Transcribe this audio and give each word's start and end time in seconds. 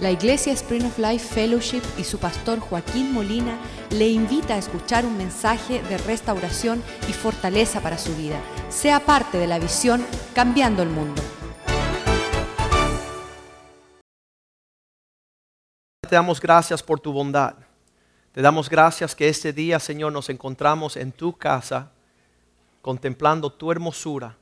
La 0.00 0.10
Iglesia 0.10 0.54
Spring 0.54 0.86
of 0.86 0.98
Life 0.98 1.28
Fellowship 1.34 1.82
y 1.98 2.04
su 2.04 2.18
pastor 2.18 2.58
Joaquín 2.58 3.12
Molina 3.12 3.58
le 3.90 4.08
invita 4.08 4.54
a 4.54 4.56
escuchar 4.56 5.04
un 5.04 5.18
mensaje 5.18 5.82
de 5.82 5.98
restauración 5.98 6.82
y 7.06 7.12
fortaleza 7.12 7.82
para 7.82 7.98
su 7.98 8.16
vida. 8.16 8.40
Sea 8.70 9.00
parte 9.00 9.36
de 9.36 9.46
la 9.46 9.58
visión 9.58 10.02
Cambiando 10.34 10.82
el 10.82 10.88
Mundo. 10.88 11.20
Te 16.00 16.16
damos 16.16 16.40
gracias 16.40 16.82
por 16.82 16.98
tu 16.98 17.12
bondad. 17.12 17.56
Te 18.32 18.40
damos 18.40 18.70
gracias 18.70 19.14
que 19.14 19.28
este 19.28 19.52
día, 19.52 19.78
Señor, 19.78 20.14
nos 20.14 20.30
encontramos 20.30 20.96
en 20.96 21.12
tu 21.12 21.36
casa, 21.36 21.92
contemplando 22.80 23.52
tu 23.52 23.70
hermosura, 23.70 24.38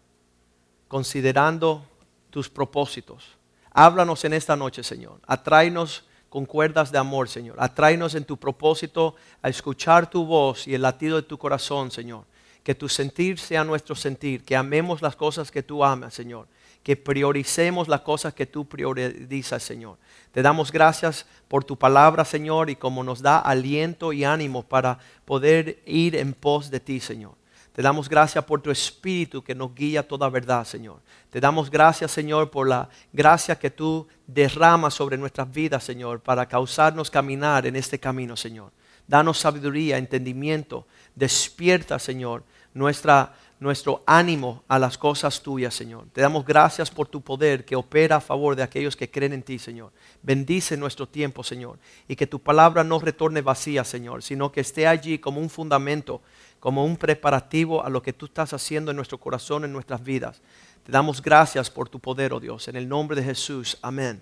considerando 0.87 1.85
tus 2.31 2.49
propósitos. 2.49 3.38
Háblanos 3.73 4.25
en 4.25 4.33
esta 4.33 4.57
noche, 4.57 4.83
Señor. 4.83 5.21
Atráenos 5.27 6.05
con 6.29 6.45
cuerdas 6.45 6.93
de 6.93 6.99
amor, 6.99 7.29
Señor. 7.29 7.57
Atráenos 7.59 8.15
en 8.15 8.25
tu 8.25 8.37
propósito 8.37 9.15
a 9.43 9.49
escuchar 9.49 10.11
tu 10.11 10.25
voz 10.25 10.67
y 10.67 10.75
el 10.75 10.83
latido 10.83 11.17
de 11.17 11.23
tu 11.23 11.39
corazón, 11.39 11.91
Señor. 11.91 12.25
Que 12.63 12.75
tu 12.75 12.89
sentir 12.89 13.39
sea 13.39 13.65
nuestro 13.65 13.95
sentir, 13.95 14.45
que 14.45 14.57
amemos 14.57 15.01
las 15.01 15.17
cosas 15.17 15.51
que 15.51 15.63
tú 15.63 15.85
amas, 15.85 16.13
Señor. 16.13 16.47
Que 16.83 16.97
prioricemos 16.97 17.89
las 17.89 18.03
cosas 18.03 18.35
que 18.35 18.47
tú 18.47 18.67
priorizas, 18.67 19.63
Señor. 19.63 19.97
Te 20.33 20.43
damos 20.43 20.71
gracias 20.71 21.27
por 21.49 21.65
tu 21.65 21.77
palabra, 21.77 22.25
Señor, 22.25 22.69
y 22.69 22.77
como 22.77 23.03
nos 23.03 23.23
da 23.23 23.39
aliento 23.39 24.13
y 24.13 24.25
ánimo 24.25 24.63
para 24.63 24.99
poder 25.25 25.83
ir 25.87 26.15
en 26.15 26.35
pos 26.35 26.71
de 26.71 26.81
ti, 26.81 27.01
Señor. 27.01 27.38
Te 27.79 27.83
damos 27.83 28.09
gracias 28.09 28.45
por 28.45 28.61
tu 28.61 28.73
Espíritu 28.73 29.41
que 29.41 29.55
nos 29.55 29.73
guía 29.73 30.03
toda 30.03 30.29
verdad, 30.29 30.65
Señor. 30.65 31.01
Te 31.31 31.39
damos 31.39 31.71
gracias, 31.71 32.11
Señor, 32.11 32.51
por 32.51 32.69
la 32.69 32.89
gracia 33.13 33.57
que 33.57 33.71
tú 33.71 34.09
derramas 34.27 34.95
sobre 34.95 35.17
nuestras 35.17 35.49
vidas, 35.49 35.85
Señor, 35.85 36.21
para 36.21 36.47
causarnos 36.47 37.09
caminar 37.09 37.67
en 37.67 37.77
este 37.77 38.01
camino, 38.01 38.37
Señor. 38.37 38.73
Danos 39.07 39.39
sabiduría, 39.39 39.97
entendimiento. 39.97 40.89
Despierta, 41.15 42.01
Señor, 42.01 42.43
nuestra, 42.75 43.37
nuestro 43.61 44.03
ánimo 44.07 44.65
a 44.67 44.81
las 44.81 44.99
cosas 44.99 45.41
tuyas, 45.41 45.73
Señor. 45.73 46.07
Te 46.13 46.21
damos 46.21 46.45
gracias 46.45 46.91
por 46.91 47.07
tu 47.07 47.21
poder 47.21 47.65
que 47.65 47.77
opera 47.77 48.17
a 48.17 48.21
favor 48.21 48.57
de 48.57 48.65
aquellos 48.65 48.97
que 48.97 49.09
creen 49.09 49.35
en 49.35 49.45
ti, 49.45 49.57
Señor. 49.61 49.93
Bendice 50.21 50.77
nuestro 50.77 51.07
tiempo, 51.07 51.45
Señor. 51.45 51.79
Y 52.09 52.17
que 52.17 52.27
tu 52.27 52.41
palabra 52.41 52.83
no 52.83 52.99
retorne 52.99 53.41
vacía, 53.41 53.85
Señor, 53.85 54.25
sino 54.25 54.51
que 54.51 54.63
esté 54.63 54.89
allí 54.89 55.21
como 55.21 55.41
un 55.41 55.49
fundamento 55.49 56.23
como 56.61 56.85
un 56.85 56.97
preparativo 56.97 57.85
a 57.85 57.89
lo 57.89 58.03
que 58.03 58.13
tú 58.13 58.27
estás 58.27 58.53
haciendo 58.53 58.91
en 58.91 58.97
nuestro 58.97 59.19
corazón, 59.19 59.65
en 59.65 59.73
nuestras 59.73 60.03
vidas. 60.03 60.41
Te 60.85 60.93
damos 60.93 61.23
gracias 61.23 61.71
por 61.71 61.89
tu 61.89 62.01
poder, 62.01 62.33
oh 62.33 62.41
Dios, 62.41 62.69
en 62.69 62.77
el 62.77 62.89
nombre 62.89 63.17
de 63.17 63.25
Jesús. 63.25 63.79
Amén. 63.83 64.21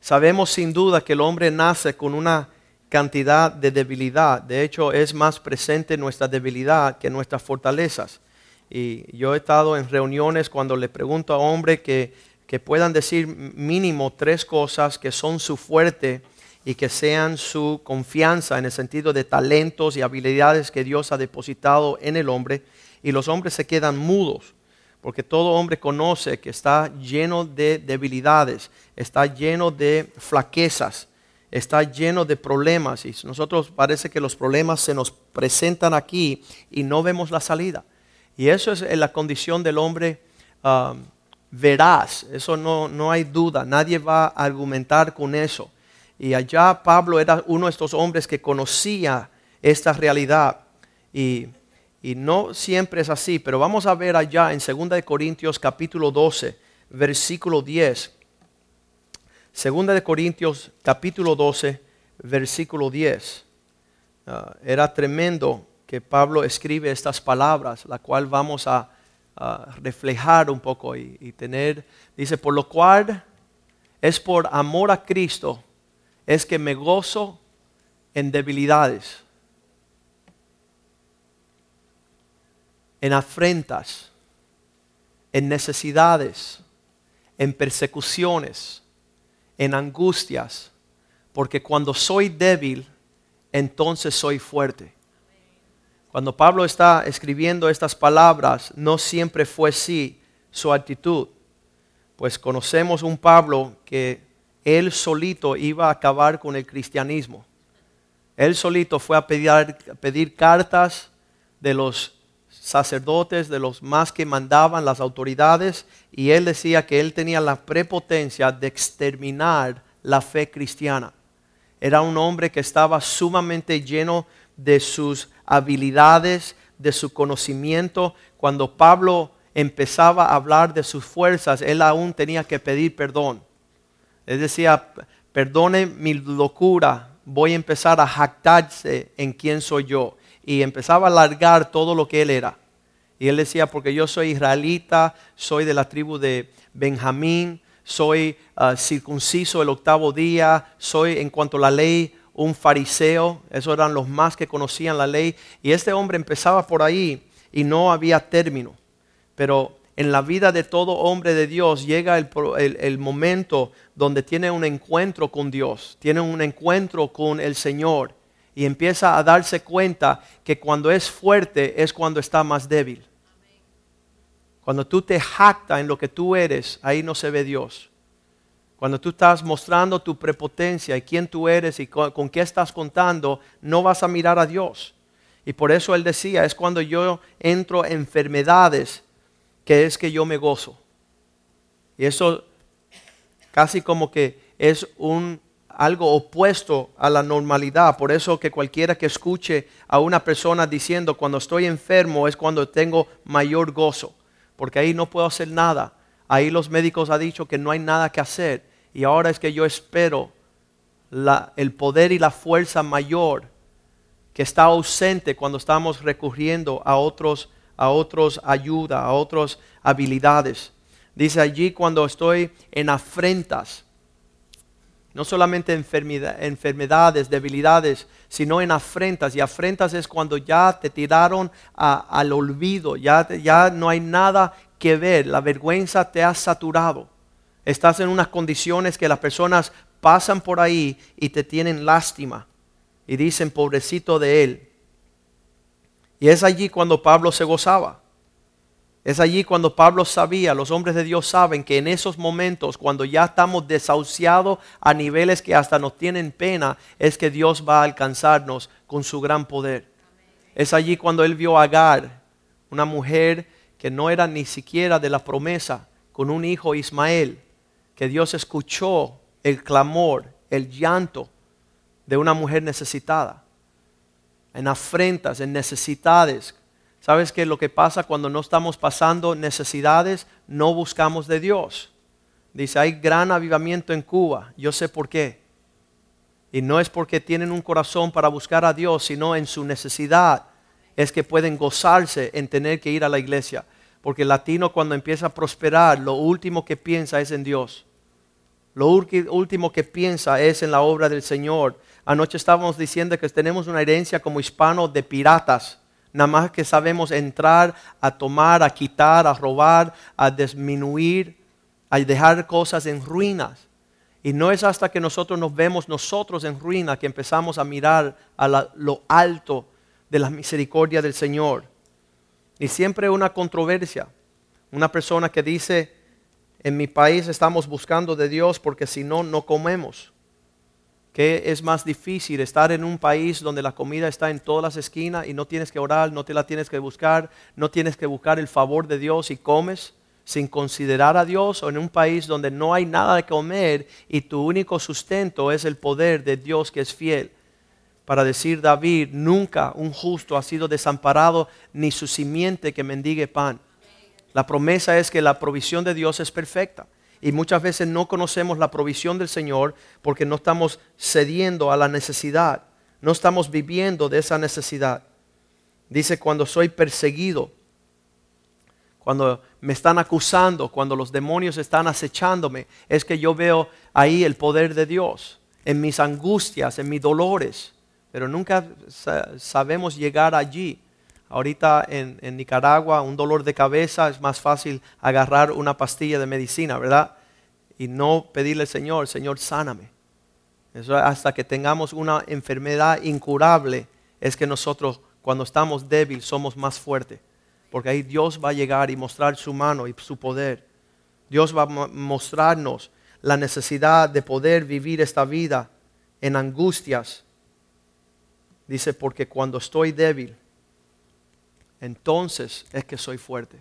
Sabemos 0.00 0.50
sin 0.50 0.72
duda 0.72 1.00
que 1.00 1.14
el 1.14 1.20
hombre 1.20 1.50
nace 1.50 1.96
con 1.96 2.14
una 2.14 2.48
cantidad 2.88 3.50
de 3.50 3.70
debilidad. 3.70 4.40
De 4.42 4.62
hecho, 4.62 4.92
es 4.92 5.12
más 5.12 5.40
presente 5.40 5.96
nuestra 5.96 6.28
debilidad 6.28 6.98
que 6.98 7.10
nuestras 7.10 7.42
fortalezas. 7.42 8.20
Y 8.70 9.16
yo 9.16 9.34
he 9.34 9.38
estado 9.38 9.76
en 9.76 9.88
reuniones 9.88 10.50
cuando 10.50 10.76
le 10.76 10.88
pregunto 10.88 11.32
a 11.32 11.38
hombres 11.38 11.80
que, 11.80 12.14
que 12.46 12.60
puedan 12.60 12.92
decir 12.92 13.26
mínimo 13.26 14.12
tres 14.12 14.44
cosas 14.44 14.98
que 14.98 15.12
son 15.12 15.40
su 15.40 15.56
fuerte 15.56 16.22
y 16.66 16.74
que 16.74 16.90
sean 16.90 17.38
su 17.38 17.80
confianza 17.82 18.58
en 18.58 18.66
el 18.66 18.72
sentido 18.72 19.14
de 19.14 19.24
talentos 19.24 19.96
y 19.96 20.02
habilidades 20.02 20.70
que 20.70 20.84
Dios 20.84 21.12
ha 21.12 21.16
depositado 21.16 21.98
en 22.02 22.16
el 22.16 22.28
hombre 22.28 22.64
y 23.02 23.12
los 23.12 23.28
hombres 23.28 23.54
se 23.54 23.66
quedan 23.66 23.96
mudos 23.96 24.56
porque 25.06 25.22
todo 25.22 25.52
hombre 25.52 25.78
conoce 25.78 26.40
que 26.40 26.50
está 26.50 26.92
lleno 26.98 27.44
de 27.44 27.78
debilidades, 27.78 28.72
está 28.96 29.24
lleno 29.26 29.70
de 29.70 30.12
flaquezas, 30.18 31.06
está 31.48 31.84
lleno 31.84 32.24
de 32.24 32.36
problemas 32.36 33.06
y 33.06 33.14
nosotros 33.22 33.70
parece 33.70 34.10
que 34.10 34.20
los 34.20 34.34
problemas 34.34 34.80
se 34.80 34.94
nos 34.94 35.12
presentan 35.12 35.94
aquí 35.94 36.42
y 36.72 36.82
no 36.82 37.04
vemos 37.04 37.30
la 37.30 37.38
salida. 37.38 37.84
Y 38.36 38.48
eso 38.48 38.72
es 38.72 38.82
la 38.98 39.12
condición 39.12 39.62
del 39.62 39.78
hombre 39.78 40.22
um, 40.64 41.04
veraz, 41.52 42.24
eso 42.32 42.56
no, 42.56 42.88
no 42.88 43.12
hay 43.12 43.22
duda, 43.22 43.64
nadie 43.64 43.98
va 43.98 44.24
a 44.24 44.44
argumentar 44.44 45.14
con 45.14 45.36
eso. 45.36 45.70
Y 46.18 46.34
allá 46.34 46.82
Pablo 46.82 47.20
era 47.20 47.42
uno 47.46 47.66
de 47.66 47.70
estos 47.70 47.92
hombres 47.92 48.26
que 48.26 48.40
conocía 48.40 49.28
esta 49.60 49.92
realidad. 49.92 50.60
Y, 51.12 51.48
no 52.02 52.54
siempre 52.54 53.00
es 53.00 53.10
así, 53.10 53.40
pero 53.40 53.58
vamos 53.58 53.84
a 53.84 53.94
ver 53.96 54.14
allá 54.14 54.52
en 54.52 54.60
2 54.60 55.02
Corintios 55.02 55.58
capítulo 55.58 56.12
12, 56.12 56.56
versículo 56.90 57.62
10. 57.62 58.12
2 59.64 60.00
Corintios 60.02 60.70
capítulo 60.82 61.34
12, 61.34 61.82
versículo 62.22 62.90
10. 62.90 63.44
Ah, 64.28 64.54
era 64.62 64.94
tremendo 64.94 65.66
que 65.84 66.00
Pablo 66.00 66.44
escribe 66.44 66.92
estas 66.92 67.20
palabras, 67.20 67.84
la 67.86 67.98
cual 67.98 68.26
vamos 68.26 68.66
a, 68.66 68.90
reflejar 69.82 70.48
un 70.48 70.60
poco 70.60 70.96
y, 70.96 71.18
y 71.20 71.32
tener. 71.32 71.84
Dice, 72.16 72.38
por 72.38 72.54
lo 72.54 72.66
cual 72.66 73.22
es 74.00 74.18
por 74.18 74.48
amor 74.50 74.90
a 74.90 75.04
Cristo 75.04 75.62
es 76.26 76.44
que 76.44 76.58
me 76.58 76.74
gozo 76.74 77.38
en 78.14 78.32
debilidades, 78.32 79.18
en 83.00 83.12
afrentas, 83.12 84.10
en 85.32 85.48
necesidades, 85.48 86.60
en 87.38 87.52
persecuciones, 87.52 88.82
en 89.58 89.74
angustias, 89.74 90.72
porque 91.32 91.62
cuando 91.62 91.94
soy 91.94 92.28
débil, 92.28 92.88
entonces 93.52 94.14
soy 94.14 94.38
fuerte. 94.38 94.92
Cuando 96.10 96.34
Pablo 96.34 96.64
está 96.64 97.04
escribiendo 97.06 97.68
estas 97.68 97.94
palabras, 97.94 98.72
no 98.74 98.96
siempre 98.96 99.44
fue 99.44 99.68
así 99.68 100.20
su 100.50 100.72
actitud, 100.72 101.28
pues 102.16 102.38
conocemos 102.38 103.02
un 103.02 103.18
Pablo 103.18 103.76
que 103.84 104.25
él 104.66 104.90
solito 104.90 105.56
iba 105.56 105.86
a 105.86 105.92
acabar 105.92 106.40
con 106.40 106.56
el 106.56 106.66
cristianismo. 106.66 107.44
Él 108.36 108.56
solito 108.56 108.98
fue 108.98 109.16
a 109.16 109.24
pedir, 109.24 110.34
cartas 110.34 111.08
de 111.60 111.72
los 111.72 112.16
sacerdotes, 112.50 113.48
de 113.48 113.60
los 113.60 113.80
más 113.80 114.10
que 114.10 114.26
mandaban 114.26 114.84
las 114.84 114.98
autoridades, 114.98 115.86
y 116.10 116.30
él 116.30 116.44
decía 116.44 116.84
que 116.84 116.98
él 116.98 117.12
tenía 117.12 117.40
la 117.40 117.64
prepotencia 117.64 118.50
de 118.50 118.66
exterminar 118.66 119.84
la 120.02 120.20
fe 120.20 120.50
cristiana. 120.50 121.12
Era 121.80 122.00
un 122.00 122.16
hombre 122.16 122.50
que 122.50 122.58
estaba 122.58 123.00
sumamente 123.00 123.80
lleno 123.82 124.26
de 124.56 124.80
sus 124.80 125.28
habilidades, 125.44 126.56
de 126.76 126.90
su 126.90 127.12
conocimiento. 127.12 128.16
Cuando 128.36 128.76
Pablo 128.76 129.30
empezaba 129.54 130.26
a 130.26 130.34
hablar 130.34 130.74
de 130.74 130.82
sus 130.82 131.04
fuerzas, 131.04 131.62
él 131.62 131.82
aún 131.82 132.12
tenía 132.12 132.42
que 132.42 132.58
pedir 132.58 132.96
perdón. 132.96 133.46
Él 134.26 134.40
decía, 134.40 134.92
perdone 135.32 135.86
mi 135.86 136.14
locura, 136.14 137.10
voy 137.24 137.52
a 137.52 137.56
empezar 137.56 138.00
a 138.00 138.06
jactarse 138.06 139.12
en 139.16 139.32
quién 139.32 139.60
soy 139.60 139.84
yo. 139.84 140.16
Y 140.44 140.62
empezaba 140.62 141.06
a 141.06 141.10
alargar 141.10 141.70
todo 141.70 141.94
lo 141.94 142.06
que 142.06 142.22
él 142.22 142.30
era. 142.30 142.58
Y 143.18 143.28
él 143.28 143.36
decía, 143.36 143.66
porque 143.66 143.94
yo 143.94 144.06
soy 144.06 144.30
israelita, 144.30 145.14
soy 145.34 145.64
de 145.64 145.74
la 145.74 145.88
tribu 145.88 146.18
de 146.18 146.50
Benjamín, 146.74 147.60
soy 147.82 148.36
ah, 148.56 148.76
circunciso 148.76 149.62
el 149.62 149.68
octavo 149.68 150.12
día, 150.12 150.74
soy 150.76 151.18
en 151.18 151.30
cuanto 151.30 151.56
a 151.56 151.60
la 151.60 151.70
ley 151.70 152.14
un 152.34 152.54
fariseo, 152.54 153.40
esos 153.50 153.72
eran 153.72 153.94
los 153.94 154.08
más 154.08 154.36
que 154.36 154.46
conocían 154.46 154.98
la 154.98 155.06
ley. 155.06 155.34
Y 155.62 155.72
este 155.72 155.92
hombre 155.92 156.16
empezaba 156.16 156.66
por 156.66 156.82
ahí 156.82 157.26
y 157.50 157.64
no 157.64 157.90
había 157.90 158.20
término. 158.20 158.74
Pero 159.34 159.75
en 159.96 160.12
la 160.12 160.20
vida 160.20 160.52
de 160.52 160.62
todo 160.62 160.92
hombre 160.92 161.32
de 161.32 161.46
Dios 161.46 161.86
llega 161.86 162.18
el, 162.18 162.98
momento 162.98 163.72
donde 163.94 164.22
tiene 164.22 164.50
un 164.50 164.62
encuentro 164.64 165.32
con 165.32 165.50
Dios, 165.50 165.96
tiene 165.98 166.20
un 166.20 166.42
encuentro 166.42 167.08
con 167.08 167.40
el 167.40 167.54
Señor 167.54 168.14
y 168.54 168.66
empieza 168.66 169.16
a 169.16 169.22
darse 169.22 169.62
cuenta 169.62 170.20
que 170.44 170.60
cuando 170.60 170.90
es 170.90 171.10
fuerte 171.10 171.82
es 171.82 171.94
cuando 171.94 172.20
está 172.20 172.44
más 172.44 172.68
débil. 172.68 173.06
Cuando 174.60 174.86
tú 174.86 175.00
te 175.00 175.18
jactas 175.18 175.80
en 175.80 175.88
lo 175.88 175.96
que 175.96 176.08
tú 176.08 176.36
eres, 176.36 176.78
ahí 176.82 177.02
no 177.02 177.14
se 177.14 177.30
ve 177.30 177.42
Dios. 177.42 177.88
Cuando 178.76 179.00
tú 179.00 179.10
estás 179.10 179.42
mostrando 179.42 180.02
tu 180.02 180.18
prepotencia 180.18 180.94
y 180.96 181.02
quién 181.02 181.26
tú 181.26 181.48
eres 181.48 181.80
y 181.80 181.86
con, 181.86 182.10
con, 182.10 182.28
qué 182.28 182.40
estás 182.40 182.70
contando, 182.70 183.40
no 183.62 183.82
vas 183.82 184.02
a 184.02 184.08
mirar 184.08 184.38
a 184.38 184.44
Dios. 184.44 184.94
Y 185.46 185.54
por 185.54 185.72
eso 185.72 185.94
él 185.94 186.04
decía, 186.04 186.44
es 186.44 186.54
cuando 186.54 186.82
yo 186.82 187.20
entro 187.38 187.86
en 187.86 187.92
enfermedades 187.92 189.04
que 189.66 189.84
es 189.84 189.98
que 189.98 190.10
yo 190.10 190.24
me 190.24 190.38
gozo. 190.38 190.78
Y 191.98 192.06
eso 192.06 192.44
casi 193.50 193.82
como 193.82 194.10
que 194.10 194.38
es 194.58 194.88
un 194.96 195.40
algo 195.68 196.14
opuesto 196.14 196.90
a 196.96 197.10
la 197.10 197.22
normalidad. 197.22 197.98
Por 197.98 198.10
eso 198.12 198.40
que 198.40 198.50
cualquiera 198.50 198.96
que 198.96 199.04
escuche 199.06 199.68
a 199.88 199.98
una 199.98 200.24
persona 200.24 200.66
diciendo 200.66 201.16
cuando 201.18 201.36
estoy 201.36 201.66
enfermo 201.66 202.26
es 202.28 202.36
cuando 202.36 202.66
tengo 202.68 203.06
mayor 203.24 203.72
gozo, 203.72 204.14
porque 204.56 204.78
ahí 204.78 204.94
no 204.94 205.10
puedo 205.10 205.26
hacer 205.26 205.48
nada. 205.48 205.92
Ahí 206.28 206.48
los 206.50 206.70
médicos 206.70 207.10
han 207.10 207.20
dicho 207.20 207.46
que 207.46 207.58
no 207.58 207.70
hay 207.70 207.78
nada 207.78 208.08
que 208.10 208.20
hacer. 208.22 208.74
y 208.94 209.04
ahora 209.04 209.28
es 209.28 209.38
que 209.38 209.52
yo 209.52 209.66
espero 209.66 210.30
la- 211.10 211.52
el 211.56 211.74
poder 211.74 212.12
y 212.12 212.18
la 212.18 212.30
fuerza 212.30 212.82
mayor 212.82 213.44
que 214.32 214.42
está 214.42 214.62
ausente 214.62 215.36
cuando 215.36 215.58
estamos 215.58 216.00
recurriendo 216.00 216.80
a 216.82 216.96
otros, 216.96 217.50
a 217.76 217.90
otros 217.90 218.40
ayuda, 218.44 219.02
a 219.02 219.12
otras 219.12 219.58
habilidades. 219.82 220.72
Dice 221.14 221.40
allí 221.40 221.72
cuando 221.72 222.04
estoy 222.04 222.50
en 222.72 222.90
afrentas, 222.90 223.84
no 225.14 225.24
solamente 225.24 225.72
enfermedad- 225.72 226.36
enfermedades, 226.42 227.30
debilidades, 227.30 228.06
sino 228.28 228.60
en 228.60 228.70
afrentas. 228.70 229.34
Y 229.34 229.40
afrentas 229.40 229.94
es 229.94 230.06
cuando 230.06 230.36
ya 230.36 230.78
te 230.78 230.90
tiraron 230.90 231.50
al 231.74 232.32
olvido, 232.32 232.96
ya, 232.96 233.26
ya 233.28 233.70
no 233.70 233.88
hay 233.88 234.00
nada 234.00 234.52
que 234.78 234.96
ver, 234.96 235.26
la 235.26 235.40
vergüenza 235.40 236.12
te 236.12 236.22
ha 236.22 236.34
saturado. 236.34 237.08
Estás 237.64 237.98
en 238.00 238.10
unas 238.10 238.28
condiciones 238.28 238.98
que 238.98 239.08
las 239.08 239.18
personas 239.18 239.72
pasan 240.02 240.42
por 240.42 240.60
ahí 240.60 240.98
y 241.16 241.30
te 241.30 241.42
tienen 241.42 241.86
lástima 241.86 242.46
y 243.06 243.16
dicen, 243.16 243.50
pobrecito 243.50 244.18
de 244.18 244.44
él. 244.44 244.65
Y 246.18 246.28
es 246.28 246.42
allí 246.42 246.68
cuando 246.68 247.02
Pablo 247.02 247.30
se 247.32 247.44
gozaba. 247.44 248.00
Es 249.04 249.20
allí 249.20 249.44
cuando 249.44 249.76
Pablo 249.76 250.04
sabía, 250.04 250.52
los 250.52 250.72
hombres 250.72 250.96
de 250.96 251.04
Dios 251.04 251.28
saben 251.28 251.62
que 251.62 251.78
en 251.78 251.86
esos 251.86 252.18
momentos, 252.18 252.76
cuando 252.76 253.04
ya 253.04 253.26
estamos 253.26 253.68
desahuciados 253.68 254.58
a 254.80 254.94
niveles 254.94 255.42
que 255.42 255.54
hasta 255.54 255.78
nos 255.78 255.96
tienen 255.96 256.32
pena, 256.32 256.76
es 256.98 257.16
que 257.16 257.30
Dios 257.30 257.64
va 257.68 257.80
a 257.80 257.84
alcanzarnos 257.84 258.68
con 258.88 259.04
su 259.04 259.20
gran 259.20 259.46
poder. 259.46 259.88
Es 260.56 260.72
allí 260.72 260.96
cuando 260.96 261.22
él 261.22 261.36
vio 261.36 261.56
a 261.56 261.62
Agar, 261.62 262.22
una 262.68 262.84
mujer 262.84 263.46
que 263.78 263.92
no 263.92 264.10
era 264.10 264.26
ni 264.26 264.44
siquiera 264.44 264.98
de 264.98 265.10
la 265.10 265.22
promesa, 265.22 265.88
con 266.10 266.28
un 266.28 266.44
hijo 266.44 266.74
Ismael, 266.74 267.40
que 267.94 268.08
Dios 268.08 268.34
escuchó 268.34 269.20
el 269.44 269.62
clamor, 269.62 270.34
el 270.50 270.68
llanto 270.68 271.28
de 272.06 272.16
una 272.16 272.34
mujer 272.34 272.64
necesitada, 272.64 273.44
en 274.56 274.66
afrentas, 274.66 275.40
en 275.40 275.52
necesidades. 275.52 276.54
¿Sabes 277.00 277.30
que 277.30 277.46
lo 277.46 277.58
que 277.58 277.68
pasa 277.68 278.04
cuando 278.04 278.28
no 278.28 278.40
estamos 278.40 278.76
pasando 278.76 279.34
necesidades? 279.34 280.26
No 280.48 280.74
buscamos 280.74 281.28
de 281.28 281.38
Dios. 281.38 281.92
Dice, 282.52 282.78
hay 282.78 282.92
gran 282.92 283.30
avivamiento 283.30 283.92
en 283.92 284.02
Cuba. 284.02 284.52
Yo 284.56 284.72
sé 284.72 284.88
por 284.88 285.08
qué. 285.08 285.40
Y 286.50 286.62
no 286.62 286.80
es 286.80 286.88
porque 286.88 287.20
tienen 287.20 287.52
un 287.52 287.60
corazón 287.60 288.10
para 288.10 288.28
buscar 288.28 288.64
a 288.64 288.72
Dios, 288.72 289.04
sino 289.04 289.36
en 289.36 289.46
su 289.46 289.62
necesidad 289.64 290.46
es 290.96 291.12
que 291.12 291.22
pueden 291.22 291.58
gozarse 291.58 292.30
en 292.32 292.48
tener 292.48 292.80
que 292.80 292.90
ir 292.90 293.04
a 293.04 293.08
la 293.08 293.18
iglesia. 293.18 293.66
Porque 294.00 294.22
el 294.22 294.28
latino 294.28 294.72
cuando 294.72 294.94
empieza 294.94 295.26
a 295.26 295.34
prosperar, 295.34 295.98
lo 295.98 296.14
último 296.14 296.64
que 296.64 296.76
piensa 296.76 297.20
es 297.20 297.30
en 297.30 297.44
Dios. 297.44 297.84
Lo 298.74 298.88
último 298.88 299.72
que 299.72 299.84
piensa 299.84 300.40
es 300.40 300.62
en 300.62 300.70
la 300.70 300.80
obra 300.80 301.08
del 301.08 301.22
Señor. 301.22 301.78
Anoche 302.08 302.36
estábamos 302.36 302.78
diciendo 302.78 303.18
que 303.18 303.28
tenemos 303.28 303.66
una 303.66 303.82
herencia 303.82 304.20
como 304.20 304.38
hispanos 304.38 304.92
de 304.92 305.02
piratas. 305.02 305.80
Nada 306.12 306.28
más 306.28 306.50
que 306.52 306.64
sabemos 306.64 307.10
entrar 307.10 307.74
a 308.00 308.16
tomar, 308.16 308.62
a 308.62 308.70
quitar, 308.70 309.26
a 309.26 309.34
robar, 309.34 309.92
a 310.16 310.30
disminuir, 310.30 311.36
a 311.90 311.98
dejar 311.98 312.46
cosas 312.46 312.86
en 312.86 313.04
ruinas. 313.04 313.66
Y 314.22 314.32
no 314.32 314.52
es 314.52 314.62
hasta 314.62 314.88
que 314.88 315.00
nosotros 315.00 315.36
nos 315.36 315.52
vemos 315.52 315.88
nosotros 315.88 316.44
en 316.44 316.60
ruina 316.60 316.96
que 316.96 317.06
empezamos 317.06 317.58
a 317.58 317.64
mirar 317.64 318.16
a 318.36 318.68
lo 318.76 319.02
alto 319.08 319.66
de 320.08 320.20
la 320.20 320.30
misericordia 320.30 321.02
del 321.02 321.12
Señor. 321.12 321.64
Y 322.60 322.68
siempre 322.68 323.10
una 323.10 323.32
controversia. 323.32 324.06
Una 324.70 324.92
persona 324.92 325.28
que 325.28 325.42
dice, 325.42 325.92
en 326.60 326.76
mi 326.76 326.86
país 326.86 327.26
estamos 327.26 327.66
buscando 327.66 328.14
de 328.14 328.28
Dios 328.28 328.60
porque 328.60 328.86
si 328.86 329.02
no, 329.02 329.24
no 329.24 329.42
comemos. 329.42 330.12
¿Qué 331.16 331.44
es 331.46 331.62
más 331.62 331.82
difícil? 331.82 332.40
Estar 332.40 332.70
en 332.72 332.84
un 332.84 332.98
país 332.98 333.40
donde 333.40 333.62
la 333.62 333.72
comida 333.72 334.06
está 334.06 334.28
en 334.28 334.38
todas 334.38 334.62
las 334.62 334.76
esquinas 334.76 335.26
y 335.26 335.32
no 335.32 335.46
tienes 335.46 335.72
que 335.72 335.78
orar, 335.78 336.12
no 336.12 336.26
te 336.26 336.34
la 336.34 336.46
tienes 336.46 336.68
que 336.68 336.78
buscar, 336.78 337.30
no 337.54 337.70
tienes 337.70 337.96
que 337.96 338.04
buscar 338.04 338.38
el 338.38 338.48
favor 338.48 338.86
de 338.86 338.98
Dios 338.98 339.30
y 339.30 339.38
comes 339.38 339.94
sin 340.24 340.46
considerar 340.46 341.16
a 341.16 341.24
Dios 341.24 341.62
o 341.62 341.70
en 341.70 341.78
un 341.78 341.88
país 341.88 342.26
donde 342.26 342.50
no 342.50 342.74
hay 342.74 342.84
nada 342.84 343.16
de 343.16 343.22
comer 343.22 343.88
y 344.10 344.20
tu 344.20 344.42
único 344.42 344.78
sustento 344.78 345.50
es 345.52 345.64
el 345.64 345.78
poder 345.78 346.22
de 346.22 346.36
Dios 346.36 346.70
que 346.70 346.80
es 346.80 346.94
fiel. 346.94 347.30
Para 348.04 348.22
decir 348.22 348.60
David, 348.60 349.08
nunca 349.12 349.72
un 349.74 349.94
justo 349.94 350.36
ha 350.36 350.42
sido 350.42 350.68
desamparado 350.68 351.48
ni 351.72 351.92
su 351.92 352.06
simiente 352.06 352.74
que 352.74 352.84
mendigue 352.84 353.26
pan. 353.26 353.58
La 354.34 354.46
promesa 354.46 354.98
es 354.98 355.10
que 355.10 355.22
la 355.22 355.38
provisión 355.38 355.82
de 355.82 355.94
Dios 355.94 356.20
es 356.20 356.30
perfecta. 356.30 356.86
Y 357.20 357.32
muchas 357.32 357.62
veces 357.62 357.88
no 357.88 358.06
conocemos 358.08 358.58
la 358.58 358.70
provisión 358.70 359.18
del 359.18 359.28
Señor 359.28 359.74
porque 360.02 360.26
no 360.26 360.36
estamos 360.36 360.78
cediendo 360.98 361.72
a 361.72 361.76
la 361.76 361.88
necesidad. 361.88 362.64
No 363.00 363.12
estamos 363.12 363.50
viviendo 363.50 364.08
de 364.08 364.18
esa 364.18 364.38
necesidad. 364.38 365.02
Dice, 365.88 366.18
cuando 366.18 366.46
soy 366.46 366.68
perseguido, 366.68 367.50
cuando 368.98 369.40
me 369.60 369.72
están 369.72 369.98
acusando, 369.98 370.68
cuando 370.68 370.96
los 370.96 371.12
demonios 371.12 371.56
están 371.58 371.86
acechándome, 371.86 372.66
es 372.88 373.04
que 373.04 373.18
yo 373.18 373.34
veo 373.34 373.68
ahí 373.92 374.24
el 374.24 374.34
poder 374.34 374.74
de 374.74 374.84
Dios 374.86 375.38
en 375.64 375.80
mis 375.80 376.00
angustias, 376.00 376.78
en 376.78 376.88
mis 376.88 377.00
dolores. 377.00 377.72
Pero 378.10 378.26
nunca 378.28 378.66
sa- 378.88 379.38
sabemos 379.38 379.96
llegar 379.96 380.34
allí. 380.34 380.80
Ahorita 381.28 381.84
en, 381.88 382.18
Nicaragua 382.36 383.02
un 383.02 383.16
dolor 383.16 383.42
de 383.42 383.54
cabeza 383.54 384.08
es 384.08 384.20
más 384.20 384.40
fácil 384.40 384.80
agarrar 385.00 385.50
una 385.50 385.76
pastilla 385.76 386.18
de 386.18 386.26
medicina, 386.26 386.78
¿verdad? 386.78 387.16
Y 387.78 387.88
no 387.88 388.26
pedirle 388.32 388.62
al 388.62 388.68
Señor, 388.68 389.08
Señor, 389.08 389.38
sáname. 389.38 389.90
Hasta 390.90 391.32
que 391.34 391.42
tengamos 391.42 391.92
una 391.92 392.22
enfermedad 392.26 393.02
incurable 393.02 393.88
es 394.20 394.36
que 394.36 394.46
nosotros 394.46 395.00
cuando 395.22 395.42
estamos 395.44 395.88
débiles 395.88 396.24
somos 396.24 396.56
más 396.56 396.78
fuertes. 396.78 397.18
Porque 397.70 397.88
ahí 397.88 398.02
Dios 398.02 398.40
va 398.42 398.50
a 398.50 398.52
llegar 398.52 398.90
y 398.90 398.96
mostrar 398.96 399.36
su 399.36 399.52
mano 399.52 399.88
y 399.88 399.94
su 399.98 400.16
poder. 400.16 400.64
Dios 401.28 401.56
va 401.56 401.62
a 401.62 401.66
mo- 401.66 401.88
mostrarnos 401.88 402.90
la 403.20 403.36
necesidad 403.36 404.08
de 404.08 404.22
poder 404.22 404.64
vivir 404.64 405.00
esta 405.00 405.24
vida 405.24 405.68
en 406.20 406.36
angustias. 406.36 407.24
Dice, 408.68 408.94
porque 408.94 409.26
cuando 409.26 409.58
estoy 409.58 409.92
débil, 409.92 410.36
entonces 411.80 412.66
es 412.72 412.84
que 412.84 412.96
soy 412.96 413.18
fuerte. 413.18 413.58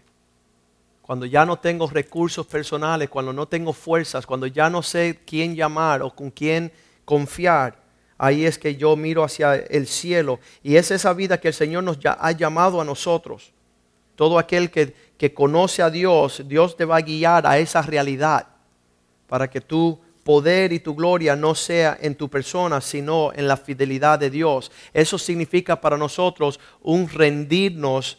Cuando 1.02 1.26
ya 1.26 1.46
no 1.46 1.60
tengo 1.60 1.88
recursos 1.88 2.48
personales, 2.48 3.10
cuando 3.10 3.32
no 3.32 3.48
tengo 3.48 3.74
fuerzas, 3.74 4.26
cuando 4.26 4.48
ya 4.48 4.70
no 4.70 4.82
sé 4.82 5.20
quién 5.26 5.56
llamar 5.56 6.02
o 6.02 6.10
con 6.16 6.32
quién 6.32 6.72
confiar, 7.04 7.78
ahí 8.18 8.46
es 8.46 8.58
que 8.58 8.76
yo 8.76 8.96
miro 8.96 9.24
hacia 9.24 9.56
el 9.56 9.86
cielo. 9.86 10.40
Y 10.64 10.78
es 10.78 10.90
esa 10.90 11.14
vida 11.14 11.40
que 11.40 11.50
el 11.50 11.54
Señor 11.54 11.84
nos 11.84 12.00
ha 12.04 12.32
llamado 12.32 12.82
a 12.82 12.86
nosotros. 12.86 13.52
Todo 14.16 14.40
aquel 14.40 14.72
que, 14.72 14.96
que 15.18 15.34
conoce 15.34 15.84
a 15.84 15.92
Dios, 15.92 16.42
Dios 16.48 16.76
te 16.76 16.86
va 16.86 16.98
a 16.98 17.02
guiar 17.02 17.46
a 17.46 17.60
esa 17.60 17.84
realidad 17.84 18.48
para 19.28 19.50
que 19.50 19.62
tu 19.62 20.00
poder 20.26 20.74
y 20.74 20.80
tu 20.80 20.96
gloria 20.96 21.36
no 21.36 21.54
sea 21.54 22.00
en 22.02 22.16
tu 22.16 22.28
persona, 22.28 22.82
sino 22.82 23.32
en 23.36 23.48
la 23.48 23.58
fidelidad 23.58 24.18
de 24.18 24.32
Dios. 24.32 24.72
Eso 24.92 25.20
significa 25.20 25.80
para 25.80 25.98
nosotros 25.98 26.60
un 26.82 27.08
rendirnos 27.08 28.18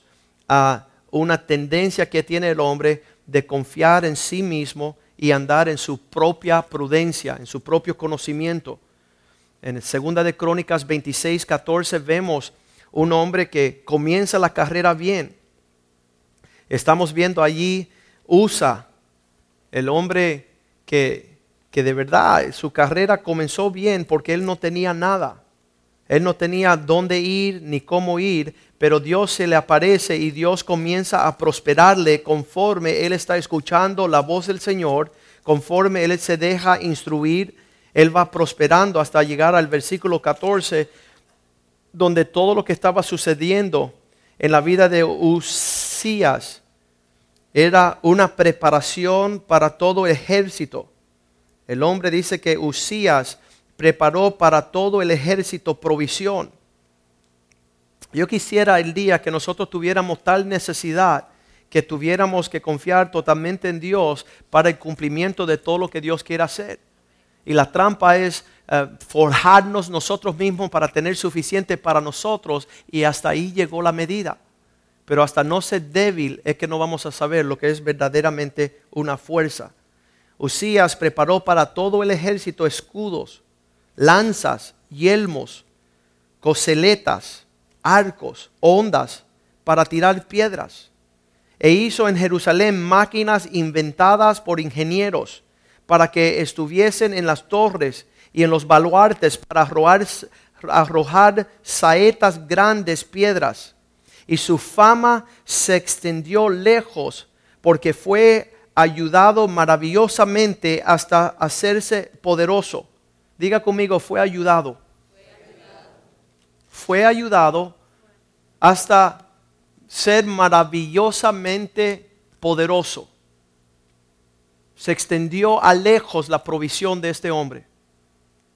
a 0.49 0.87
una 1.11 1.45
tendencia 1.45 2.09
que 2.09 2.23
tiene 2.23 2.51
el 2.51 2.61
hombre 2.61 3.03
de 3.27 3.45
confiar 3.45 4.05
en 4.05 4.15
sí 4.15 4.41
mismo 4.41 4.97
y 5.17 5.33
andar 5.33 5.69
en 5.69 5.79
su 5.79 5.99
propia 5.99 6.63
prudencia, 6.63 7.39
en 7.41 7.47
su 7.47 7.61
propio 7.61 7.97
conocimiento. 7.97 8.79
En 9.61 9.83
segunda 9.83 10.23
de 10.23 10.37
Crónicas 10.37 10.87
26, 10.87 11.45
14 11.45 11.99
vemos 11.99 12.53
un 12.93 13.13
hombre 13.13 13.51
que 13.51 13.83
comienza 13.85 14.39
la 14.39 14.55
carrera 14.55 14.95
bien. 14.95 15.35
Estamos 16.69 17.13
viendo 17.13 17.43
allí 17.43 17.91
Usa, 18.29 18.87
el 19.73 19.89
hombre 19.89 20.51
que, 20.85 21.36
que 21.77 21.83
de 21.83 21.93
verdad 21.93 22.53
su 22.53 22.71
carrera 22.71 23.19
comenzó 23.19 23.71
bien 23.71 24.07
porque 24.07 24.33
él 24.33 24.47
no 24.47 24.57
tenía 24.57 24.95
nada. 24.95 25.43
Él 26.09 26.23
no 26.23 26.35
tenía 26.35 26.75
dónde 26.75 27.21
ir 27.21 27.61
ni 27.61 27.83
cómo 27.83 28.19
ir, 28.19 28.55
pero 28.79 28.99
Dios 28.99 29.31
se 29.33 29.47
le 29.47 29.57
aparece 29.57 30.17
y 30.17 30.31
Dios 30.31 30.65
comienza 30.65 31.27
a 31.27 31.37
prosperarle 31.37 32.23
conforme 32.23 33.05
él 33.05 33.13
está 33.13 33.37
escuchando 33.37 34.09
la 34.09 34.21
voz 34.21 34.47
del 34.47 34.59
Señor, 34.59 35.13
conforme 35.43 36.03
él 36.03 36.19
se 36.19 36.39
deja 36.39 36.81
instruir, 36.81 37.55
él 37.93 38.17
va 38.17 38.31
prosperando 38.31 38.99
hasta 38.99 39.23
llegar 39.23 39.55
al 39.55 39.67
versículo 39.67 40.23
14, 40.23 40.89
donde 41.93 42.25
todo 42.25 42.55
lo 42.55 42.65
que 42.65 42.73
estaba 42.73 43.03
sucediendo 43.03 43.93
en 44.39 44.51
la 44.51 44.63
vida 44.63 44.89
de 44.89 45.05
Usías 45.05 46.63
era 47.53 47.99
una 48.01 48.35
preparación 48.35 49.41
para 49.41 49.77
todo 49.77 50.07
el 50.07 50.13
ejército. 50.13 50.96
El 51.67 51.83
hombre 51.83 52.11
dice 52.11 52.41
que 52.41 52.59
Usías 52.59 53.39
preparó 53.77 54.39
para 54.39 54.71
todo 54.71 55.03
el 55.03 55.11
ejército 55.11 55.79
provisión. 55.81 56.51
Yo 58.13 58.27
quisiera 58.27 58.79
el 58.81 58.95
día 58.95 59.21
que 59.21 59.31
nosotros 59.31 59.69
tuviéramos 59.69 60.23
tal 60.23 60.49
necesidad 60.49 61.29
que 61.69 61.83
tuviéramos 61.83 62.49
que 62.49 62.63
confiar 62.63 63.11
totalmente 63.11 63.69
en 63.69 63.81
Dios 63.81 64.25
para 64.51 64.69
el 64.69 64.79
cumplimiento 64.79 65.47
de 65.47 65.59
todo 65.59 65.79
lo 65.79 65.89
que 65.89 66.01
Dios 66.01 66.23
quiere 66.23 66.43
hacer. 66.43 66.79
y 67.45 67.53
la 67.53 67.71
trampa 67.71 68.17
es 68.17 68.45
eh, 68.69 68.89
forjarnos 69.07 69.89
nosotros 69.89 70.37
mismos 70.37 70.69
para 70.69 70.89
tener 70.89 71.17
suficiente 71.17 71.77
para 71.77 72.01
nosotros 72.01 72.67
y 72.91 73.05
hasta 73.05 73.29
ahí 73.29 73.53
llegó 73.53 73.83
la 73.83 73.93
medida. 73.93 74.39
Pero 75.05 75.23
hasta 75.23 75.45
no 75.45 75.61
ser 75.61 75.83
débil 75.83 76.41
es 76.45 76.57
que 76.57 76.67
no 76.67 76.77
vamos 76.79 77.07
a 77.07 77.13
saber 77.13 77.45
lo 77.45 77.57
que 77.57 77.71
es 77.71 77.85
verdaderamente 77.85 78.81
una 78.91 79.17
fuerza. 79.17 79.71
Usías 80.39 80.97
preparó 80.97 81.41
para 81.41 81.67
todo 81.75 82.03
el 82.03 82.11
ejército 82.11 82.67
escudos, 82.67 83.43
lanzas, 83.95 84.75
yelmos, 84.91 85.65
coseletas, 86.41 87.47
arcos, 87.83 88.51
ondas 88.61 89.25
para 89.65 89.85
tirar 89.85 90.27
piedras. 90.27 90.91
E 91.59 91.71
hizo 91.71 92.09
en 92.09 92.17
Jerusalén 92.17 92.83
máquinas 92.83 93.49
inventadas 93.51 94.41
por 94.41 94.61
ingenieros 94.61 95.43
para 95.87 96.11
que 96.11 96.41
estuviesen 96.41 97.15
en 97.15 97.27
las 97.27 97.49
torres 97.49 98.07
y 98.33 98.43
en 98.43 98.51
los 98.51 98.67
baluartes 98.67 99.39
para 99.39 99.63
arrojar, 99.63 100.07
arrojar 100.69 101.49
saetas 101.63 102.47
grandes 102.47 103.05
piedras. 103.05 103.75
Y 104.27 104.37
su 104.37 104.59
fama 104.59 105.25
se 105.45 105.77
extendió 105.77 106.49
lejos 106.51 107.29
porque 107.63 107.95
fue 107.95 108.56
ayudado 108.77 109.49
maravillosamente 109.49 110.83
hasta 110.85 111.29
hacerse 111.39 112.13
poderoso. 112.21 112.87
Diga 113.39 113.61
conmigo, 113.61 113.99
fue 113.99 114.21
ayudado. 114.21 114.79
Fue 116.69 117.05
ayudado, 117.07 117.75
hasta 118.61 119.27
ser 119.89 120.27
maravillosamente 120.27 122.11
poderoso. 122.39 123.09
Se 124.77 124.93
extendió 124.93 125.63
a 125.65 125.73
lejos 125.73 126.29
la 126.29 126.45
provisión 126.45 127.01
de 127.01 127.09
este 127.09 127.31
hombre. 127.31 127.67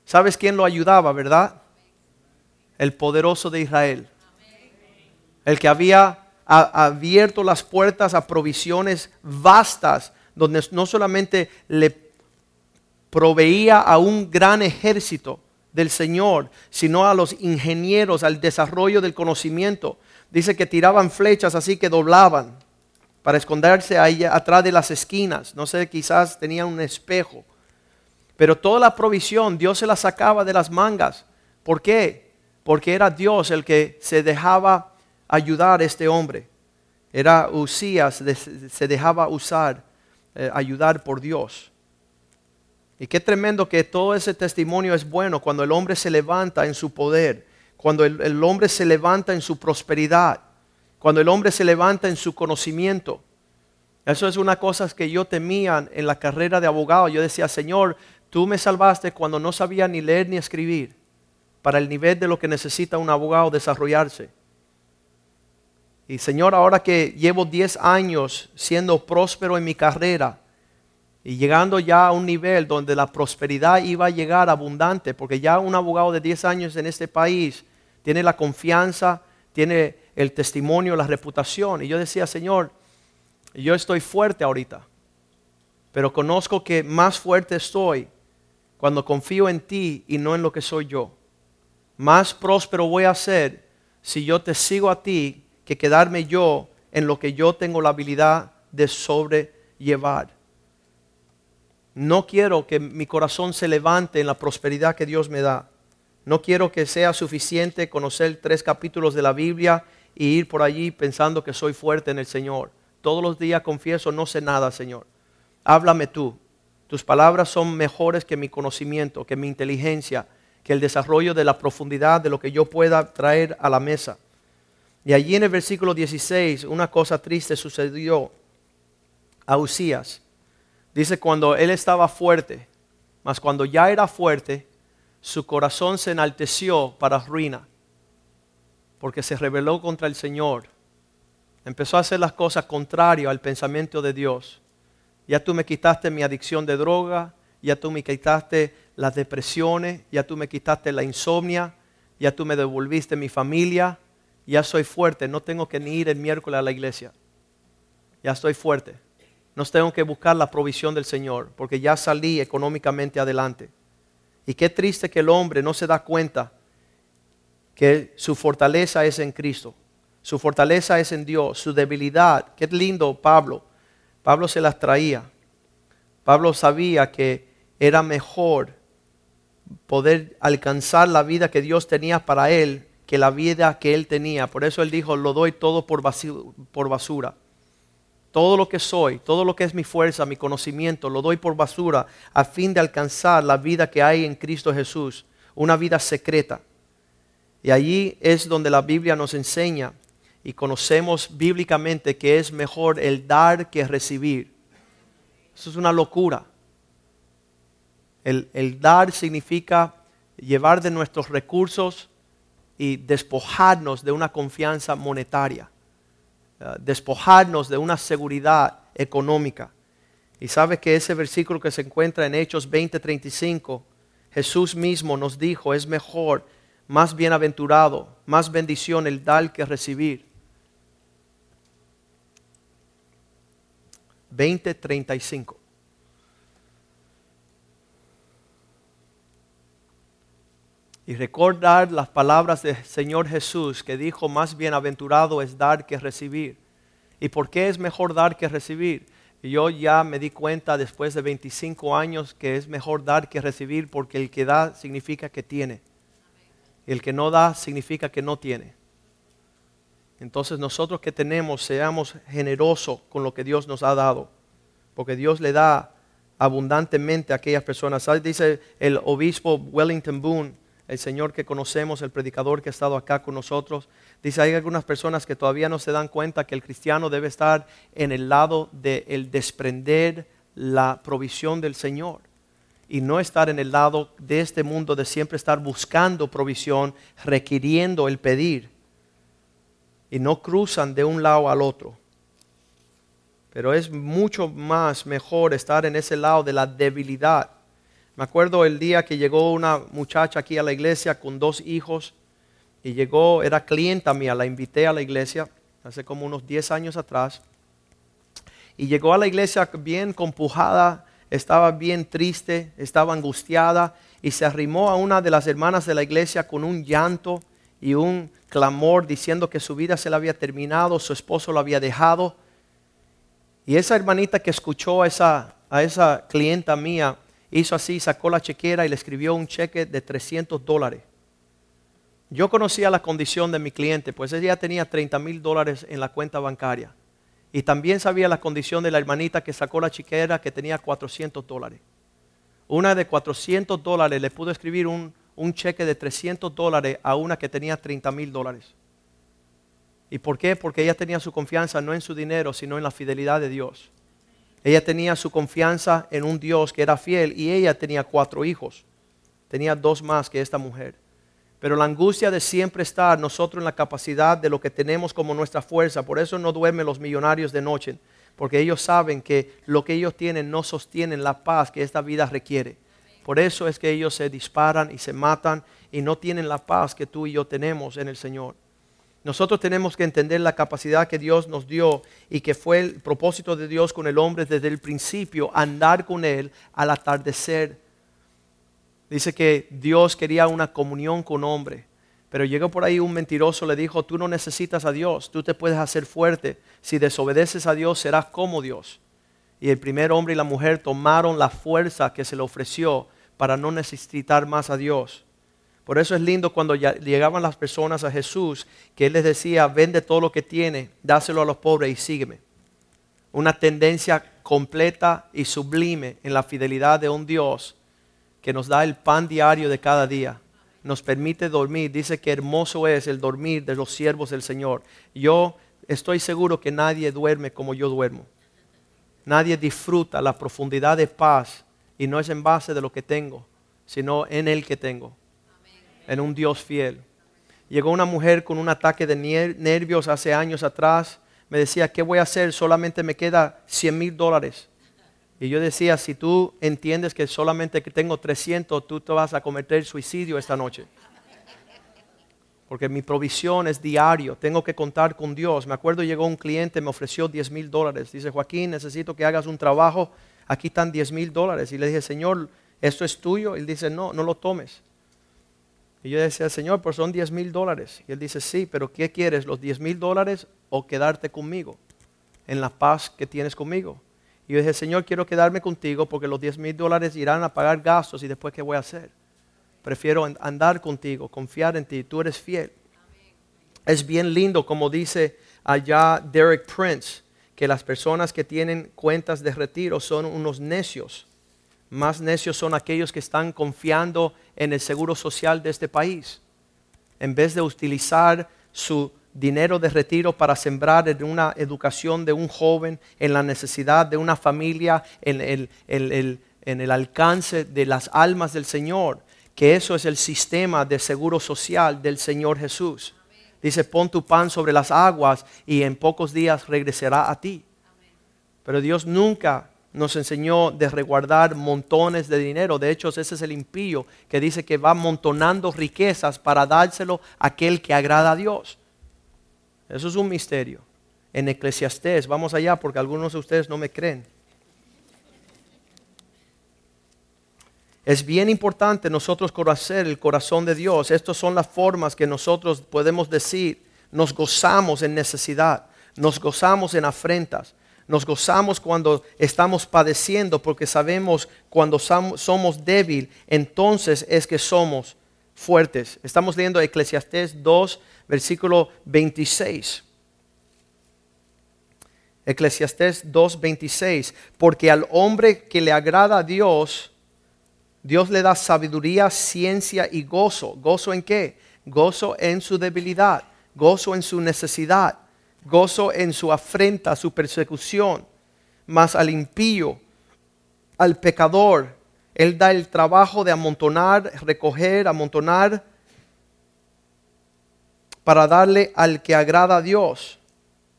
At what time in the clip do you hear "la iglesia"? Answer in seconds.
156.63-157.13, 300.63-301.19, 304.93-305.49, 309.17-309.71, 315.95-316.47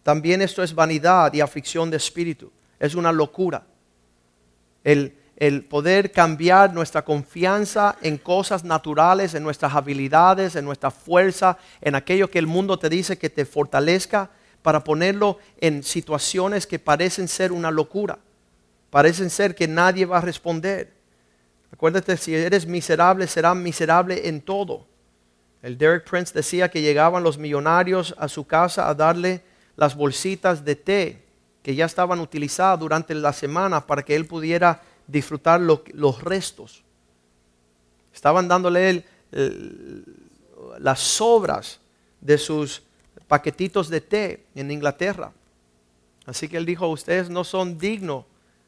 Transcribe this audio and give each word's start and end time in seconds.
También 0.04 0.41
esto 0.41 0.63
es 0.63 0.74
vanidad 0.74 1.34
y 1.34 1.41
aflicción 1.41 1.89
de 1.89 1.97
espíritu. 1.97 2.52
Es 2.80 2.95
una 2.95 3.12
locura. 3.12 3.63
El, 4.84 5.15
el 5.38 5.63
poder 5.63 6.12
cambiar 6.12 6.74
nuestra 6.74 7.04
confianza 7.04 7.95
en 8.02 8.17
cosas 8.17 8.63
naturales, 8.63 9.34
en 9.34 9.43
nuestras 9.43 9.74
habilidades, 9.74 10.56
en 10.56 10.65
nuestra 10.65 10.91
fuerza, 10.91 11.58
en 11.82 11.95
aquello 11.95 12.30
que 12.30 12.39
el 12.39 12.47
mundo 12.47 12.78
te 12.80 12.89
dice 12.89 13.17
que 13.17 13.30
te 13.30 13.45
fortalezca, 13.45 14.30
para 14.62 14.84
ponerlo 14.84 15.39
en 15.60 15.84
situaciones 15.84 16.67
que 16.67 16.80
parecen 16.80 17.28
ser 17.28 17.52
una 17.52 17.71
locura, 17.71 18.19
parecen 18.89 19.30
ser 19.30 19.56
que 19.56 19.67
nadie 19.67 20.06
va 20.06 20.19
a 20.19 20.21
responder. 20.21 20.91
Acuérdate, 21.71 22.17
si 22.17 22.36
eres 22.36 22.65
miserable, 22.65 23.28
serás 23.28 23.56
miserable 23.56 24.28
en 24.28 24.41
todo. 24.41 24.86
El 25.62 25.78
Derek 25.78 26.10
Prince 26.10 26.34
decía 26.34 26.69
que 26.69 26.82
llegaban 26.82 27.24
los 27.24 27.38
millonarios 27.38 28.15
a 28.17 28.28
su 28.28 28.45
casa 28.45 28.89
a 28.89 28.95
darle 28.95 29.41
las 29.76 29.95
bolsitas 29.95 30.65
de 30.65 30.76
té 30.76 31.24
que 31.63 31.76
ya 31.76 31.86
estaban 31.86 32.19
utilizadas 32.19 32.80
durante 32.80 33.13
la 33.13 33.34
semana 33.34 33.86
para 33.86 34.04
que 34.04 34.15
él 34.15 34.26
pudiera 34.26 34.82
disfrutar 35.08 35.62
los 35.62 36.24
restos. 36.24 36.84
Estaban 38.13 38.47
dándole 38.47 39.06
las 40.80 41.00
sobras 41.00 41.80
de 42.19 42.38
sus 42.38 42.84
paquetitos 43.32 43.88
de 43.88 44.02
té 44.02 44.44
en 44.56 44.72
Inglaterra. 44.72 45.32
Así 46.26 46.50
que 46.50 46.58
él 46.58 46.65
dijo, 46.65 46.89
ustedes 46.89 47.30
no 47.30 47.46
son 47.46 47.78
dignos 47.78 48.26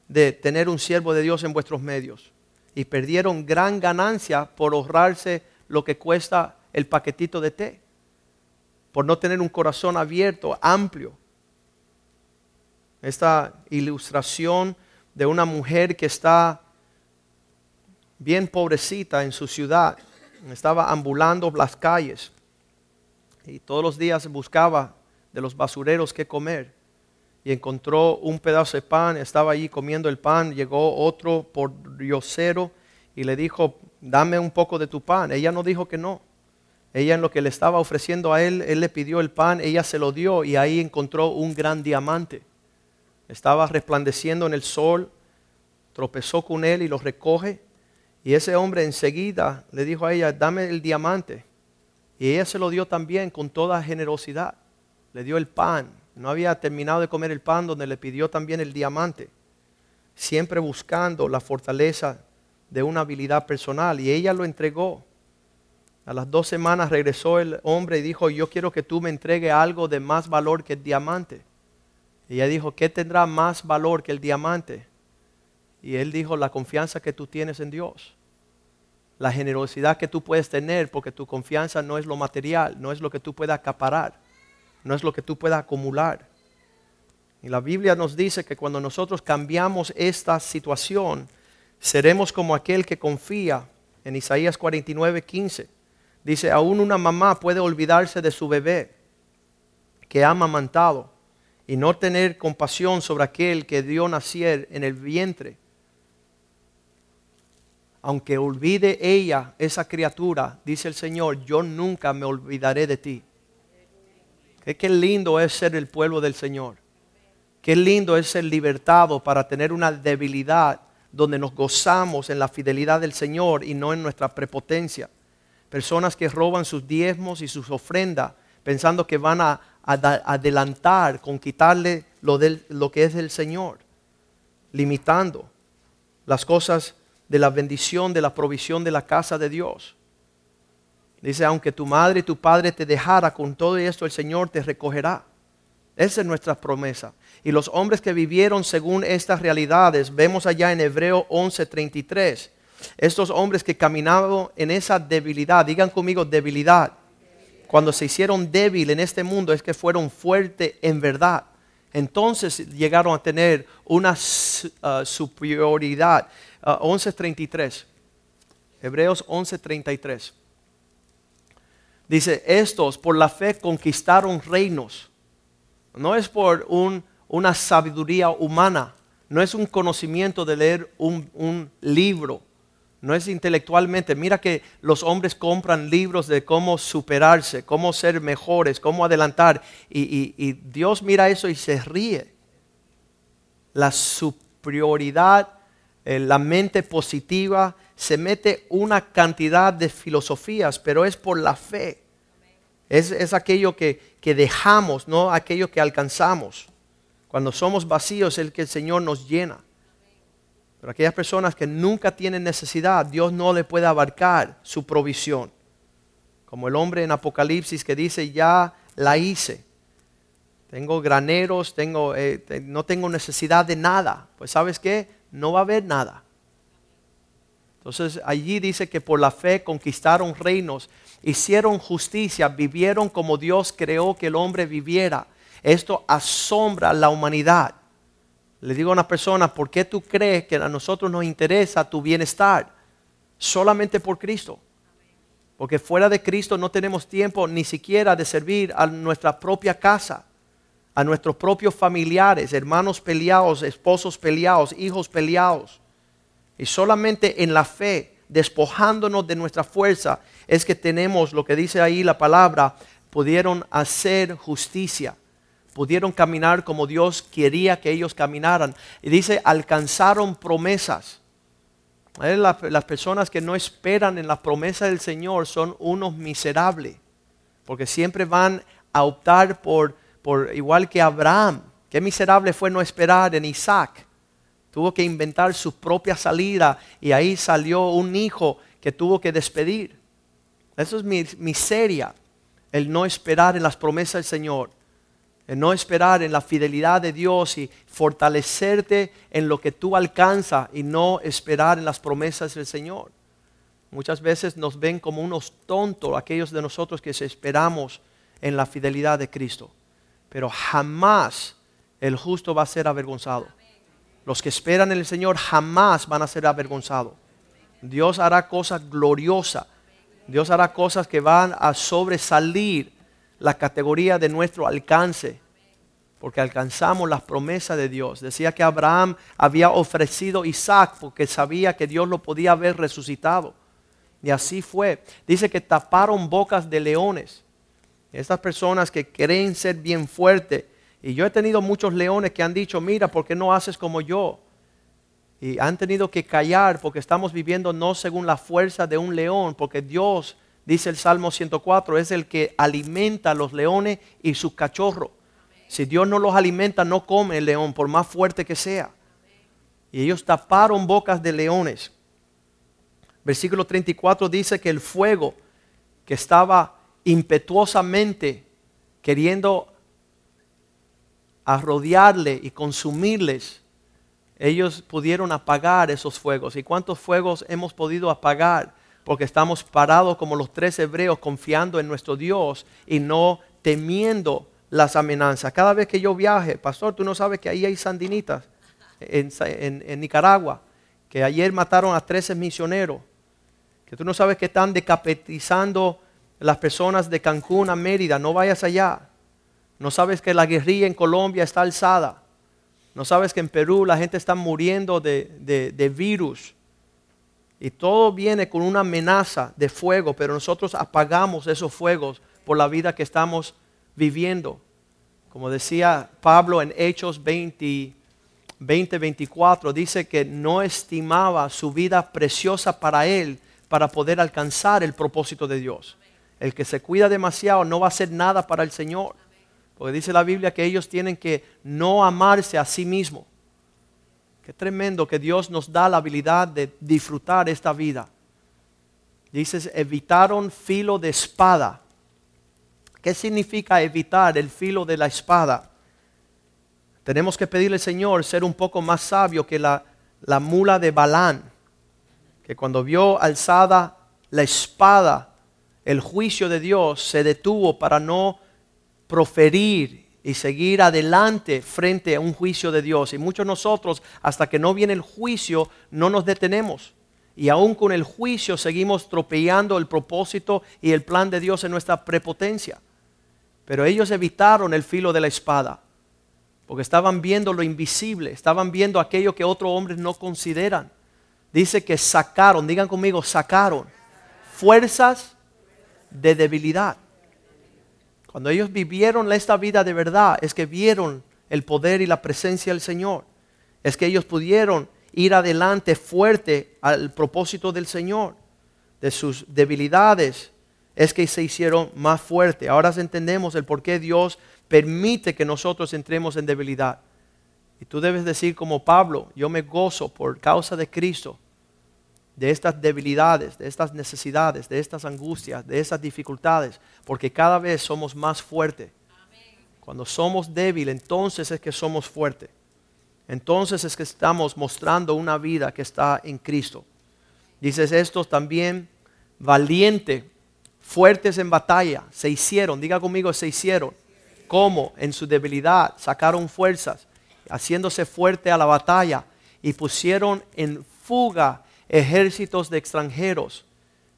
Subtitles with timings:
[0.08, 2.32] de tener un siervo de Dios en vuestros medios.
[2.74, 7.82] Y perdieron gran ganancia por ahorrarse lo que cuesta el paquetito de té.
[8.94, 11.12] Por no tener un corazón abierto, amplio.
[13.02, 14.78] Esta ilustración
[15.14, 16.62] de una mujer que está
[18.18, 19.98] bien pobrecita en su ciudad.
[20.50, 22.32] Estaba ambulando las calles
[23.46, 24.96] y todos los días buscaba
[25.32, 26.74] de los basureros qué comer.
[27.44, 32.72] Y encontró un pedazo de pan, estaba allí comiendo el pan, llegó otro por diosero
[33.16, 35.32] y le dijo, dame un poco de tu pan.
[35.32, 36.22] Ella no dijo que no.
[36.94, 39.84] Ella en lo que le estaba ofreciendo a él, él le pidió el pan, ella
[39.84, 42.44] se lo dio y ahí encontró un gran diamante
[43.28, 45.10] estaba resplandeciendo en el sol,
[45.94, 47.62] tropezó con él y lo recoge.
[48.24, 51.44] Y ese hombre enseguida le dijo a ella, dame el diamante.
[52.24, 54.56] Y ella se lo dio también con toda generosidad.
[55.12, 55.92] Le dio el pan.
[56.16, 59.30] No había terminado de comer el pan donde le pidió también el diamante.
[60.16, 62.22] Siempre buscando la fortaleza
[62.70, 64.00] de una habilidad personal.
[64.00, 65.04] Y ella lo entregó.
[66.06, 69.52] A las dos semanas regresó el hombre y dijo, yo quiero que tú me entregues
[69.52, 71.42] algo de más valor que el diamante.
[72.30, 74.88] Y ella dijo, ¿qué tendrá más valor que el diamante?
[75.82, 78.16] Y él dijo, la confianza que tú tienes en Dios.
[79.20, 83.00] La generosidad que tú puedes tener, porque tu confianza no es lo material, no es
[83.00, 84.20] lo que tú puedas acaparar,
[84.84, 86.28] no es lo que tú puedas acumular.
[87.42, 91.28] Y la Biblia nos dice que cuando nosotros cambiamos esta situación,
[91.80, 93.68] seremos como aquel que confía
[94.06, 95.68] en Isaías 49, 15.
[96.24, 98.96] Dice, aún una mamá puede olvidarse de su bebé
[100.08, 101.12] que ha amamantado
[101.68, 105.58] y no tener compasión sobre aquel que dio nacer en el vientre.
[108.06, 113.24] Aunque olvide ella, esa criatura, dice el Señor, yo nunca me olvidaré de ti.
[114.78, 116.76] Qué, lindo es ser el pueblo del Señor.
[117.62, 120.82] Qué lindo es ser libertado para tener una debilidad
[121.14, 125.10] donde nos gozamos en la fidelidad del Señor y no en nuestra prepotencia.
[125.70, 132.04] Personas que roban sus diezmos y sus ofrendas pensando que van a adelantar con quitarle
[132.22, 132.38] lo,
[132.68, 133.80] lo que es del Señor,
[134.74, 135.50] limitando
[136.26, 136.96] las cosas
[137.34, 139.96] de la bendición, de la provisión de la casa de Dios.
[141.20, 144.62] Dice, aunque tu madre y tu padre te dejara, con todo esto el Señor te
[144.62, 145.24] recogerá.
[145.96, 147.12] Esa es nuestra promesa.
[147.44, 152.52] Y los hombres que vivieron según estas realidades, vemos allá en Hebreo 11:33,
[153.00, 156.92] estos hombres que caminaban en esa debilidad, digan conmigo debilidad,
[157.66, 161.46] cuando se hicieron débil en este mundo es que fueron fuertes en verdad.
[161.94, 166.28] Entonces llegaron a tener una uh, superioridad.
[166.64, 167.84] 11.33.
[167.84, 170.32] Uh, Hebreos 11.33.
[172.08, 175.10] Dice, estos por la fe conquistaron reinos.
[175.96, 176.68] No es por
[177.28, 178.96] una sabiduría humana,
[179.30, 182.42] no es un conocimiento de leer un libro
[183.04, 184.16] no es intelectualmente.
[184.16, 189.62] Mira que los hombres compran libros de cómo superarse, cómo ser mejores, cómo adelantar.
[189.90, 192.34] Y, Dios mira eso y se ríe.
[193.74, 195.50] La superioridad,
[196.06, 202.04] la mente positiva se mete una cantidad de filosofías, pero es por la fe.
[202.90, 206.68] Es, es aquello que, que dejamos, no aquello que alcanzamos.
[207.28, 209.64] Cuando somos vacíos es el que el Señor nos llena.
[210.80, 215.50] Pero aquellas personas que nunca tienen necesidad, Dios no le puede abarcar su provisión.
[216.44, 219.64] Como el hombre en Apocalipsis que dice, ya la hice.
[220.70, 224.28] Tengo graneros, tengo, eh, no tengo necesidad de nada.
[224.38, 226.24] Pues sabes qué, no va a haber nada.
[227.80, 230.90] Entonces allí dice que por la fe conquistaron reinos,
[231.22, 235.28] hicieron justicia, vivieron como Dios creó que el hombre viviera.
[235.62, 237.76] Esto asombra a la humanidad.
[238.62, 242.02] Le digo a una persona, ¿por qué tú crees que a nosotros nos interesa tu
[242.02, 242.72] bienestar?
[243.38, 244.60] Solamente por Cristo.
[245.58, 250.26] Porque fuera de Cristo no tenemos tiempo ni siquiera de servir a nuestra propia casa,
[250.96, 255.82] a nuestros propios familiares, hermanos peleados, esposos peleados, hijos peleados.
[256.58, 261.82] Y solamente en la fe, despojándonos de nuestra fuerza, es que tenemos lo que dice
[261.82, 262.76] ahí la palabra,
[263.10, 265.16] pudieron hacer justicia
[265.74, 268.76] pudieron caminar como Dios quería que ellos caminaran.
[269.02, 271.20] Y dice, alcanzaron promesas.
[272.20, 276.98] Las, personas que no esperan en la promesa del Señor son unos miserables,
[277.66, 281.62] porque siempre van a optar por, por igual que Abraham.
[281.88, 284.08] Qué miserable fue no esperar en Isaac.
[284.72, 289.96] Tuvo que inventar su propia salida y ahí salió un hijo que tuvo que despedir.
[290.76, 291.04] Eso es
[291.38, 292.16] miseria,
[292.72, 294.72] el no esperar en las promesas del Señor
[295.48, 300.70] en no esperar en la fidelidad de Dios y fortalecerte en lo que tú alcanzas
[300.74, 303.12] y no esperar en las promesas del Señor.
[303.92, 308.02] Muchas veces nos ven como unos tontos aquellos de nosotros que esperamos
[308.42, 309.70] en la fidelidad de Cristo.
[310.34, 311.56] Pero jamás
[312.02, 313.48] el justo va a ser avergonzado.
[314.26, 317.14] Los que esperan en el Señor jamás van a ser avergonzados.
[317.84, 319.68] Dios hará cosas gloriosas.
[320.26, 322.92] Dios hará cosas que van a sobresalir
[323.38, 325.40] la categoría de nuestro alcance,
[326.18, 328.20] porque alcanzamos las promesas de Dios.
[328.20, 333.54] Decía que Abraham había ofrecido Isaac porque sabía que Dios lo podía haber resucitado.
[334.24, 335.04] Y así fue.
[335.28, 337.43] Dice que taparon bocas de leones.
[338.14, 340.66] Estas personas que creen ser bien fuertes.
[341.02, 344.00] Y yo he tenido muchos leones que han dicho, mira, ¿por qué no haces como
[344.00, 344.40] yo?
[345.42, 349.56] Y han tenido que callar porque estamos viviendo no según la fuerza de un león,
[349.56, 354.54] porque Dios dice el Salmo 104, es el que alimenta a los leones y sus
[354.54, 355.10] cachorros.
[355.68, 358.92] Si Dios no los alimenta, no come el león, por más fuerte que sea.
[359.92, 361.92] Y ellos taparon bocas de leones.
[363.24, 365.34] Versículo 34 dice que el fuego
[366.06, 368.46] que estaba impetuosamente
[369.02, 369.68] queriendo
[371.46, 373.62] arrodearle y consumirles,
[374.40, 376.56] ellos pudieron apagar esos fuegos.
[376.56, 378.74] ¿Y cuántos fuegos hemos podido apagar?
[379.04, 384.96] porque estamos parados como los tres hebreos confiando en nuestro Dios y no temiendo las
[384.96, 385.52] amenazas.
[385.54, 388.44] Cada vez que yo viaje, pastor, tú no sabes que ahí hay sandinitas
[389.00, 390.62] en, Nicaragua,
[391.10, 393.02] que ayer mataron a 13 misioneros,
[393.86, 396.00] que tú no sabes que están decapitizando
[396.44, 399.08] las personas de Cancún a Mérida, no vayas allá.
[399.80, 402.22] No sabes que la guerrilla en Colombia está alzada.
[402.94, 406.54] No sabes que en Perú la gente está muriendo de, de virus.
[407.62, 412.68] Y todo viene con una amenaza de fuego, pero nosotros apagamos esos fuegos por la
[412.68, 413.56] vida que estamos
[413.96, 414.60] viviendo.
[415.30, 417.94] Como decía Pablo en Hechos 20,
[418.60, 424.92] 20, 24, dice que no estimaba su vida preciosa para él para poder alcanzar el
[424.92, 425.98] propósito de Dios.
[426.44, 429.16] El que se cuida demasiado no va a hacer nada para el Señor.
[429.76, 433.26] Porque dice la Biblia que ellos tienen que no amarse a sí mismos
[434.44, 438.10] Qué tremendo que Dios nos da la habilidad de disfrutar esta vida.
[439.32, 441.80] Dices, evitaron filo de espada.
[443.02, 445.72] ¿Qué significa evitar el filo de la espada?
[447.06, 449.86] Tenemos que pedirle al Señor ser un poco más sabio que la,
[450.22, 451.50] la mula de Balán,
[452.44, 453.98] que cuando vio alzada
[454.30, 455.33] la espada,
[455.86, 458.40] el juicio de Dios se detuvo para no
[459.08, 463.14] proferir y seguir adelante frente a un juicio de Dios.
[463.14, 466.94] Y muchos de nosotros, hasta que no viene el juicio, no nos detenemos.
[467.36, 471.72] Y aún con el juicio seguimos tropeando el propósito y el plan de Dios en
[471.72, 472.80] nuestra prepotencia.
[473.66, 475.82] Pero ellos evitaron el filo de la espada,
[476.66, 480.92] porque estaban viendo lo invisible, estaban viendo aquello que otros hombres no consideran.
[481.52, 483.88] Dice que sacaron, digan conmigo, sacaron
[484.54, 485.33] fuerzas
[486.14, 486.98] de debilidad.
[488.28, 492.74] Cuando ellos vivieron esta vida de verdad, es que vieron el poder y la presencia
[492.74, 493.26] del Señor.
[493.84, 498.36] Es que ellos pudieron ir adelante fuerte al propósito del Señor.
[499.02, 500.52] De sus debilidades
[500.96, 502.70] es que se hicieron más fuertes.
[502.70, 507.00] Ahora entendemos el por qué Dios permite que nosotros entremos en debilidad.
[507.80, 511.38] Y tú debes decir como Pablo, yo me gozo por causa de Cristo,
[512.36, 517.82] de estas debilidades, de estas necesidades, de estas angustias, de estas dificultades, porque cada vez
[517.82, 518.92] somos más fuertes.
[519.80, 522.50] Cuando somos débiles, entonces es que somos fuertes.
[523.28, 526.86] Entonces es que estamos mostrando una vida que está en Cristo.
[527.60, 528.90] Dices estos también
[529.40, 530.24] valientes,
[530.82, 533.94] fuertes en batalla, se hicieron, diga conmigo, se hicieron.
[534.48, 534.94] ¿Cómo?
[534.98, 537.08] En su debilidad sacaron fuerzas,
[537.50, 539.26] haciéndose fuerte a la batalla
[539.62, 541.63] y pusieron en fuga
[541.94, 543.66] ejércitos de extranjeros.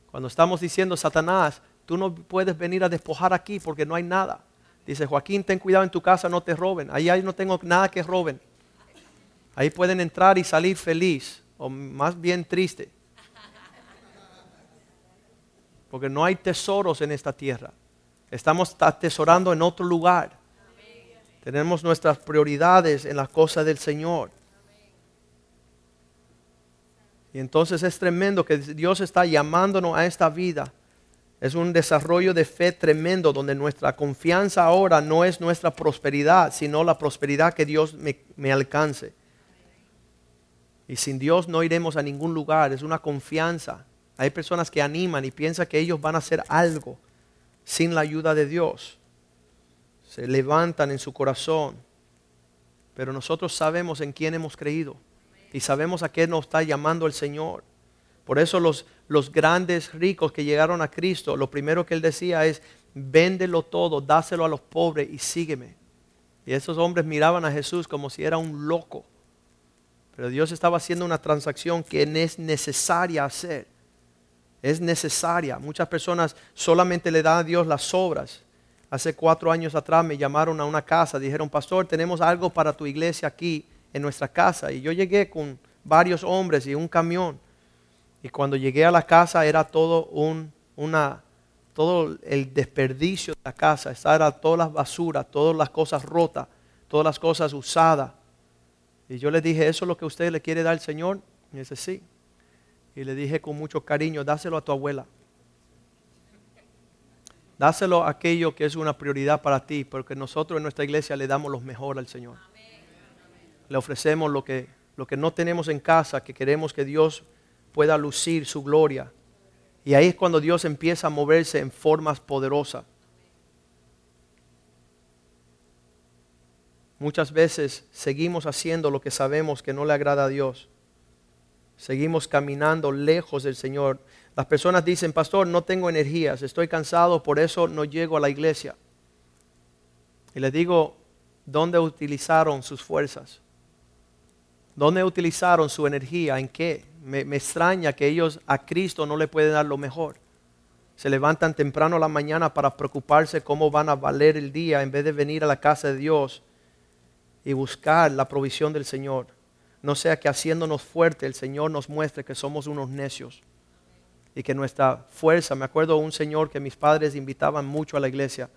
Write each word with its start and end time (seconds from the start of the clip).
Cuando 0.09 0.27
estamos 0.27 0.61
diciendo, 0.61 0.95
Satanás, 0.95 1.61
tú 1.85 1.97
no 1.97 2.15
puedes 2.15 2.57
venir 2.57 2.81
a 2.85 2.89
despojar 2.89 3.33
aquí 3.33 3.59
porque 3.59 3.85
no 3.85 3.95
hay 3.95 4.03
nada. 4.03 4.39
Dice 4.88 5.05
Joaquín, 5.05 5.43
ten 5.43 5.59
cuidado 5.59 5.83
en 5.83 5.89
tu 5.89 6.01
casa, 6.01 6.29
no 6.29 6.41
te 6.41 6.55
roben. 6.55 6.89
Ahí, 6.89 7.21
no 7.21 7.35
tengo 7.35 7.59
nada 7.63 7.89
que 7.91 8.01
roben. 8.01 8.39
Ahí 9.55 9.69
pueden 9.69 9.99
entrar 9.99 10.38
y 10.38 10.45
salir 10.45 10.77
feliz, 10.77 11.43
o 11.57 11.69
más 11.69 12.19
bien 12.19 12.45
triste. 12.45 12.89
Porque 15.91 16.07
no 16.07 16.23
hay 16.23 16.35
tesoros 16.38 17.01
en 17.01 17.11
esta 17.11 17.33
tierra. 17.33 17.73
Estamos 18.31 18.73
atesorando 18.79 19.51
en 19.51 19.61
otro 19.61 19.85
lugar. 19.85 20.38
Tenemos 21.43 21.83
nuestras 21.83 22.19
prioridades 22.19 23.03
en 23.03 23.17
las 23.17 23.27
cosas 23.27 23.65
del 23.65 23.77
Señor. 23.77 24.31
Y 27.36 27.39
entonces 27.39 27.84
es 27.84 28.00
tremendo 28.00 28.45
que 28.45 28.58
Dios 28.58 29.02
está 29.02 29.26
llamándonos 29.26 29.98
a 29.98 30.06
esta 30.06 30.30
vida. 30.30 30.71
Es 31.41 31.54
un 31.54 31.74
desarrollo 31.74 32.34
de 32.34 32.45
fe 32.45 32.71
tremendo 32.71 33.34
donde 33.34 33.54
nuestra 33.54 33.93
confianza 33.93 34.63
ahora 34.63 35.02
no 35.02 35.26
es 35.26 35.41
nuestra 35.41 35.76
prosperidad, 35.76 36.54
sino 36.54 36.82
la 36.86 36.98
prosperidad 36.98 37.54
que 37.54 37.65
Dios 37.65 37.93
me, 37.93 38.21
me 38.38 38.54
alcance. 38.54 39.13
Y 40.88 40.95
sin 40.95 41.19
Dios 41.19 41.50
no 41.50 41.62
iremos 41.62 41.98
a 41.98 42.02
ningún 42.02 42.34
lugar, 42.34 42.71
es 42.71 42.84
una 42.84 43.00
confianza. 43.00 43.86
Hay 44.15 44.30
personas 44.30 44.71
que 44.71 44.82
animan 44.82 45.26
y 45.26 45.32
piensan 45.32 45.67
que 45.67 45.80
ellos 45.80 46.00
van 46.00 46.15
a 46.15 46.19
hacer 46.19 46.41
algo 46.48 46.98
sin 47.65 47.93
la 47.93 48.00
ayuda 48.00 48.34
de 48.34 48.45
Dios. 48.45 48.98
Se 50.08 50.26
levantan 50.26 50.89
en 50.89 51.00
su 51.00 51.12
corazón. 51.12 51.76
Pero 52.93 53.12
nosotros 53.12 53.54
sabemos 53.54 54.00
en 54.00 54.13
quién 54.13 54.36
hemos 54.36 54.56
creído 54.56 54.95
y 55.55 55.61
sabemos 55.61 56.03
a 56.03 56.11
qué 56.11 56.27
nos 56.27 56.47
está 56.47 56.63
llamando 56.63 57.07
el 57.07 57.13
Señor. 57.13 57.63
Por 58.25 58.39
eso 58.39 58.59
los, 58.59 58.85
los 59.07 59.31
grandes 59.31 59.93
ricos 59.93 60.33
que 60.33 60.43
llegaron 60.43 60.81
a 60.81 60.91
Cristo, 60.91 61.37
lo 61.37 61.49
primero 61.49 61.85
que 61.85 61.93
él 61.93 62.01
decía 62.01 62.45
es, 62.45 62.61
véndelo 62.93 63.63
todo, 63.63 64.01
dáselo 64.01 64.43
a 64.43 64.49
los 64.49 64.59
pobres 64.59 65.07
y 65.09 65.17
sígueme. 65.17 65.77
Y 66.45 66.51
esos 66.51 66.77
hombres 66.77 67.05
miraban 67.05 67.45
a 67.45 67.53
Jesús 67.53 67.87
como 67.87 68.09
si 68.09 68.25
era 68.25 68.37
un 68.37 68.67
loco. 68.67 69.05
Pero 70.17 70.27
Dios 70.27 70.51
estaba 70.51 70.75
haciendo 70.75 71.05
una 71.05 71.21
transacción 71.21 71.85
que 71.85 72.03
es 72.03 72.37
necesaria 72.37 73.23
hacer. 73.23 73.65
Es 74.61 74.81
necesaria. 74.81 75.57
Muchas 75.57 75.87
personas 75.87 76.35
solamente 76.53 77.09
le 77.11 77.23
dan 77.23 77.37
a 77.37 77.43
Dios 77.45 77.65
las 77.65 77.93
obras. 77.93 78.41
Hace 78.89 79.15
cuatro 79.15 79.49
años 79.53 79.73
atrás 79.73 80.03
me 80.03 80.17
llamaron 80.17 80.59
a 80.59 80.65
una 80.65 80.83
casa, 80.83 81.17
dijeron, 81.17 81.49
pastor, 81.49 81.87
tenemos 81.87 82.19
algo 82.19 82.49
para 82.49 82.73
tu 82.73 82.85
iglesia 82.85 83.29
aquí 83.29 83.65
en 83.95 84.01
nuestra 84.01 84.27
casa. 84.27 84.73
Y 84.73 84.81
yo 84.81 84.91
llegué 84.91 85.29
con 85.29 85.58
varios 85.86 86.21
hombres 86.25 86.67
y 86.67 86.75
un 86.75 86.89
camión. 86.89 87.39
Y 88.21 88.27
cuando 88.27 88.58
llegué 88.58 88.84
a 88.84 88.91
la 88.91 89.03
casa 89.03 89.45
era 89.45 89.63
todo 89.63 90.08
un, 90.08 90.51
una, 90.75 91.23
todo 91.73 92.17
el 92.23 92.53
desperdicio 92.53 93.34
de 93.36 93.39
la 93.45 93.53
casa. 93.53 93.93
Era 94.13 94.31
todas 94.31 94.58
las 94.58 94.73
basuras, 94.73 95.25
todas 95.31 95.55
las 95.55 95.69
cosas 95.69 96.03
rotas, 96.03 96.45
todas 96.89 97.05
las 97.05 97.17
cosas 97.17 97.53
usadas. 97.53 98.12
Y 99.08 99.17
yo 99.17 99.31
le 99.31 99.39
dije, 99.39 99.65
¿eso 99.65 99.86
es 99.86 99.88
lo 99.88 99.95
que 99.95 100.03
usted 100.03 100.29
le 100.29 100.41
quiere 100.41 100.62
dar 100.62 100.73
al 100.73 100.81
Señor? 100.81 101.21
Y 101.53 101.60
dice, 101.60 101.77
sí. 101.77 102.03
Y 102.97 103.05
le 103.05 103.15
dije 103.15 103.39
con 103.39 103.58
mucho 103.58 103.86
cariño, 103.86 104.25
dáselo 104.25 104.58
a 104.58 104.62
tu 104.62 104.73
abuela. 104.73 105.05
Dáselo 107.58 108.03
a 108.03 108.10
aquello 108.10 108.53
que 108.55 108.65
es 108.65 108.75
una 108.75 108.97
prioridad 108.97 109.41
para 109.41 109.65
ti, 109.65 109.86
porque 109.86 110.17
nosotros 110.17 110.58
en 110.58 110.63
nuestra 110.63 110.84
iglesia 110.84 111.15
le 111.15 111.27
damos 111.27 111.49
lo 111.49 111.62
mejor 111.62 111.97
al 111.97 112.08
Señor. 112.08 112.36
Le 113.69 113.78
ofrecemos 113.78 114.32
lo 114.32 114.43
que, 114.43 114.67
lo 114.95 115.08
que 115.08 115.17
no 115.17 115.34
tenemos 115.34 115.67
en 115.67 115.80
casa, 115.80 116.23
que 116.23 116.34
queremos 116.34 116.73
que 116.73 116.86
Dios 116.86 117.23
pueda 117.71 117.97
lucir 117.97 118.45
su 118.45 118.63
gloria. 118.63 119.12
Y 119.84 119.93
ahí 119.93 120.08
es 120.08 120.15
cuando 120.15 120.39
Dios 120.39 120.65
empieza 120.65 121.08
a 121.08 121.10
moverse 121.12 121.60
en 121.60 121.71
formas 121.71 122.19
poderosas. 122.19 122.86
Muchas 126.97 127.32
veces 127.32 127.86
seguimos 127.91 128.45
haciendo 128.45 128.89
lo 128.89 129.01
que 129.01 129.12
sabemos 129.12 129.62
que 129.62 129.73
no 129.73 129.86
le 129.86 129.93
agrada 129.93 130.25
a 130.25 130.28
Dios. 130.30 130.69
Seguimos 131.78 132.28
caminando 132.28 132.91
lejos 132.91 133.43
del 133.43 133.56
Señor. 133.56 133.99
Las 134.36 134.45
personas 134.45 134.86
dicen, 134.86 135.12
pastor, 135.12 135.45
no 135.45 135.63
tengo 135.63 135.89
energías, 135.89 136.41
estoy 136.41 136.67
cansado, 136.67 137.21
por 137.21 137.38
eso 137.38 137.67
no 137.67 137.84
llego 137.84 138.17
a 138.17 138.21
la 138.21 138.30
iglesia. 138.30 138.75
Y 140.34 140.39
les 140.39 140.51
digo, 140.54 140.95
¿dónde 141.45 141.78
utilizaron 141.78 142.63
sus 142.63 142.82
fuerzas? 142.82 143.41
¿Dónde 144.75 145.03
utilizaron 145.03 145.69
su 145.69 145.88
energía? 145.88 146.38
¿En 146.38 146.49
qué? 146.49 146.83
Me, 147.03 147.21
extraña 147.35 147.93
que 147.93 148.07
ellos 148.07 148.39
a 148.45 148.65
Cristo 148.65 149.05
no 149.05 149.15
le 149.15 149.27
pueden 149.27 149.53
dar 149.53 149.65
lo 149.65 149.77
mejor. 149.77 150.17
Se 150.95 151.09
levantan 151.09 151.53
temprano 151.53 151.95
a 151.95 151.99
la 151.99 152.07
mañana 152.07 152.53
para 152.53 152.75
preocuparse 152.75 153.41
cómo 153.41 153.71
van 153.71 153.89
a 153.89 153.95
valer 153.95 154.38
el 154.38 154.51
día 154.51 154.81
en 154.81 154.91
vez 154.91 155.05
de 155.05 155.11
venir 155.11 155.43
a 155.43 155.47
la 155.47 155.59
casa 155.59 155.89
de 155.89 155.97
Dios 155.97 156.41
y 157.43 157.53
buscar 157.53 158.11
la 158.11 158.27
provisión 158.27 158.73
del 158.73 158.85
Señor. 158.85 159.27
No 159.81 159.95
sea 159.95 160.19
que 160.19 160.27
haciéndonos 160.27 160.81
fuerte 160.81 161.25
el 161.25 161.35
Señor 161.35 161.71
nos 161.71 161.89
muestre 161.89 162.25
que 162.25 162.35
somos 162.35 162.65
unos 162.67 162.89
necios 162.89 163.43
y 164.33 164.43
que 164.43 164.53
nuestra 164.53 165.05
fuerza, 165.09 165.55
me 165.55 165.63
acuerdo 165.63 165.95
un 165.95 166.11
señor 166.11 166.49
que 166.49 166.59
mis 166.59 166.75
padres 166.75 167.15
invitaban 167.15 167.65
mucho 167.65 167.95
a 167.95 168.01
la 168.01 168.09
iglesia, 168.09 168.49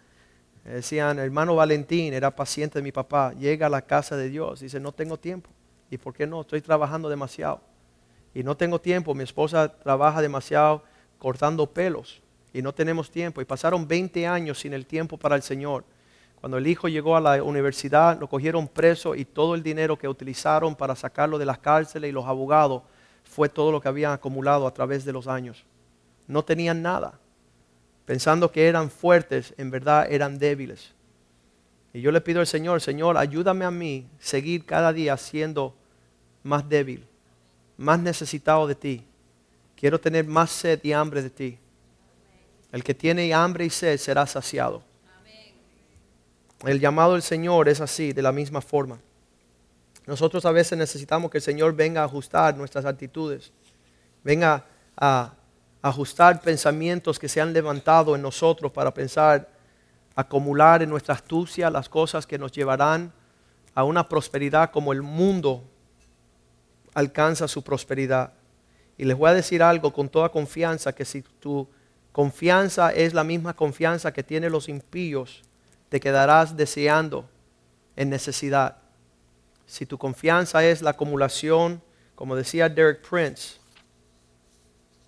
decían, 0.64 1.20
hermano 1.20 1.54
Valentín, 1.54 2.12
era 2.12 2.34
paciente 2.34 2.80
de 2.80 2.82
mi 2.82 2.90
papá, 2.90 3.32
llega 3.34 3.68
a 3.68 3.70
la 3.70 3.82
casa 3.82 4.16
de 4.16 4.28
Dios, 4.28 4.60
dice, 4.60 4.80
no 4.80 4.90
tengo 4.92 5.18
tiempo. 5.18 5.50
¿Y 5.90 5.98
por 5.98 6.14
qué 6.14 6.26
no? 6.26 6.42
Estoy 6.42 6.60
trabajando 6.60 7.08
demasiado. 7.08 7.60
Y 8.34 8.42
no 8.42 8.56
tengo 8.56 8.80
tiempo, 8.80 9.14
mi 9.14 9.24
esposa 9.24 9.68
trabaja 9.68 10.20
demasiado 10.20 10.82
cortando 11.18 11.66
pelos 11.66 12.22
y 12.52 12.62
no 12.62 12.72
tenemos 12.72 13.10
tiempo. 13.10 13.40
Y 13.40 13.44
pasaron 13.44 13.88
20 13.88 14.26
años 14.26 14.60
sin 14.60 14.72
el 14.72 14.86
tiempo 14.86 15.16
para 15.16 15.36
el 15.36 15.42
Señor. 15.42 15.84
Cuando 16.40 16.58
el 16.58 16.66
hijo 16.66 16.88
llegó 16.88 17.16
a 17.16 17.20
la 17.20 17.42
universidad, 17.42 18.18
lo 18.20 18.28
cogieron 18.28 18.68
preso 18.68 19.14
y 19.14 19.24
todo 19.24 19.54
el 19.54 19.62
dinero 19.62 19.98
que 19.98 20.06
utilizaron 20.06 20.76
para 20.76 20.94
sacarlo 20.94 21.38
de 21.38 21.46
las 21.46 21.58
cárceles 21.58 22.10
y 22.10 22.12
los 22.12 22.26
abogados 22.26 22.82
fue 23.24 23.48
todo 23.48 23.72
lo 23.72 23.80
que 23.80 23.88
habían 23.88 24.12
acumulado 24.12 24.66
a 24.66 24.72
través 24.72 25.04
de 25.04 25.12
los 25.12 25.26
años. 25.26 25.64
No 26.26 26.44
tenían 26.44 26.80
nada. 26.82 27.18
Pensando 28.04 28.52
que 28.52 28.68
eran 28.68 28.90
fuertes, 28.90 29.52
en 29.58 29.70
verdad 29.70 30.06
eran 30.10 30.38
débiles. 30.38 30.94
Y 31.92 32.00
yo 32.00 32.12
le 32.12 32.20
pido 32.20 32.40
al 32.40 32.46
Señor, 32.46 32.80
Señor, 32.80 33.16
ayúdame 33.16 33.64
a 33.64 33.70
mí 33.70 34.08
seguir 34.18 34.64
cada 34.64 34.92
día 34.92 35.16
siendo 35.16 35.74
más 36.48 36.68
débil, 36.68 37.06
más 37.76 38.00
necesitado 38.00 38.66
de 38.66 38.74
ti. 38.74 39.04
Quiero 39.76 40.00
tener 40.00 40.26
más 40.26 40.50
sed 40.50 40.80
y 40.82 40.92
hambre 40.92 41.22
de 41.22 41.30
ti. 41.30 41.58
El 42.72 42.82
que 42.82 42.94
tiene 42.94 43.32
hambre 43.32 43.66
y 43.66 43.70
sed 43.70 43.98
será 43.98 44.26
saciado. 44.26 44.82
El 46.66 46.80
llamado 46.80 47.12
del 47.12 47.22
Señor 47.22 47.68
es 47.68 47.80
así, 47.80 48.12
de 48.12 48.22
la 48.22 48.32
misma 48.32 48.60
forma. 48.60 48.98
Nosotros 50.06 50.44
a 50.44 50.50
veces 50.50 50.76
necesitamos 50.76 51.30
que 51.30 51.38
el 51.38 51.42
Señor 51.42 51.74
venga 51.74 52.00
a 52.00 52.06
ajustar 52.06 52.56
nuestras 52.56 52.84
actitudes, 52.84 53.52
venga 54.24 54.64
a 54.96 55.34
ajustar 55.82 56.40
pensamientos 56.40 57.18
que 57.18 57.28
se 57.28 57.40
han 57.40 57.52
levantado 57.52 58.16
en 58.16 58.22
nosotros 58.22 58.72
para 58.72 58.92
pensar, 58.92 59.48
acumular 60.16 60.82
en 60.82 60.88
nuestra 60.88 61.14
astucia 61.14 61.70
las 61.70 61.88
cosas 61.88 62.26
que 62.26 62.38
nos 62.38 62.50
llevarán 62.50 63.12
a 63.74 63.84
una 63.84 64.08
prosperidad 64.08 64.72
como 64.72 64.92
el 64.92 65.02
mundo 65.02 65.62
alcanza 66.98 67.48
su 67.48 67.62
prosperidad. 67.62 68.32
Y 68.96 69.04
les 69.04 69.16
voy 69.16 69.30
a 69.30 69.34
decir 69.34 69.62
algo 69.62 69.92
con 69.92 70.08
toda 70.08 70.30
confianza, 70.30 70.94
que 70.94 71.04
si 71.04 71.22
tu 71.22 71.68
confianza 72.12 72.92
es 72.92 73.14
la 73.14 73.24
misma 73.24 73.54
confianza 73.54 74.12
que 74.12 74.22
tienen 74.22 74.52
los 74.52 74.68
impíos, 74.68 75.42
te 75.88 76.00
quedarás 76.00 76.56
deseando 76.56 77.28
en 77.96 78.10
necesidad. 78.10 78.76
Si 79.66 79.86
tu 79.86 79.98
confianza 79.98 80.64
es 80.64 80.82
la 80.82 80.90
acumulación 80.90 81.82
como 82.18 82.34
decía 82.34 82.68
Derek 82.68 83.08
Prince, 83.08 83.58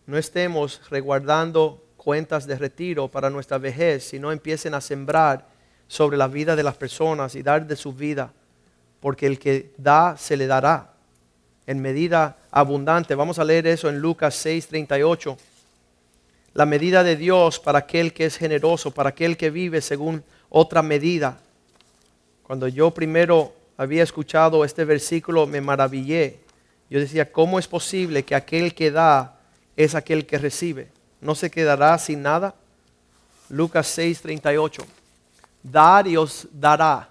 no 0.06 0.16
estemos 0.16 0.80
reguardando 0.90 1.84
cuentas 1.96 2.46
de 2.46 2.54
retiro 2.54 3.08
para 3.08 3.28
nuestra 3.28 3.58
vejez, 3.58 4.04
sino 4.04 4.30
empiecen 4.30 4.74
a 4.74 4.80
sembrar 4.80 5.44
sobre 5.88 6.16
la 6.16 6.28
vida 6.28 6.54
de 6.54 6.62
las 6.62 6.76
personas 6.76 7.34
y 7.34 7.42
dar 7.42 7.66
de 7.66 7.74
su 7.74 7.92
vida, 7.92 8.32
porque 9.00 9.26
el 9.26 9.40
que 9.40 9.74
da 9.76 10.16
se 10.16 10.36
le 10.36 10.46
dará 10.46 10.89
en 11.66 11.80
medida 11.80 12.36
abundante. 12.50 13.14
Vamos 13.14 13.38
a 13.38 13.44
leer 13.44 13.66
eso 13.66 13.88
en 13.88 14.00
Lucas 14.00 14.34
6:38. 14.44 15.36
La 16.54 16.66
medida 16.66 17.04
de 17.04 17.16
Dios 17.16 17.60
para 17.60 17.80
aquel 17.80 18.12
que 18.12 18.26
es 18.26 18.36
generoso, 18.36 18.90
para 18.90 19.10
aquel 19.10 19.36
que 19.36 19.50
vive 19.50 19.80
según 19.80 20.24
otra 20.48 20.82
medida. 20.82 21.38
Cuando 22.42 22.66
yo 22.66 22.90
primero 22.90 23.54
había 23.76 24.02
escuchado 24.02 24.64
este 24.64 24.84
versículo 24.84 25.46
me 25.46 25.60
maravillé. 25.60 26.40
Yo 26.90 26.98
decía, 26.98 27.30
¿cómo 27.30 27.58
es 27.58 27.68
posible 27.68 28.24
que 28.24 28.34
aquel 28.34 28.74
que 28.74 28.90
da 28.90 29.38
es 29.76 29.94
aquel 29.94 30.26
que 30.26 30.38
recibe? 30.38 30.88
¿No 31.20 31.34
se 31.34 31.50
quedará 31.50 31.96
sin 31.98 32.22
nada? 32.22 32.54
Lucas 33.48 33.86
6:38. 33.96 34.84
Dar 35.62 36.08
y 36.08 36.16
os 36.16 36.48
dará, 36.52 37.10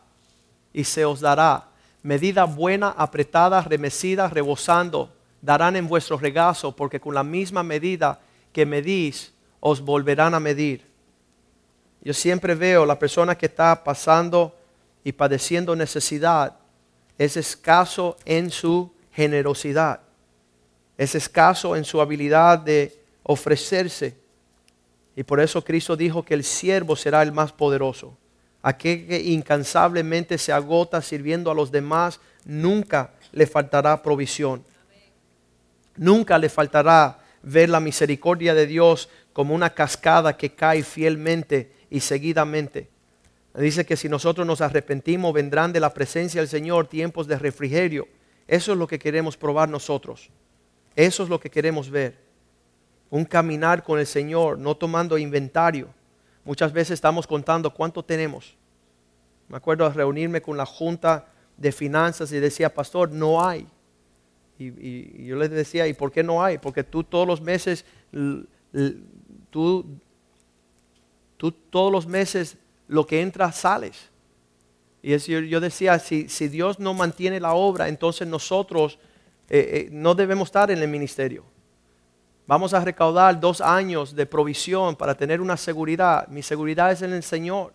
y 0.74 0.84
se 0.84 1.06
os 1.06 1.22
dará. 1.22 1.69
Medida 2.02 2.46
buena, 2.46 2.90
apretada, 2.90 3.62
remecida, 3.62 4.28
rebosando, 4.30 5.14
darán 5.42 5.76
en 5.76 5.88
vuestro 5.88 6.18
regazo, 6.18 6.76
porque 6.76 7.00
con 7.00 7.14
la 7.14 7.24
misma 7.24 7.64
medida 7.64 8.20
que 8.52 8.66
medís, 8.66 9.34
os 9.60 9.82
volverán 9.82 10.34
a 10.34 10.40
medir. 10.40 10.86
Yo 12.02 12.14
siempre 12.14 12.56
veo 12.56 12.86
la 12.86 12.98
persona 12.98 13.38
que 13.38 13.48
está 13.48 13.84
pasando 13.84 14.56
y 15.04 15.12
padeciendo 15.12 15.76
necesidad, 15.76 16.58
es 17.18 17.36
escaso 17.36 18.18
en 18.24 18.50
su 18.50 18.94
generosidad, 19.12 20.00
es 20.98 21.16
escaso 21.16 21.76
en 21.76 21.84
su 21.84 22.00
habilidad 22.00 22.60
de 22.60 22.98
ofrecerse. 23.24 24.18
Y 25.16 25.24
por 25.24 25.42
eso 25.42 25.64
Cristo 25.64 25.98
dijo 25.98 26.24
que 26.24 26.34
el 26.34 26.46
siervo 26.46 26.96
será 26.96 27.22
el 27.22 27.34
más 27.34 27.52
poderoso. 27.52 28.18
Aquel 28.62 29.08
que 29.08 29.20
incansablemente 29.22 30.38
se 30.38 30.52
agota 30.52 31.02
sirviendo 31.02 31.50
a 31.50 31.56
los 31.56 31.72
demás, 31.72 32.20
nunca 32.46 33.14
le 33.32 33.48
faltará 33.48 34.02
provisión. 34.02 34.64
Nunca 35.96 36.38
le 36.38 36.50
faltará 36.50 37.20
ver 37.42 37.70
la 37.70 37.80
misericordia 37.80 38.54
de 38.54 38.68
Dios 38.68 39.10
como 39.34 39.56
una 39.56 39.70
cascada 39.70 40.36
que 40.36 40.54
cae 40.54 40.84
fielmente 40.84 41.72
y 41.90 42.02
seguidamente. 42.02 42.90
Dice 43.56 43.86
que 43.86 43.98
si 43.98 44.08
nosotros 44.08 44.46
nos 44.46 44.62
arrepentimos, 44.62 45.34
vendrán 45.34 45.74
de 45.74 45.80
la 45.80 45.94
presencia 45.94 46.42
del 46.42 46.50
Señor 46.50 46.88
tiempos 46.88 47.28
de 47.28 47.38
refrigerio. 47.38 48.08
Eso 48.48 48.72
es 48.74 48.78
lo 48.78 48.88
que 48.88 49.00
queremos 49.00 49.38
probar 49.38 49.70
nosotros. 49.70 50.30
Eso 50.96 51.24
es 51.24 51.30
lo 51.30 51.40
que 51.40 51.50
queremos 51.50 51.90
ver. 51.90 52.18
Un 53.10 53.26
caminar 53.26 53.84
con 53.84 54.00
el 54.00 54.06
Señor, 54.06 54.58
no 54.58 54.76
tomando 54.76 55.18
inventario. 55.18 55.90
Muchas 56.50 56.74
veces 56.74 56.96
estamos 56.96 57.28
contando 57.28 57.72
cuánto 57.72 58.04
tenemos. 58.04 58.56
Me 59.50 59.58
acuerdo 59.58 59.88
de 59.88 59.94
reunirme 59.94 60.42
con 60.42 60.58
la 60.58 60.66
junta 60.66 61.28
de 61.56 61.72
finanzas 61.72 62.32
y 62.32 62.40
decía, 62.40 62.74
pastor, 62.74 63.12
no 63.12 63.46
hay. 63.46 63.68
Y, 64.58 65.28
yo 65.28 65.36
les 65.36 65.52
decía, 65.52 65.86
¿y 65.86 65.94
por 65.94 66.12
qué 66.12 66.24
no 66.24 66.44
hay? 66.44 66.58
Porque 66.58 66.84
tú 66.84 67.04
todos 67.04 67.28
los 67.28 67.40
meses, 67.40 67.86
tú, 69.52 69.86
tú 71.38 71.52
todos 71.52 71.92
los 71.92 72.08
meses 72.08 72.58
lo 72.88 73.06
que 73.06 73.22
entra 73.22 73.52
sales. 73.52 74.10
Y 75.04 75.16
yo 75.20 75.60
decía, 75.60 76.00
si, 76.00 76.30
si, 76.30 76.48
Dios 76.48 76.80
no 76.80 76.96
mantiene 76.96 77.40
la 77.40 77.54
obra, 77.54 77.90
entonces 77.90 78.28
nosotros 78.28 78.98
eh, 79.50 79.86
eh, 79.86 79.90
no 79.92 80.16
debemos 80.16 80.48
estar 80.48 80.72
en 80.72 80.80
el 80.80 80.88
ministerio. 80.88 81.44
Vamos 82.50 82.74
a 82.74 82.84
recaudar 82.84 83.40
dos 83.40 83.62
años 83.62 84.16
de 84.16 84.26
provisión 84.26 84.96
para 84.96 85.14
tener 85.14 85.40
una 85.40 85.56
seguridad. 85.56 86.28
Mi 86.30 86.42
seguridad 86.42 86.92
es 86.92 87.04
en 87.04 87.14
el 87.14 87.22
Señor. 87.22 87.74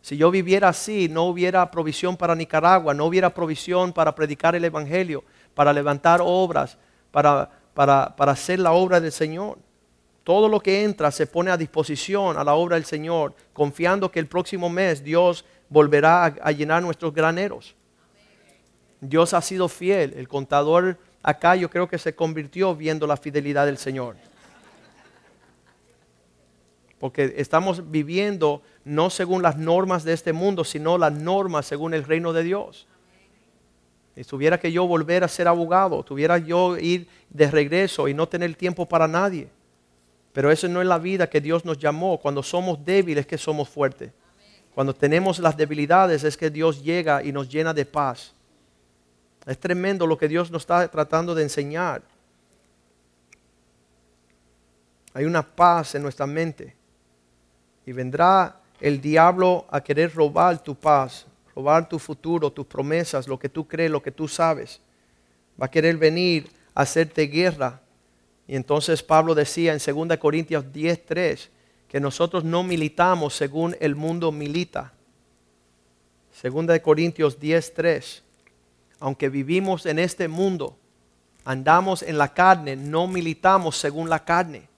Si 0.00 0.16
yo 0.16 0.30
viviera 0.30 0.70
así, 0.70 1.06
no 1.06 1.24
hubiera 1.24 1.70
provisión 1.70 2.16
para 2.16 2.34
Nicaragua, 2.34 2.94
no 2.94 3.04
hubiera 3.04 3.28
provisión 3.28 3.92
para 3.92 4.14
predicar 4.14 4.56
el 4.56 4.64
Evangelio, 4.64 5.22
para 5.52 5.70
levantar 5.70 6.22
obras, 6.24 6.78
para, 7.10 7.50
para, 7.74 8.16
para 8.16 8.32
hacer 8.32 8.58
la 8.58 8.72
obra 8.72 9.00
del 9.00 9.12
Señor. 9.12 9.58
Todo 10.24 10.48
lo 10.48 10.60
que 10.60 10.82
entra 10.82 11.10
se 11.10 11.26
pone 11.26 11.50
a 11.50 11.58
disposición 11.58 12.38
a 12.38 12.44
la 12.44 12.54
obra 12.54 12.76
del 12.76 12.86
Señor, 12.86 13.34
confiando 13.52 14.10
que 14.10 14.18
el 14.18 14.28
próximo 14.28 14.70
mes 14.70 15.04
Dios 15.04 15.44
volverá 15.68 16.24
a, 16.24 16.52
llenar 16.52 16.82
nuestros 16.82 17.12
graneros. 17.12 17.76
Dios 18.98 19.34
ha 19.34 19.42
sido 19.42 19.68
fiel. 19.68 20.14
El 20.16 20.26
contador 20.26 20.96
acá 21.26 21.56
yo 21.56 21.68
creo 21.68 21.88
que 21.88 21.98
se 21.98 22.14
convirtió 22.14 22.74
viendo 22.76 23.04
la 23.04 23.16
fidelidad 23.16 23.66
del 23.66 23.78
Señor. 23.78 24.16
Porque 27.00 27.34
estamos 27.36 27.90
viviendo 27.90 28.62
no 28.84 29.10
según 29.10 29.42
las 29.42 29.56
normas 29.58 30.04
de 30.04 30.12
este 30.12 30.32
mundo, 30.32 30.62
sino 30.64 30.96
las 30.96 31.12
normas 31.12 31.66
según 31.66 31.94
el 31.94 32.04
reino 32.04 32.32
de 32.32 32.44
Dios. 32.44 32.86
Si 34.14 34.22
tuviera 34.22 34.58
que 34.58 34.70
yo 34.70 34.86
volver 34.86 35.24
a 35.24 35.28
ser 35.28 35.48
abogado, 35.48 36.02
tuviera 36.04 36.38
yo 36.38 36.78
ir 36.78 37.08
de 37.28 37.50
regreso 37.50 38.06
y 38.06 38.14
no 38.14 38.28
tener 38.28 38.54
tiempo 38.54 38.86
para 38.86 39.08
nadie. 39.08 39.48
Pero 40.32 40.52
eso 40.52 40.68
no 40.68 40.80
es 40.80 40.86
la 40.86 40.98
vida 40.98 41.28
que 41.28 41.40
Dios 41.40 41.64
nos 41.64 41.76
llamó. 41.76 42.18
Cuando 42.18 42.42
somos 42.42 42.82
débiles 42.84 43.26
que 43.26 43.36
somos 43.36 43.68
fuertes. 43.68 44.12
Cuando 44.74 44.94
tenemos 44.94 45.40
las 45.40 45.56
debilidades 45.56 46.22
es 46.22 46.36
que 46.36 46.50
Dios 46.50 46.84
llega 46.84 47.24
y 47.24 47.32
nos 47.32 47.48
llena 47.48 47.74
de 47.74 47.84
paz. 47.84 48.35
Es 49.46 49.58
tremendo 49.58 50.06
lo 50.06 50.18
que 50.18 50.28
Dios 50.28 50.50
nos 50.50 50.62
está 50.62 50.88
tratando 50.88 51.34
de 51.34 51.44
enseñar. 51.44 52.02
Hay 55.14 55.24
una 55.24 55.42
paz 55.42 55.94
en 55.94 56.02
nuestra 56.02 56.26
mente. 56.26 56.74
Y 57.86 57.92
vendrá 57.92 58.60
el 58.80 59.00
diablo 59.00 59.66
a 59.70 59.80
querer 59.80 60.12
robar 60.12 60.62
tu 60.62 60.74
paz, 60.74 61.26
robar 61.54 61.88
tu 61.88 61.98
futuro, 61.98 62.52
tus 62.52 62.66
promesas, 62.66 63.28
lo 63.28 63.38
que 63.38 63.48
tú 63.48 63.66
crees, 63.66 63.90
lo 63.90 64.02
que 64.02 64.10
tú 64.10 64.26
sabes. 64.26 64.80
Va 65.60 65.66
a 65.66 65.70
querer 65.70 65.96
venir 65.96 66.50
a 66.74 66.82
hacerte 66.82 67.22
guerra 67.28 67.80
y 68.48 68.54
entonces 68.54 69.02
Pablo 69.02 69.34
decía 69.34 69.72
en 69.72 69.78
2 69.78 70.18
Corintios 70.18 70.64
10:3 70.72 71.50
que 71.88 72.00
nosotros 72.00 72.44
no 72.44 72.62
militamos 72.62 73.34
según 73.34 73.76
el 73.80 73.94
mundo 73.94 74.30
milita. 74.30 74.92
2 76.42 76.80
Corintios 76.80 77.40
10:3. 77.40 78.22
Aunque 79.00 79.28
vivimos 79.28 79.86
en 79.86 79.98
este 79.98 80.28
mundo, 80.28 80.76
andamos 81.44 82.02
en 82.02 82.18
la 82.18 82.32
carne, 82.32 82.76
no 82.76 83.06
militamos 83.06 83.76
según 83.76 84.08
la 84.08 84.24
carne. 84.24 84.68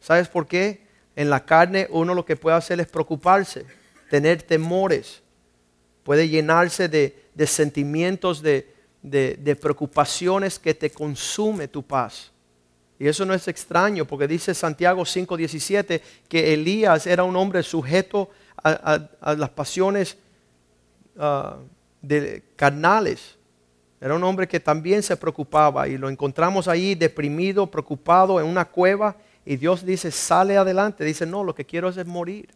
¿Sabes 0.00 0.28
por 0.28 0.46
qué? 0.46 0.86
En 1.14 1.30
la 1.30 1.44
carne 1.44 1.86
uno 1.90 2.14
lo 2.14 2.24
que 2.24 2.36
puede 2.36 2.56
hacer 2.56 2.80
es 2.80 2.88
preocuparse, 2.88 3.66
tener 4.10 4.42
temores, 4.42 5.22
puede 6.02 6.28
llenarse 6.28 6.88
de, 6.88 7.46
sentimientos 7.46 8.42
de, 8.42 8.72
de 9.02 9.56
preocupaciones 9.56 10.58
que 10.58 10.74
te 10.74 10.90
consume 10.90 11.68
tu 11.68 11.82
paz. 11.82 12.32
Y 13.02 13.08
eso 13.08 13.26
no 13.26 13.34
es 13.34 13.48
extraño 13.48 14.04
porque 14.04 14.28
dice 14.28 14.54
Santiago 14.54 15.02
5:17 15.02 16.00
que 16.28 16.54
Elías 16.54 17.04
era 17.08 17.24
un 17.24 17.34
hombre 17.34 17.64
sujeto 17.64 18.30
a, 18.62 19.34
las 19.36 19.50
pasiones 19.50 20.16
ah, 21.18 21.56
de, 22.00 22.44
carnales. 22.54 23.36
Era 24.02 24.16
un 24.16 24.24
hombre 24.24 24.48
que 24.48 24.58
también 24.58 25.00
se 25.00 25.16
preocupaba 25.16 25.86
y 25.86 25.96
lo 25.96 26.08
encontramos 26.08 26.66
ahí 26.66 26.96
deprimido, 26.96 27.70
preocupado 27.70 28.40
en 28.40 28.46
una 28.48 28.64
cueva 28.64 29.16
y 29.46 29.54
Dios 29.54 29.86
dice, 29.86 30.10
sale 30.10 30.56
adelante. 30.56 31.04
Dice, 31.04 31.24
no, 31.24 31.44
lo 31.44 31.54
que 31.54 31.64
quiero 31.64 31.88
es 31.88 32.04
morir. 32.04 32.48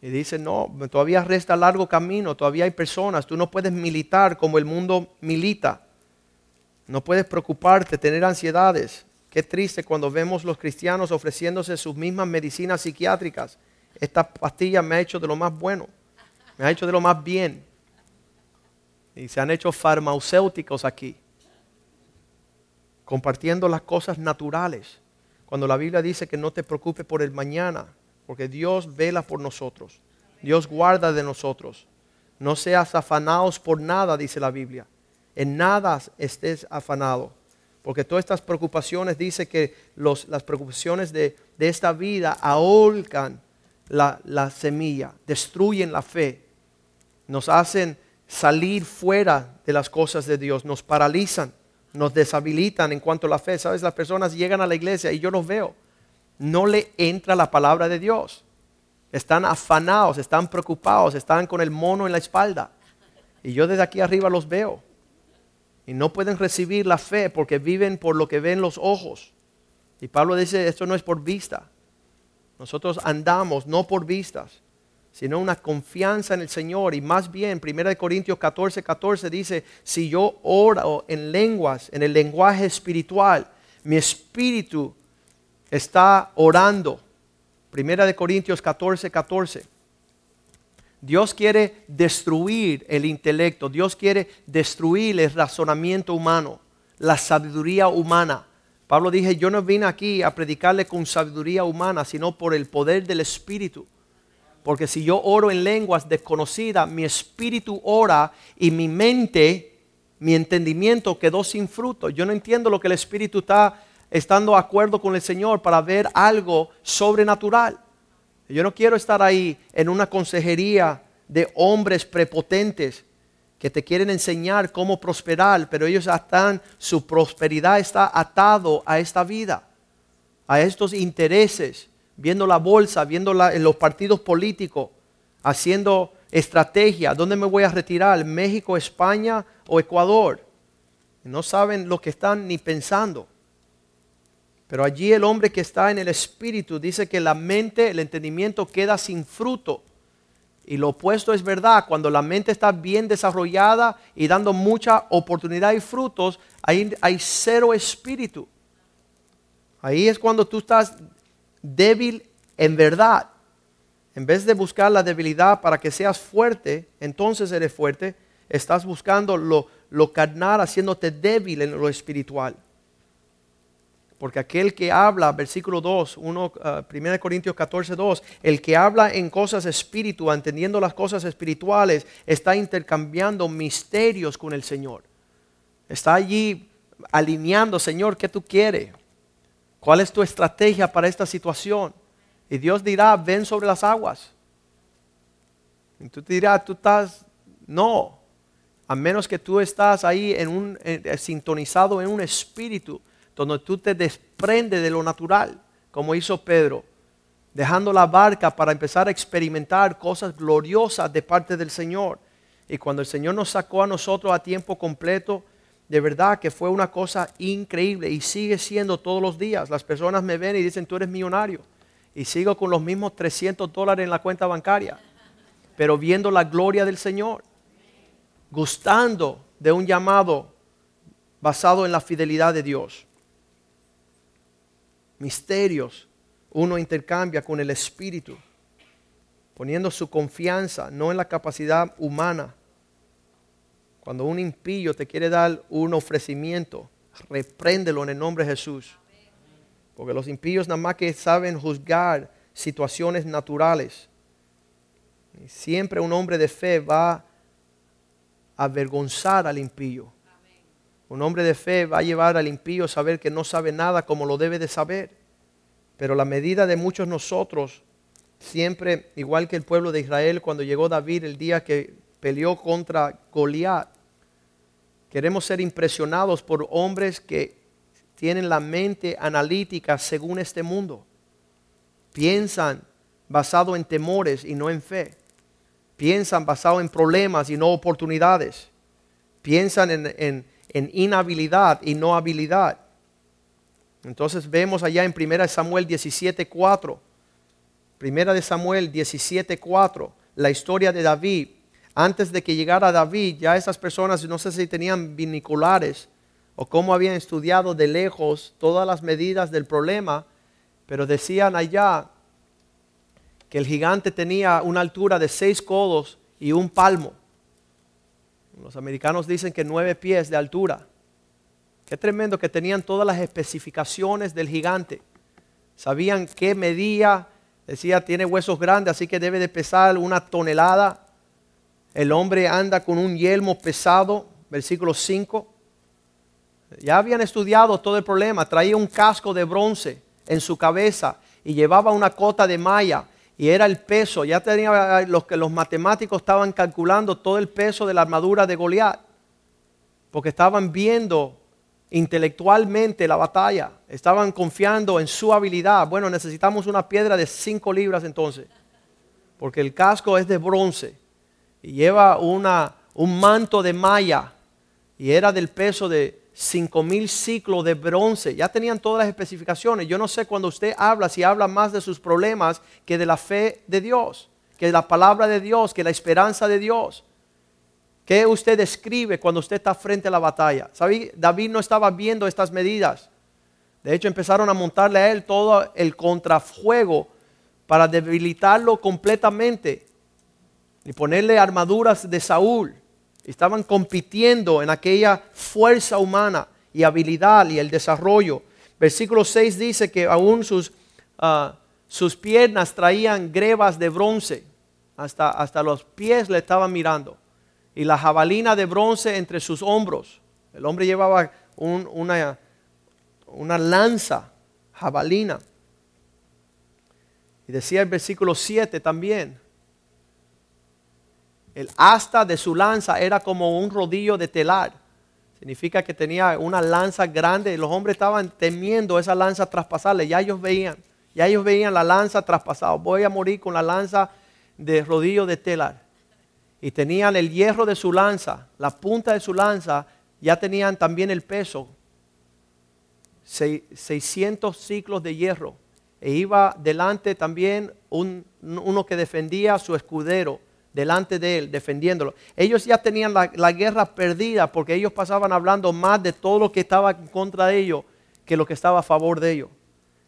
Y 0.00 0.08
dice, 0.08 0.38
no, 0.38 0.72
todavía 0.88 1.24
resta 1.24 1.56
largo 1.56 1.88
camino, 1.88 2.36
todavía 2.36 2.62
hay 2.62 2.70
personas, 2.70 3.26
tú 3.26 3.36
no 3.36 3.50
puedes 3.50 3.72
militar 3.72 4.36
como 4.36 4.56
el 4.56 4.64
mundo 4.64 5.16
milita. 5.20 5.82
No 6.86 7.02
puedes 7.02 7.24
preocuparte, 7.24 7.98
tener 7.98 8.24
ansiedades. 8.24 9.04
Qué 9.30 9.42
triste 9.42 9.82
cuando 9.82 10.12
vemos 10.12 10.44
los 10.44 10.58
cristianos 10.58 11.10
ofreciéndose 11.10 11.76
sus 11.76 11.96
mismas 11.96 12.28
medicinas 12.28 12.82
psiquiátricas. 12.82 13.58
Esta 13.96 14.32
pastilla 14.32 14.80
me 14.80 14.94
ha 14.94 15.00
hecho 15.00 15.18
de 15.18 15.26
lo 15.26 15.34
más 15.34 15.52
bueno, 15.58 15.88
me 16.56 16.66
ha 16.66 16.70
hecho 16.70 16.86
de 16.86 16.92
lo 16.92 17.00
más 17.00 17.22
bien. 17.24 17.68
Y 19.14 19.28
se 19.28 19.40
han 19.40 19.50
hecho 19.50 19.72
farmacéuticos 19.72 20.84
aquí, 20.84 21.16
compartiendo 23.04 23.68
las 23.68 23.82
cosas 23.82 24.18
naturales. 24.18 25.00
Cuando 25.46 25.66
la 25.66 25.76
Biblia 25.76 26.00
dice 26.00 26.28
que 26.28 26.36
no 26.36 26.52
te 26.52 26.62
preocupes 26.62 27.04
por 27.04 27.22
el 27.22 27.32
mañana, 27.32 27.86
porque 28.26 28.48
Dios 28.48 28.94
vela 28.94 29.22
por 29.22 29.40
nosotros, 29.40 30.00
Dios 30.40 30.66
guarda 30.66 31.12
de 31.12 31.22
nosotros. 31.22 31.86
No 32.38 32.56
seas 32.56 32.94
afanados 32.94 33.58
por 33.58 33.80
nada, 33.80 34.16
dice 34.16 34.40
la 34.40 34.50
Biblia. 34.50 34.86
En 35.34 35.56
nada 35.56 36.00
estés 36.16 36.66
afanado 36.70 37.32
porque 37.82 38.04
todas 38.04 38.22
estas 38.22 38.42
preocupaciones 38.42 39.16
dice 39.16 39.48
que 39.48 39.74
las 39.96 40.42
preocupaciones 40.42 41.12
de, 41.12 41.36
esta 41.58 41.92
vida 41.92 42.32
ahorcan 42.32 43.40
la, 43.88 44.20
la 44.24 44.50
semilla, 44.50 45.12
destruyen 45.26 45.90
la 45.90 46.02
fe, 46.02 46.44
nos 47.26 47.48
hacen 47.48 47.96
salir 48.30 48.84
fuera 48.84 49.56
de 49.66 49.72
las 49.72 49.90
cosas 49.90 50.24
de 50.24 50.38
Dios, 50.38 50.64
nos 50.64 50.84
paralizan, 50.84 51.52
nos 51.92 52.14
deshabilitan 52.14 52.92
en 52.92 53.00
cuanto 53.00 53.26
a 53.26 53.30
la 53.30 53.40
fe. 53.40 53.58
Sabes, 53.58 53.82
las 53.82 53.92
personas 53.92 54.34
llegan 54.34 54.60
a 54.60 54.68
la 54.68 54.76
iglesia 54.76 55.10
y 55.10 55.18
yo 55.18 55.32
los 55.32 55.46
veo. 55.46 55.74
No 56.38 56.64
le 56.64 56.92
entra 56.96 57.34
la 57.34 57.50
palabra 57.50 57.88
de 57.88 57.98
Dios. 57.98 58.44
Están 59.10 59.44
afanados, 59.44 60.16
están 60.16 60.48
preocupados, 60.48 61.16
están 61.16 61.48
con 61.48 61.60
el 61.60 61.72
mono 61.72 62.06
en 62.06 62.12
la 62.12 62.18
espalda. 62.18 62.70
Y 63.42 63.52
yo 63.52 63.66
desde 63.66 63.82
aquí 63.82 64.00
arriba 64.00 64.30
los 64.30 64.48
veo. 64.48 64.80
Y 65.84 65.92
no 65.92 66.12
pueden 66.12 66.38
recibir 66.38 66.86
la 66.86 66.98
fe 66.98 67.30
porque 67.30 67.58
viven 67.58 67.98
por 67.98 68.14
lo 68.14 68.28
que 68.28 68.38
ven 68.38 68.60
los 68.60 68.78
ojos. 68.78 69.32
Y 70.00 70.06
Pablo 70.06 70.36
dice, 70.36 70.68
esto 70.68 70.86
no 70.86 70.94
es 70.94 71.02
por 71.02 71.24
vista. 71.24 71.64
Nosotros 72.60 73.00
andamos 73.02 73.66
no 73.66 73.88
por 73.88 74.06
vistas, 74.06 74.62
sino 75.12 75.38
una 75.38 75.56
confianza 75.56 76.34
en 76.34 76.40
el 76.40 76.48
Señor. 76.48 76.94
Y 76.94 77.00
más 77.00 77.30
bien, 77.30 77.60
1 77.62 77.98
Corintios 77.98 78.38
14, 78.38 78.82
14 78.82 79.30
dice, 79.30 79.64
si 79.82 80.08
yo 80.08 80.38
oro 80.42 81.04
en 81.08 81.32
lenguas, 81.32 81.90
en 81.92 82.02
el 82.02 82.12
lenguaje 82.12 82.64
espiritual, 82.64 83.46
mi 83.84 83.96
espíritu 83.96 84.94
está 85.70 86.30
orando. 86.34 87.00
1 87.72 88.16
Corintios 88.16 88.60
14, 88.60 89.10
14. 89.10 89.64
Dios 91.00 91.32
quiere 91.32 91.84
destruir 91.88 92.84
el 92.88 93.06
intelecto, 93.06 93.68
Dios 93.68 93.96
quiere 93.96 94.28
destruir 94.46 95.18
el 95.18 95.32
razonamiento 95.32 96.12
humano, 96.12 96.60
la 96.98 97.16
sabiduría 97.16 97.88
humana. 97.88 98.46
Pablo 98.86 99.10
dije, 99.10 99.36
yo 99.36 99.50
no 99.50 99.62
vine 99.62 99.86
aquí 99.86 100.22
a 100.22 100.34
predicarle 100.34 100.84
con 100.84 101.06
sabiduría 101.06 101.64
humana, 101.64 102.04
sino 102.04 102.36
por 102.36 102.54
el 102.54 102.66
poder 102.66 103.06
del 103.06 103.20
Espíritu. 103.20 103.86
Porque 104.62 104.86
si 104.86 105.04
yo 105.04 105.20
oro 105.22 105.50
en 105.50 105.64
lenguas 105.64 106.08
desconocidas, 106.08 106.88
mi 106.88 107.04
espíritu 107.04 107.80
ora 107.84 108.32
y 108.56 108.70
mi 108.70 108.88
mente, 108.88 109.78
mi 110.18 110.34
entendimiento 110.34 111.18
quedó 111.18 111.42
sin 111.42 111.68
fruto. 111.68 112.10
Yo 112.10 112.26
no 112.26 112.32
entiendo 112.32 112.68
lo 112.68 112.78
que 112.78 112.88
el 112.88 112.92
Espíritu 112.92 113.38
está 113.38 113.82
estando 114.10 114.52
de 114.52 114.58
acuerdo 114.58 115.00
con 115.00 115.14
el 115.14 115.22
Señor 115.22 115.62
para 115.62 115.80
ver 115.80 116.08
algo 116.12 116.70
sobrenatural. 116.82 117.78
Yo 118.48 118.62
no 118.62 118.74
quiero 118.74 118.96
estar 118.96 119.22
ahí 119.22 119.56
en 119.72 119.88
una 119.88 120.08
consejería 120.08 121.02
de 121.28 121.50
hombres 121.54 122.04
prepotentes 122.04 123.04
que 123.58 123.70
te 123.70 123.84
quieren 123.84 124.10
enseñar 124.10 124.72
cómo 124.72 124.98
prosperar, 124.98 125.68
pero 125.68 125.86
ellos 125.86 126.06
están, 126.06 126.60
su 126.78 127.06
prosperidad 127.06 127.78
está 127.78 128.10
atado 128.12 128.82
a 128.86 128.98
esta 128.98 129.22
vida, 129.22 129.68
a 130.46 130.60
estos 130.62 130.94
intereses, 130.94 131.89
viendo 132.20 132.46
la 132.46 132.58
bolsa, 132.58 133.06
viendo 133.06 133.32
en 133.50 133.62
los 133.62 133.76
partidos 133.76 134.20
políticos, 134.20 134.90
haciendo 135.42 136.12
estrategia, 136.30 137.14
¿dónde 137.14 137.34
me 137.34 137.46
voy 137.46 137.62
a 137.62 137.70
retirar? 137.70 138.22
¿México, 138.26 138.76
España 138.76 139.44
o 139.66 139.80
Ecuador? 139.80 140.44
No 141.24 141.42
saben 141.42 141.88
lo 141.88 141.98
que 141.98 142.10
están 142.10 142.46
ni 142.46 142.58
pensando. 142.58 143.26
Pero 144.66 144.84
allí 144.84 145.14
el 145.14 145.24
hombre 145.24 145.50
que 145.50 145.62
está 145.62 145.90
en 145.90 145.98
el 145.98 146.08
espíritu 146.08 146.78
dice 146.78 147.08
que 147.08 147.20
la 147.20 147.32
mente, 147.32 147.88
el 147.88 147.98
entendimiento 147.98 148.66
queda 148.66 148.98
sin 148.98 149.24
fruto. 149.24 149.82
Y 150.66 150.76
lo 150.76 150.90
opuesto 150.90 151.32
es 151.32 151.42
verdad, 151.42 151.86
cuando 151.88 152.10
la 152.10 152.20
mente 152.20 152.52
está 152.52 152.70
bien 152.70 153.08
desarrollada 153.08 153.98
y 154.14 154.28
dando 154.28 154.52
mucha 154.52 155.06
oportunidad 155.08 155.72
y 155.72 155.80
frutos, 155.80 156.38
ahí 156.60 156.94
hay 157.00 157.16
cero 157.18 157.72
espíritu. 157.72 158.46
Ahí 159.80 160.06
es 160.06 160.18
cuando 160.18 160.46
tú 160.46 160.58
estás 160.58 160.94
débil 161.62 162.28
en 162.56 162.76
verdad. 162.76 163.28
En 164.14 164.26
vez 164.26 164.44
de 164.44 164.54
buscar 164.54 164.90
la 164.90 165.02
debilidad 165.02 165.60
para 165.60 165.78
que 165.78 165.90
seas 165.90 166.18
fuerte, 166.18 166.88
entonces 167.00 167.52
eres 167.52 167.72
fuerte, 167.72 168.14
estás 168.48 168.84
buscando 168.84 169.36
lo, 169.36 170.12
carnal 170.12 170.60
haciéndote 170.60 171.10
débil 171.10 171.62
en 171.62 171.72
lo 171.72 171.88
espiritual. 171.88 172.56
Porque 174.18 174.38
aquel 174.38 174.74
que 174.74 174.92
habla, 174.92 175.32
versículo 175.32 175.80
2, 175.80 176.18
1, 176.18 176.52
1 176.92 177.20
Corintios 177.20 177.54
14, 177.54 177.96
2, 177.96 178.22
el 178.42 178.60
que 178.60 178.76
habla 178.76 179.10
en 179.10 179.30
cosas 179.30 179.64
espirituales, 179.64 180.38
entendiendo 180.38 180.78
las 180.78 180.92
cosas 180.92 181.24
espirituales, 181.24 182.06
está 182.26 182.54
intercambiando 182.54 183.48
misterios 183.48 184.36
con 184.36 184.52
el 184.52 184.62
Señor. 184.62 185.04
Está 185.88 186.14
allí 186.14 186.68
alineando, 187.10 187.78
Señor, 187.78 188.16
¿qué 188.16 188.28
tú 188.28 188.42
quieres? 188.42 188.90
¿Cuál 189.80 190.00
es 190.00 190.12
tu 190.12 190.22
estrategia 190.22 190.92
para 190.92 191.08
esta 191.08 191.24
situación? 191.24 191.94
Y 192.48 192.58
Dios 192.58 192.84
dirá, 192.84 193.16
ven 193.16 193.46
sobre 193.46 193.66
las 193.66 193.82
aguas. 193.82 194.30
Y 195.98 196.08
tú 196.08 196.22
te 196.22 196.34
dirás, 196.34 196.64
tú 196.64 196.72
estás, 196.72 197.24
no, 197.66 198.18
a 198.86 198.94
menos 198.94 199.26
que 199.26 199.38
tú 199.38 199.60
estás 199.60 200.04
ahí 200.04 200.34
en 200.34 200.48
un, 200.48 200.78
sintonizado 201.16 202.02
en 202.02 202.08
un 202.08 202.20
espíritu 202.20 203.00
donde 203.34 203.58
tú 203.60 203.78
te 203.78 203.94
desprendes 203.94 204.82
de 204.82 204.90
lo 204.90 205.02
natural, 205.02 205.60
como 205.90 206.14
hizo 206.14 206.42
Pedro, 206.44 206.84
dejando 207.54 207.92
la 207.92 208.06
barca 208.06 208.54
para 208.54 208.72
empezar 208.72 209.08
a 209.08 209.10
experimentar 209.10 209.98
cosas 209.98 210.36
gloriosas 210.36 211.12
de 211.12 211.22
parte 211.22 211.56
del 211.56 211.70
Señor. 211.70 212.18
Y 212.68 212.78
cuando 212.78 213.00
el 213.00 213.06
Señor 213.06 213.34
nos 213.34 213.50
sacó 213.50 213.82
a 213.82 213.86
nosotros 213.86 214.32
a 214.32 214.42
tiempo 214.42 214.76
completo, 214.76 215.44
de 215.90 216.00
verdad 216.00 216.38
que 216.38 216.52
fue 216.52 216.68
una 216.68 216.88
cosa 216.88 217.34
increíble 217.38 218.08
y 218.08 218.20
sigue 218.20 218.58
siendo 218.58 219.00
todos 219.00 219.20
los 219.20 219.36
días. 219.36 219.68
Las 219.68 219.82
personas 219.82 220.22
me 220.22 220.38
ven 220.38 220.54
y 220.54 220.62
dicen, 220.62 220.86
tú 220.86 220.94
eres 220.94 221.08
millonario. 221.08 221.62
Y 222.14 222.24
sigo 222.24 222.56
con 222.56 222.70
los 222.70 222.80
mismos 222.80 223.16
300 223.16 223.72
dólares 223.72 224.04
en 224.04 224.10
la 224.10 224.22
cuenta 224.22 224.46
bancaria, 224.46 225.00
pero 225.76 225.98
viendo 225.98 226.30
la 226.30 226.44
gloria 226.44 226.84
del 226.84 226.96
Señor, 226.96 227.42
gustando 228.52 229.44
de 229.58 229.72
un 229.72 229.84
llamado 229.84 230.54
basado 231.40 231.84
en 231.84 231.90
la 231.90 232.00
fidelidad 232.00 232.54
de 232.54 232.62
Dios 232.62 233.04
misterios, 235.18 236.08
uno 236.52 236.78
intercambia 236.78 237.42
con 237.42 237.58
el 237.58 237.68
Espíritu, 237.68 238.38
poniendo 239.54 239.90
su 239.90 240.08
confianza 240.08 240.88
no 240.88 241.10
en 241.10 241.16
la 241.16 241.26
capacidad 241.26 241.92
humana. 241.98 242.54
Cuando 244.00 244.24
un 244.24 244.38
impío 244.38 244.94
te 244.94 245.06
quiere 245.06 245.28
dar 245.28 245.62
un 245.68 245.94
ofrecimiento, 245.94 246.88
repréndelo 247.28 248.02
en 248.02 248.10
el 248.10 248.18
nombre 248.18 248.44
de 248.44 248.50
Jesús. 248.50 248.96
Porque 249.94 250.14
los 250.14 250.28
impíos 250.28 250.66
nada 250.66 250.80
más 250.80 250.94
que 250.94 251.12
saben 251.12 251.58
juzgar 251.58 252.30
situaciones 252.54 253.26
naturales. 253.26 254.08
siempre 255.46 256.00
un 256.00 256.12
hombre 256.12 256.38
de 256.38 256.48
fe 256.48 256.80
va 256.80 257.12
a 257.12 257.24
avergonzar 258.56 259.46
al 259.46 259.58
impío. 259.58 260.12
Un 261.08 261.22
hombre 261.22 261.42
de 261.42 261.54
fe 261.54 261.86
va 261.86 261.98
a 261.98 262.02
llevar 262.02 262.36
al 262.36 262.46
impío 262.46 262.84
a 262.84 262.88
saber 262.88 263.18
que 263.18 263.30
no 263.30 263.44
sabe 263.44 263.72
nada 263.72 264.06
como 264.06 264.26
lo 264.26 264.38
debe 264.38 264.58
de 264.58 264.68
saber. 264.68 265.10
Pero 265.96 266.14
la 266.14 266.24
medida 266.24 266.66
de 266.66 266.76
muchos 266.76 267.06
nosotros, 267.06 267.82
siempre, 268.38 269.10
igual 269.16 269.48
que 269.48 269.56
el 269.56 269.62
pueblo 269.62 269.92
de 269.92 270.00
Israel 270.00 270.40
cuando 270.40 270.62
llegó 270.62 270.88
David 270.88 271.24
el 271.24 271.36
día 271.36 271.62
que 271.62 271.94
peleó 272.20 272.56
contra 272.56 273.18
Goliat, 273.32 273.88
queremos 275.10 275.44
ser 275.44 275.60
impresionados 275.60 276.42
por 276.42 276.66
hombres 276.70 277.20
que 277.20 277.56
tienen 278.14 278.48
la 278.48 278.60
mente 278.60 279.16
analítica 279.18 279.98
según 279.98 280.38
este 280.38 280.62
mundo. 280.62 281.04
Piensan 282.12 282.82
basado 283.28 283.74
en 283.74 283.84
temores 283.84 284.44
y 284.44 284.54
no 284.54 284.70
en 284.70 284.82
fe. 284.82 285.14
Piensan 285.96 286.44
basado 286.44 286.80
en 286.80 286.88
problemas 286.88 287.50
y 287.50 287.56
no 287.56 287.68
oportunidades. 287.68 288.68
Piensan 289.42 289.90
en, 289.90 290.14
en 290.18 290.44
en 290.72 290.90
inhabilidad 290.92 291.80
y 291.82 291.94
no 291.94 292.14
habilidad. 292.14 292.78
Entonces 294.04 294.48
vemos 294.48 294.82
allá 294.82 295.04
en 295.04 295.14
1 295.16 295.48
Samuel 295.48 295.86
17:4, 295.86 296.98
1 298.00 298.34
de 298.34 298.42
Samuel 298.42 298.92
17:4, 298.92 300.10
la 300.36 300.50
historia 300.50 300.92
de 300.92 301.02
David. 301.02 301.48
Antes 301.94 302.32
de 302.32 302.42
que 302.42 302.54
llegara 302.54 302.92
David, 302.92 303.38
ya 303.40 303.56
esas 303.56 303.78
personas, 303.78 304.24
no 304.24 304.38
sé 304.38 304.52
si 304.52 304.66
tenían 304.66 305.16
viniculares 305.16 306.08
o 306.56 306.66
cómo 306.66 306.94
habían 306.94 307.14
estudiado 307.14 307.74
de 307.74 307.88
lejos 307.88 308.54
todas 308.58 308.86
las 308.86 309.02
medidas 309.02 309.50
del 309.50 309.66
problema, 309.66 310.26
pero 310.86 311.06
decían 311.06 311.56
allá 311.56 312.10
que 313.48 313.58
el 313.58 313.66
gigante 313.66 314.10
tenía 314.10 314.62
una 314.62 314.80
altura 314.80 315.18
de 315.18 315.28
seis 315.28 315.60
codos 315.60 316.18
y 316.38 316.52
un 316.52 316.68
palmo. 316.68 317.12
Los 318.62 318.76
americanos 318.76 319.26
dicen 319.26 319.52
que 319.52 319.64
nueve 319.64 319.94
pies 319.94 320.30
de 320.30 320.36
altura. 320.36 320.86
Qué 321.86 321.96
tremendo 321.96 322.38
que 322.38 322.48
tenían 322.48 322.82
todas 322.82 323.06
las 323.06 323.18
especificaciones 323.18 324.34
del 324.34 324.48
gigante. 324.48 325.02
Sabían 325.74 326.26
qué 326.26 326.54
medía. 326.54 327.26
Decía, 327.66 328.04
tiene 328.04 328.24
huesos 328.24 328.58
grandes, 328.58 328.92
así 328.92 329.06
que 329.06 329.18
debe 329.18 329.38
de 329.38 329.48
pesar 329.48 329.96
una 329.96 330.20
tonelada. 330.20 331.06
El 331.92 332.12
hombre 332.12 332.46
anda 332.46 332.84
con 332.84 332.98
un 332.98 333.16
yelmo 333.16 333.58
pesado, 333.58 334.26
versículo 334.48 334.94
5. 334.94 335.46
Ya 336.78 336.98
habían 336.98 337.20
estudiado 337.20 337.80
todo 337.80 337.96
el 337.96 338.04
problema. 338.04 338.48
Traía 338.48 338.76
un 338.76 338.86
casco 338.86 339.34
de 339.34 339.44
bronce 339.44 340.00
en 340.26 340.40
su 340.40 340.56
cabeza 340.56 341.16
y 341.42 341.54
llevaba 341.54 341.90
una 341.90 342.10
cota 342.10 342.46
de 342.46 342.58
malla 342.58 343.04
y 343.36 343.48
era 343.48 343.66
el 343.66 343.78
peso. 343.78 344.24
Ya 344.24 344.40
tenía 344.40 345.04
los 345.08 345.24
que 345.24 345.36
los 345.36 345.50
matemáticos 345.50 346.22
estaban 346.22 346.52
calculando 346.52 347.18
todo 347.18 347.38
el 347.38 347.48
peso 347.48 347.86
de 347.86 347.94
la 347.94 348.02
armadura 348.02 348.46
de 348.46 348.54
Goliat, 348.54 349.00
porque 350.12 350.28
estaban 350.28 350.70
viendo 350.70 351.36
intelectualmente 351.90 353.08
la 353.08 353.16
batalla, 353.16 353.72
estaban 353.88 354.30
confiando 354.30 355.00
en 355.00 355.08
su 355.08 355.34
habilidad. 355.34 355.88
Bueno, 355.88 356.08
necesitamos 356.08 356.68
una 356.68 356.88
piedra 356.88 357.16
de 357.16 357.26
5 357.26 357.72
libras 357.72 358.04
entonces, 358.04 358.46
porque 359.38 359.60
el 359.60 359.74
casco 359.74 360.16
es 360.16 360.28
de 360.28 360.38
bronce 360.38 360.99
lleva 361.62 362.18
una, 362.18 362.74
un 362.94 363.20
manto 363.20 363.62
de 363.62 363.72
malla 363.72 364.32
y 364.98 365.10
era 365.12 365.32
del 365.32 365.48
peso 365.48 365.88
de 365.88 366.20
5 366.32 366.82
mil 366.82 367.08
ciclos 367.08 367.64
de 367.64 367.74
bronce. 367.74 368.34
Ya 368.34 368.48
tenían 368.48 368.78
todas 368.78 369.00
las 369.00 369.08
especificaciones. 369.08 369.88
Yo 369.88 369.98
no 369.98 370.08
sé 370.08 370.26
cuando 370.26 370.48
usted 370.48 370.74
habla, 370.78 371.08
si 371.08 371.22
habla 371.22 371.48
más 371.48 371.72
de 371.72 371.80
sus 371.80 372.00
problemas 372.00 372.62
que 372.84 372.98
de 372.98 373.06
la 373.06 373.16
fe 373.16 373.62
de 373.66 373.80
Dios, 373.80 374.28
que 374.56 374.66
de 374.66 374.72
la 374.72 374.86
palabra 374.86 375.26
de 375.26 375.40
Dios, 375.40 375.74
que 375.74 375.84
la 375.84 375.90
esperanza 375.90 376.48
de 376.48 376.58
Dios. 376.58 377.04
¿Qué 378.04 378.26
usted 378.26 378.56
describe 378.56 379.20
cuando 379.20 379.40
usted 379.40 379.56
está 379.56 379.74
frente 379.74 380.08
a 380.08 380.10
la 380.10 380.18
batalla? 380.18 380.70
¿Sabe? 380.72 381.12
David 381.14 381.50
no 381.50 381.60
estaba 381.60 381.90
viendo 381.90 382.26
estas 382.26 382.50
medidas. 382.50 383.08
De 383.82 383.94
hecho, 383.94 384.08
empezaron 384.08 384.48
a 384.48 384.54
montarle 384.54 384.98
a 384.98 385.12
él 385.12 385.24
todo 385.24 385.72
el 385.74 385.96
contrafuego 385.96 387.08
para 387.66 387.86
debilitarlo 387.86 388.80
completamente 388.80 389.86
y 390.84 390.92
ponerle 390.92 391.38
armaduras 391.38 392.08
de 392.08 392.20
Saúl. 392.20 392.74
Estaban 393.24 393.62
compitiendo 393.62 394.62
en 394.62 394.70
aquella 394.70 395.22
fuerza 395.32 395.98
humana 395.98 396.48
y 396.72 396.82
habilidad 396.82 397.48
y 397.48 397.58
el 397.58 397.70
desarrollo. 397.70 398.42
Versículo 398.78 399.24
6 399.24 399.58
dice 399.58 399.90
que 399.90 400.06
aún 400.06 400.42
sus, 400.42 400.72
ah, 401.18 401.54
sus 401.86 402.16
piernas 402.16 402.74
traían 402.74 403.32
grebas 403.32 403.78
de 403.78 403.88
bronce. 403.88 404.44
Hasta, 404.96 405.30
hasta 405.30 405.62
los 405.62 405.84
pies 405.84 406.28
le 406.28 406.38
estaban 406.38 406.72
mirando 406.72 407.16
y 407.74 407.84
la 407.84 407.96
jabalina 407.96 408.56
de 408.56 408.66
bronce 408.66 409.16
entre 409.16 409.40
sus 409.40 409.62
hombros. 409.62 410.20
El 410.52 410.66
hombre 410.66 410.86
llevaba 410.86 411.30
una, 411.56 412.38
una 413.26 413.58
lanza, 413.58 414.32
jabalina. 414.72 415.38
Y 417.46 417.52
decía 417.52 417.82
el 417.82 417.88
versículo 417.88 418.34
7 418.34 418.80
también, 418.80 419.40
el 421.54 421.68
asta 421.76 422.24
de 422.24 422.36
su 422.36 422.54
lanza 422.54 423.00
era 423.00 423.20
como 423.20 423.58
un 423.58 423.70
rodillo 423.70 424.16
de 424.16 424.28
telar. 424.28 424.72
Significa 425.38 425.82
que 425.82 425.94
tenía 425.94 426.38
una 426.38 426.60
lanza 426.60 427.06
grande. 427.06 427.56
Los 427.56 427.70
hombres 427.70 427.94
estaban 427.94 428.30
temiendo 428.30 428.98
esa 428.98 429.14
lanza 429.14 429.46
traspasarle. 429.46 430.06
Ya 430.06 430.20
ellos 430.20 430.40
veían, 430.40 430.76
ya 431.14 431.26
ellos 431.26 431.44
veían 431.44 431.74
la 431.74 431.82
lanza 431.82 432.22
traspasada. 432.22 432.74
Voy 432.74 433.02
a 433.04 433.08
morir 433.08 433.40
con 433.40 433.54
la 433.54 433.62
lanza 433.62 434.10
de 434.56 434.82
rodillo 434.84 435.26
de 435.26 435.36
telar 435.36 435.90
y 436.60 436.70
tenían 436.70 437.16
el 437.16 437.30
hierro 437.30 437.64
de 437.64 437.74
su 437.74 437.92
lanza, 437.92 438.48
la 438.58 438.70
punta 438.70 439.14
de 439.14 439.20
su 439.20 439.32
lanza, 439.32 439.86
ya 440.20 440.38
tenían 440.38 440.76
también 440.76 441.10
el 441.10 441.22
peso, 441.22 441.68
600 443.24 444.56
ciclos 444.56 445.02
de 445.02 445.16
hierro. 445.16 445.56
E 446.00 446.12
iba 446.12 446.54
delante 446.58 447.14
también 447.14 447.72
uno 447.90 448.86
que 448.86 448.96
defendía 448.96 449.54
a 449.54 449.58
su 449.58 449.74
escudero, 449.74 450.40
delante 450.72 451.18
de 451.18 451.38
él, 451.38 451.50
defendiéndolo. 451.50 452.14
Ellos 452.36 452.64
ya 452.64 452.78
tenían 452.78 453.12
la, 453.12 453.30
la, 453.34 453.52
guerra 453.52 453.86
perdida 453.86 454.50
porque 454.52 454.74
ellos 454.74 454.92
pasaban 454.92 455.32
hablando 455.32 455.72
más 455.72 456.02
de 456.02 456.12
todo 456.12 456.38
lo 456.38 456.52
que 456.52 456.60
estaba 456.60 456.92
en 456.92 457.06
contra 457.08 457.46
de 457.46 457.58
ellos 457.58 457.84
que 458.24 458.36
lo 458.36 458.46
que 458.46 458.54
estaba 458.54 458.80
a 458.80 458.82
favor 458.82 459.18
de 459.18 459.32
ellos. 459.32 459.48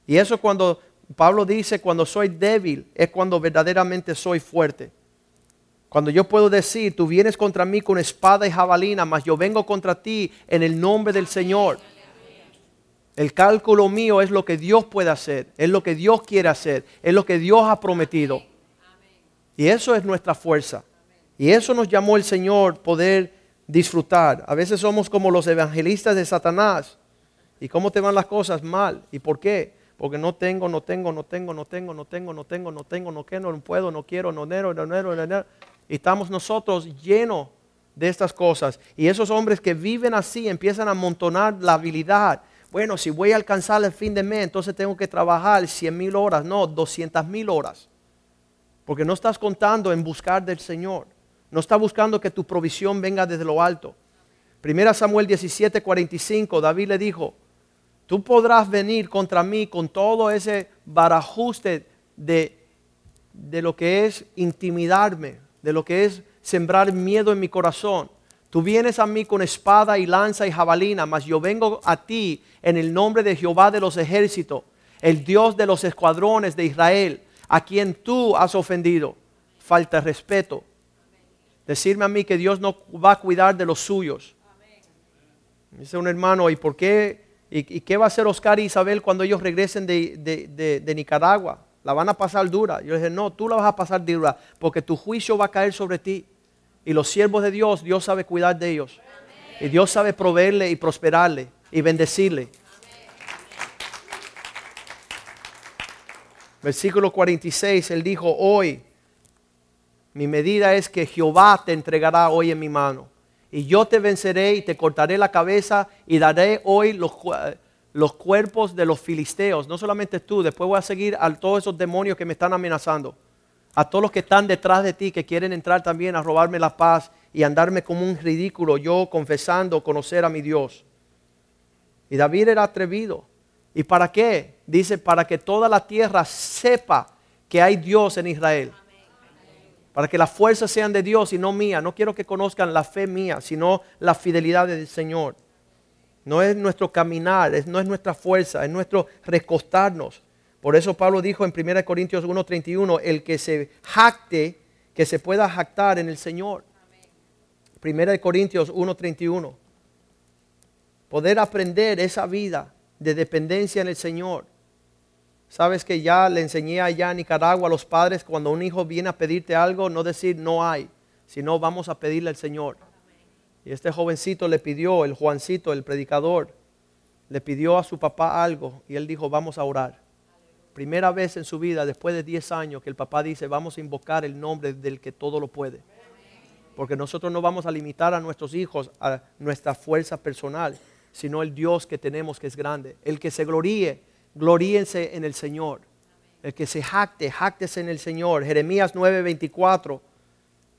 Y 0.07 0.17
eso 0.17 0.39
cuando 0.39 0.81
Pablo 1.17 1.45
dice, 1.45 1.81
cuando 1.81 2.07
soy 2.07 2.29
débil, 2.29 2.87
es 2.95 3.11
cuando 3.11 3.41
verdaderamente 3.41 4.15
soy 4.15 4.41
fuerte. 4.41 4.91
Cuando 5.89 6.11
yo 6.11 6.25
puedo 6.25 6.49
decir, 6.49 6.97
tú 6.97 7.07
vienes 7.07 7.37
contra 7.37 7.65
mí 7.65 7.81
con 7.81 7.99
espada 7.99 8.47
y 8.47 8.51
jabalina, 8.51 9.05
mas 9.05 9.25
yo 9.25 9.37
vengo 9.37 9.67
contra 9.67 10.01
ti 10.01 10.33
en 10.49 10.63
el 10.63 10.81
nombre 10.81 11.13
del 11.13 11.27
Señor. 11.27 11.79
El 13.15 13.35
cálculo 13.35 13.91
mío 13.91 14.23
es 14.23 14.31
lo 14.31 14.45
que 14.45 14.57
Dios 14.57 14.87
puede 14.87 15.11
hacer, 15.11 15.53
es 15.59 15.69
lo 15.69 15.83
que 15.83 15.95
Dios 15.95 16.23
quiere 16.23 16.49
hacer, 16.49 16.87
es 17.03 17.13
lo 17.13 17.27
que 17.27 17.39
Dios 17.39 17.65
ha 17.65 17.79
prometido. 17.79 18.43
Y 19.57 19.69
eso 19.69 19.95
es 19.95 20.05
nuestra 20.05 20.35
fuerza. 20.35 20.85
Y 21.39 21.51
eso 21.51 21.75
nos 21.75 21.89
llamó 21.89 22.17
el 22.17 22.25
Señor 22.25 22.81
poder 22.81 23.33
disfrutar. 23.67 24.45
A 24.47 24.55
veces 24.55 24.81
somos 24.81 25.09
como 25.09 25.31
los 25.31 25.47
evangelistas 25.47 26.15
de 26.15 26.25
Satanás. 26.25 26.99
¿Y 27.61 27.69
cómo 27.69 27.91
te 27.91 28.01
van 28.01 28.15
las 28.15 28.27
cosas 28.27 28.63
mal? 28.63 29.05
¿Y 29.11 29.19
por 29.19 29.39
qué? 29.39 29.75
Porque 29.97 30.19
no 30.19 30.35
tengo, 30.35 30.69
no 30.69 30.83
tengo, 30.83 31.13
no 31.13 31.25
tengo, 31.25 31.55
no 31.55 31.65
tengo, 31.65 31.95
no 31.95 32.05
tengo, 32.05 32.33
no 32.35 32.45
tengo, 32.45 32.73
no 32.73 32.85
tengo, 32.85 33.13
no 33.13 33.25
quiero, 33.25 33.53
no 33.53 33.61
puedo, 33.61 33.91
no 33.91 34.05
quiero, 34.05 34.33
no 34.33 34.49
quiero, 34.49 34.75
no 34.75 34.89
quiero, 34.89 35.15
no 35.15 35.27
quiero 35.27 35.47
estamos 35.89 36.31
nosotros 36.31 36.89
llenos 37.03 37.49
de 37.95 38.09
estas 38.09 38.33
cosas. 38.33 38.81
Y 38.97 39.07
esos 39.07 39.31
hombres 39.31 39.61
que 39.61 39.75
viven 39.75 40.15
así 40.15 40.49
empiezan 40.49 40.89
a 40.89 40.93
amontonar 40.93 41.57
la 41.61 41.75
habilidad. 41.75 42.43
Bueno, 42.71 42.97
si 42.97 43.11
voy 43.11 43.33
a 43.33 43.37
alcanzar 43.37 43.85
el 43.85 43.93
fin 43.93 44.15
de 44.15 44.23
mes, 44.23 44.45
entonces 44.45 44.75
tengo 44.75 44.97
que 44.97 45.07
trabajar 45.07 45.67
100 45.69 45.97
mil 45.97 46.17
horas, 46.17 46.45
no, 46.45 46.67
200 46.67 47.27
mil 47.27 47.51
horas. 47.51 47.89
Porque 48.85 49.05
no 49.05 49.13
estás 49.13 49.39
contando 49.39 49.93
en 49.93 50.03
buscar 50.03 50.45
del 50.45 50.59
Señor. 50.59 51.07
No 51.51 51.61
estás 51.61 51.79
buscando 51.79 52.21
que 52.21 52.31
tu 52.31 52.45
provisión 52.45 53.01
venga 53.01 53.27
desde 53.27 53.45
lo 53.45 53.63
alto. 53.63 53.95
Primera 54.61 54.95
Samuel 54.95 55.27
17, 55.27 55.83
45, 55.83 56.61
David 56.61 56.89
le 56.89 56.99
dijo, 56.99 57.35
tú 58.07 58.23
podrás 58.23 58.71
venir 58.71 59.09
contra 59.09 59.43
mí 59.43 59.67
con 59.67 59.89
todo 59.89 60.31
ese 60.31 60.69
barajuste 60.85 61.87
de, 62.17 62.59
de 63.33 63.61
lo 63.61 63.75
que 63.75 64.07
es 64.07 64.25
intimidarme, 64.37 65.41
de 65.63 65.73
lo 65.73 65.85
que 65.85 66.05
es 66.05 66.23
sembrar 66.43 66.93
miedo 66.93 67.33
en 67.33 67.41
mi 67.41 67.49
corazón. 67.49 68.09
Tú 68.51 68.63
vienes 68.63 68.99
a 68.99 69.07
mí 69.07 69.25
con 69.25 69.43
espada 69.43 69.99
y 69.99 70.07
lanza 70.07 70.47
y 70.47 70.53
jabalina, 70.53 71.07
mas 71.07 71.25
yo 71.25 71.41
vengo 71.41 71.81
a 71.85 71.97
ti 71.97 72.43
en 72.61 72.77
el 72.77 72.93
nombre 72.93 73.23
de 73.23 73.35
Jehová 73.35 73.71
de 73.71 73.81
los 73.81 73.97
ejércitos, 73.97 74.63
el 75.01 75.25
Dios 75.25 75.57
de 75.57 75.67
los 75.67 75.83
escuadrones 75.85 76.55
de 76.55 76.67
Israel, 76.67 77.23
a 77.53 77.65
quien 77.65 77.95
tú 77.95 78.37
has 78.37 78.55
ofendido. 78.55 79.15
Falta 79.59 79.99
de 79.99 80.07
respeto. 80.07 80.65
Decirme 81.67 82.05
a 82.05 82.09
mí 82.09 82.25
que 82.25 82.37
Dios 82.37 82.59
no 82.59 82.79
va 82.93 83.13
a 83.13 83.21
cuidar 83.21 83.57
de 83.57 83.67
los 83.67 83.79
suyos. 83.79 84.35
Dice 85.71 85.97
un 85.97 86.09
hermano, 86.09 86.51
¿y 86.51 86.57
por 86.57 86.75
qué? 86.77 87.23
¿Y, 87.51 87.81
qué 87.81 87.97
va 87.97 88.07
a 88.07 88.09
hacer 88.09 88.27
Oscar 88.27 88.59
y 88.59 88.65
Isabel 88.65 89.03
cuando 89.03 89.25
ellos 89.25 89.43
regresen 89.43 89.87
de 89.87 90.95
Nicaragua? 90.97 91.59
la 91.85 91.93
van 91.93 92.09
a 92.09 92.15
pasar 92.15 92.49
dura. 92.49 92.81
Yo 92.81 92.93
le 92.93 92.99
dije, 92.99 93.11
no, 93.11 93.33
tú 93.33 93.49
la 93.49 93.57
vas 93.57 93.67
a 93.67 93.77
pasar 93.77 94.05
dura 94.05 94.37
porque 94.59 94.83
tu 94.83 94.97
juicio 94.97 95.37
va 95.37 95.47
a 95.47 95.51
caer 95.51 95.73
sobre 95.73 95.99
ti. 95.99 96.25
Y 96.85 96.93
los 96.93 97.09
siervos 97.09 97.43
de 97.43 97.51
Dios, 97.51 97.83
Dios 97.83 98.05
sabe 98.05 98.25
cuidar 98.25 98.59
de 98.59 98.71
ellos. 98.71 99.01
Y 99.61 99.69
Dios 99.69 99.91
sabe 99.91 100.13
proveerle 100.13 100.71
y 100.71 100.77
prosperarle 100.77 101.49
y 101.71 101.81
bendecirle. 101.81 102.49
Versículo 106.63 107.13
46, 107.13 107.91
él 107.91 108.03
dijo, 108.03 108.35
hoy 108.37 108.83
mi 110.15 110.27
medida 110.27 110.75
es 110.75 110.89
que 110.89 111.07
Jehová 111.07 111.63
te 111.65 111.73
entregará 111.73 112.29
hoy 112.29 112.51
en 112.51 112.59
mi 112.59 112.69
mano. 112.69 113.09
Y 113.51 113.67
yo 113.67 113.85
te 113.87 113.99
venceré 113.99 114.55
y 114.55 114.63
te 114.63 114.77
cortaré 114.77 115.19
la 115.19 115.31
cabeza 115.31 115.89
y 116.07 116.19
daré 116.19 116.61
hoy 116.65 116.93
los, 116.93 117.13
los 117.93 118.15
cuerpos 118.15 118.75
de 118.75 118.87
los 118.87 119.01
filisteos, 119.01 119.69
no 119.69 119.77
solamente 119.77 120.21
tú, 120.21 120.43
después 120.43 120.69
voy 120.69 120.79
a 120.79 120.83
seguir 120.83 121.17
a 121.21 121.35
todos 121.35 121.65
esos 121.65 121.77
demonios 121.77 122.17
que 122.17 122.25
me 122.25 122.33
están 122.33 122.53
amenazando, 122.53 123.15
a 123.75 123.89
todos 123.89 124.03
los 124.03 124.11
que 124.11 124.21
están 124.21 124.47
detrás 124.47 124.83
de 124.83 124.93
ti, 124.93 125.13
que 125.13 125.27
quieren 125.27 125.53
entrar 125.53 125.83
también 125.83 126.17
a 126.17 126.23
robarme 126.23 126.59
la 126.59 126.77
paz 126.77 127.11
y 127.33 127.43
andarme 127.43 127.83
como 127.83 128.03
un 128.03 128.17
ridículo, 128.17 128.77
yo 128.79 129.09
confesando 129.11 129.83
conocer 129.83 130.25
a 130.25 130.29
mi 130.29 130.41
Dios. 130.41 130.85
Y 132.09 132.17
David 132.17 132.49
era 132.49 132.63
atrevido. 132.63 133.25
¿Y 133.75 133.83
para 133.83 134.11
qué? 134.11 134.57
Dice, 134.67 134.99
para 134.99 135.27
que 135.27 135.39
toda 135.39 135.69
la 135.69 135.87
tierra 135.87 136.25
sepa 136.25 137.15
que 137.49 137.63
hay 137.63 137.77
Dios 137.77 138.17
en 138.19 138.27
Israel. 138.27 138.73
Para 139.93 140.09
que 140.09 140.19
las 140.19 140.31
fuerzas 140.31 140.71
sean 140.71 140.93
de 140.93 141.03
Dios 141.03 141.33
y 141.33 141.39
no 141.39 141.53
mía. 141.53 141.81
No 141.81 141.95
quiero 141.95 142.15
que 142.15 142.25
conozcan 142.25 142.73
la 142.73 142.85
fe 142.85 143.07
mía, 143.07 143.41
sino 143.41 143.83
la 143.99 144.15
fidelidad 144.15 144.67
del 144.67 144.87
Señor. 144.87 145.37
No 146.25 146.41
es 146.41 146.55
nuestro 146.57 146.93
caminar, 146.93 147.53
no 147.67 147.81
es 147.81 147.87
nuestra 147.87 148.15
fuerza, 148.15 148.65
es 148.65 148.71
nuestro 148.71 149.07
recostarnos. 149.25 150.23
Por 150.61 150.77
eso 150.77 150.95
Pablo 150.95 151.21
dijo 151.21 151.45
en 151.45 151.53
1 151.53 151.85
Corintios 151.85 152.25
1:31, 152.25 153.01
el 153.03 153.25
que 153.25 153.37
se 153.37 153.71
jacte, 153.83 154.61
que 154.95 155.05
se 155.05 155.19
pueda 155.19 155.49
jactar 155.49 155.99
en 155.99 156.09
el 156.09 156.17
Señor. 156.17 156.65
1 157.83 158.21
Corintios 158.21 158.71
1:31. 158.71 159.55
Poder 161.09 161.39
aprender 161.39 161.99
esa 161.99 162.27
vida 162.27 162.73
de 163.03 163.15
dependencia 163.15 163.83
en 163.83 163.89
el 163.89 163.97
Señor. 163.97 164.47
Sabes 165.49 165.85
que 165.85 166.01
ya 166.01 166.29
le 166.29 166.41
enseñé 166.41 166.81
allá 166.81 167.11
en 167.11 167.19
Nicaragua 167.19 167.67
a 167.67 167.71
los 167.71 167.85
padres 167.85 168.25
cuando 168.25 168.51
un 168.51 168.63
hijo 168.63 168.85
viene 168.87 169.11
a 169.11 169.19
pedirte 169.19 169.55
algo, 169.55 169.91
no 169.91 170.03
decir 170.03 170.37
no 170.39 170.65
hay, 170.65 170.89
sino 171.27 171.59
vamos 171.59 171.89
a 171.89 171.99
pedirle 171.99 172.31
al 172.31 172.37
Señor. 172.37 172.79
Y 173.65 173.73
este 173.73 173.93
jovencito 173.93 174.49
le 174.49 174.59
pidió, 174.59 175.05
el 175.05 175.13
Juancito, 175.13 175.73
el 175.73 175.83
predicador, 175.83 176.55
le 177.29 177.41
pidió 177.41 177.77
a 177.77 177.85
su 177.85 177.99
papá 177.99 178.43
algo 178.43 178.83
y 178.89 178.97
él 178.97 179.07
dijo, 179.07 179.29
vamos 179.29 179.59
a 179.59 179.65
orar. 179.65 180.01
Primera 180.73 181.13
vez 181.13 181.37
en 181.37 181.45
su 181.45 181.59
vida, 181.59 181.85
después 181.85 182.15
de 182.15 182.23
10 182.23 182.53
años, 182.53 182.83
que 182.83 182.89
el 182.89 182.97
papá 182.97 183.23
dice, 183.23 183.47
vamos 183.47 183.77
a 183.77 183.81
invocar 183.81 184.25
el 184.25 184.39
nombre 184.41 184.73
del 184.73 185.01
que 185.01 185.13
todo 185.13 185.39
lo 185.39 185.49
puede. 185.49 185.83
Porque 186.75 186.97
nosotros 186.97 187.31
no 187.31 187.43
vamos 187.43 187.67
a 187.67 187.71
limitar 187.71 188.15
a 188.15 188.21
nuestros 188.21 188.55
hijos 188.55 188.91
a 188.99 189.23
nuestra 189.39 189.75
fuerza 189.75 190.17
personal, 190.17 190.79
sino 191.13 191.43
el 191.43 191.55
Dios 191.55 191.87
que 191.87 191.99
tenemos 191.99 192.41
que 192.41 192.47
es 192.47 192.57
grande. 192.57 192.97
El 193.05 193.21
que 193.21 193.31
se 193.31 193.45
gloríe, 193.45 194.01
gloríense 194.35 195.15
en 195.15 195.25
el 195.25 195.35
Señor. 195.35 195.83
El 196.43 196.55
que 196.55 196.67
se 196.67 196.83
jacte, 196.83 197.31
jactese 197.31 197.81
en 197.81 197.89
el 197.89 197.99
Señor. 197.99 198.45
Jeremías 198.45 198.95
9:24, 198.95 200.01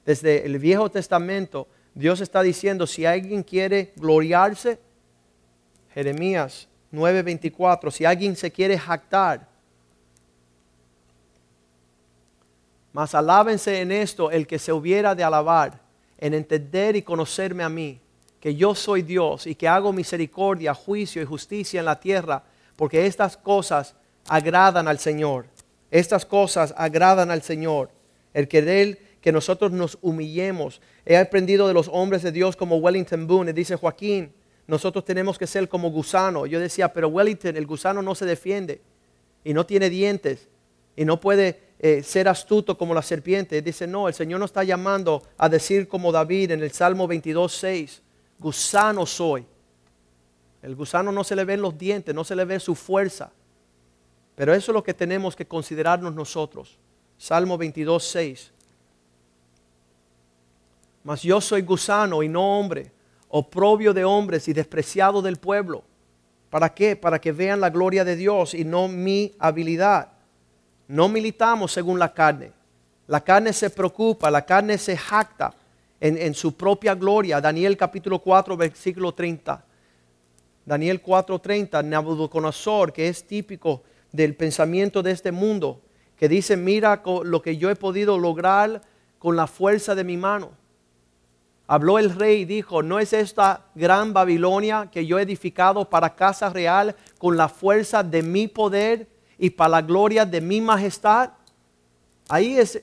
desde 0.06 0.46
el 0.46 0.60
Viejo 0.60 0.90
Testamento, 0.90 1.68
Dios 1.94 2.20
está 2.20 2.42
diciendo, 2.42 2.88
si 2.88 3.06
alguien 3.06 3.44
quiere 3.44 3.94
gloriarse, 3.96 4.80
Jeremías 5.94 6.68
9:24, 6.92 7.92
si 7.92 8.04
alguien 8.04 8.36
se 8.36 8.52
quiere 8.52 8.78
jactar, 8.78 9.48
mas 12.92 13.16
alábense 13.16 13.82
en 13.82 13.92
esto 13.92 14.32
el 14.32 14.46
que 14.46 14.60
se 14.60 14.74
hubiera 14.74 15.16
de 15.16 15.24
alabar, 15.24 15.82
en 16.18 16.34
entender 16.34 16.96
y 16.96 17.02
conocerme 17.02 17.64
a 17.64 17.70
mí, 17.70 18.00
que 18.44 18.56
yo 18.56 18.76
soy 18.76 19.04
Dios 19.04 19.48
y 19.48 19.56
que 19.56 19.70
hago 19.70 19.94
misericordia, 19.94 20.74
juicio 20.74 21.22
y 21.22 21.26
justicia 21.26 21.80
en 21.80 21.86
la 21.86 22.02
tierra, 22.02 22.44
porque 22.76 23.06
estas 23.06 23.38
cosas 23.38 23.96
agradan 24.28 24.90
al 24.90 25.00
Señor. 25.00 25.46
Estas 25.90 26.26
cosas 26.26 26.74
agradan 26.76 27.32
al 27.32 27.42
Señor. 27.42 27.90
El 28.34 28.50
querer 28.50 29.00
que 29.22 29.32
nosotros 29.32 29.72
nos 29.72 29.98
humillemos. 30.02 30.82
He 31.06 31.16
aprendido 31.16 31.70
de 31.70 31.74
los 31.74 31.88
hombres 31.88 32.22
de 32.22 32.34
Dios 32.34 32.58
como 32.58 32.76
Wellington 32.80 33.28
Boone, 33.28 33.54
dice 33.54 33.78
Joaquín, 33.78 34.34
nosotros 34.68 35.06
tenemos 35.06 35.38
que 35.38 35.48
ser 35.48 35.70
como 35.70 35.90
gusano. 35.90 36.46
Yo 36.46 36.60
decía, 36.60 36.92
pero 36.92 37.08
Wellington, 37.08 37.56
el 37.56 37.66
gusano 37.66 38.02
no 38.02 38.14
se 38.14 38.26
defiende 38.26 38.82
y 39.46 39.54
no 39.54 39.66
tiene 39.66 39.90
dientes 39.90 40.50
y 40.98 41.06
no 41.06 41.18
puede 41.18 41.62
eh, 41.80 42.04
ser 42.04 42.28
astuto 42.28 42.78
como 42.78 42.94
la 42.94 43.04
serpiente. 43.04 43.62
Dice, 43.62 43.88
no, 43.88 44.10
el 44.10 44.14
Señor 44.14 44.42
nos 44.42 44.50
está 44.50 44.66
llamando 44.66 45.24
a 45.38 45.48
decir 45.48 45.88
como 45.88 46.12
David 46.12 46.52
en 46.52 46.62
el 46.62 46.74
Salmo 46.74 47.08
22, 47.08 47.50
6, 47.54 48.04
gusano 48.44 49.06
soy. 49.06 49.46
El 50.62 50.76
gusano 50.76 51.12
no 51.12 51.24
se 51.24 51.36
le 51.36 51.46
ven 51.46 51.62
los 51.62 51.78
dientes, 51.78 52.14
no 52.14 52.24
se 52.24 52.36
le 52.36 52.46
ve 52.46 52.60
su 52.60 52.76
fuerza. 52.76 53.32
Pero 54.36 54.54
eso 54.54 54.72
es 54.72 54.74
lo 54.74 54.84
que 54.84 54.94
tenemos 54.94 55.36
que 55.36 55.48
considerarnos 55.48 56.14
nosotros. 56.14 56.78
Salmo 57.18 57.58
22, 57.58 58.04
6. 58.04 58.52
Mas 61.04 61.22
yo 61.22 61.42
soy 61.42 61.62
gusano 61.62 62.22
y 62.22 62.30
no 62.30 62.60
hombre 62.60 62.92
oprobio 63.36 63.96
de 63.96 64.06
hombres 64.06 64.48
y 64.48 64.54
despreciado 64.54 65.20
del 65.20 65.38
pueblo. 65.38 65.84
¿Para 66.52 66.72
qué? 66.72 66.96
Para 66.96 67.20
que 67.20 67.32
vean 67.32 67.60
la 67.60 67.72
gloria 67.72 68.06
de 68.06 68.16
Dios 68.16 68.54
y 68.54 68.64
no 68.64 68.88
mi 68.88 69.34
habilidad. 69.40 70.10
No 70.88 71.10
militamos 71.10 71.72
según 71.72 71.98
la 71.98 72.14
carne. 72.14 72.52
La 73.08 73.22
carne 73.22 73.52
se 73.52 73.72
preocupa, 73.72 74.30
la 74.30 74.46
carne 74.46 74.78
se 74.78 74.96
jacta 74.96 75.52
en, 76.04 76.34
su 76.34 76.58
propia 76.58 76.96
gloria. 76.96 77.40
Daniel 77.40 77.78
capítulo 77.78 78.20
4, 78.20 78.58
versículo 78.58 79.14
30. 79.14 79.64
Daniel 80.66 81.02
4:30, 81.02 81.82
Nabucodonosor, 81.86 82.92
que 82.92 83.08
es 83.08 83.26
típico 83.26 83.84
del 84.12 84.36
pensamiento 84.36 85.02
de 85.02 85.12
este 85.12 85.32
mundo, 85.32 85.82
que 86.18 86.28
dice, 86.28 86.58
mira 86.58 87.02
lo 87.24 87.42
que 87.42 87.56
yo 87.56 87.70
he 87.70 87.76
podido 87.78 88.20
lograr 88.20 88.82
con 89.18 89.38
la 89.38 89.48
fuerza 89.48 89.96
de 89.96 90.04
mi 90.04 90.18
mano. 90.18 90.52
Habló 91.68 91.98
el 91.98 92.14
rey 92.14 92.42
y 92.42 92.46
dijo, 92.46 92.84
¿no 92.84 93.00
es 93.00 93.14
esta 93.14 93.68
gran 93.74 94.12
Babilonia 94.12 94.90
que 94.92 95.06
yo 95.06 95.20
he 95.20 95.22
edificado 95.22 95.90
para 95.90 96.16
casa 96.16 96.50
real 96.50 96.98
con 97.18 97.38
la 97.38 97.48
fuerza 97.48 98.04
de 98.04 98.22
mi 98.22 98.50
poder 98.50 99.08
y 99.38 99.52
para 99.52 99.70
la 99.70 99.82
gloria 99.82 100.26
de 100.26 100.42
mi 100.42 100.60
majestad? 100.60 101.32
Ahí 102.28 102.58
es 102.58 102.82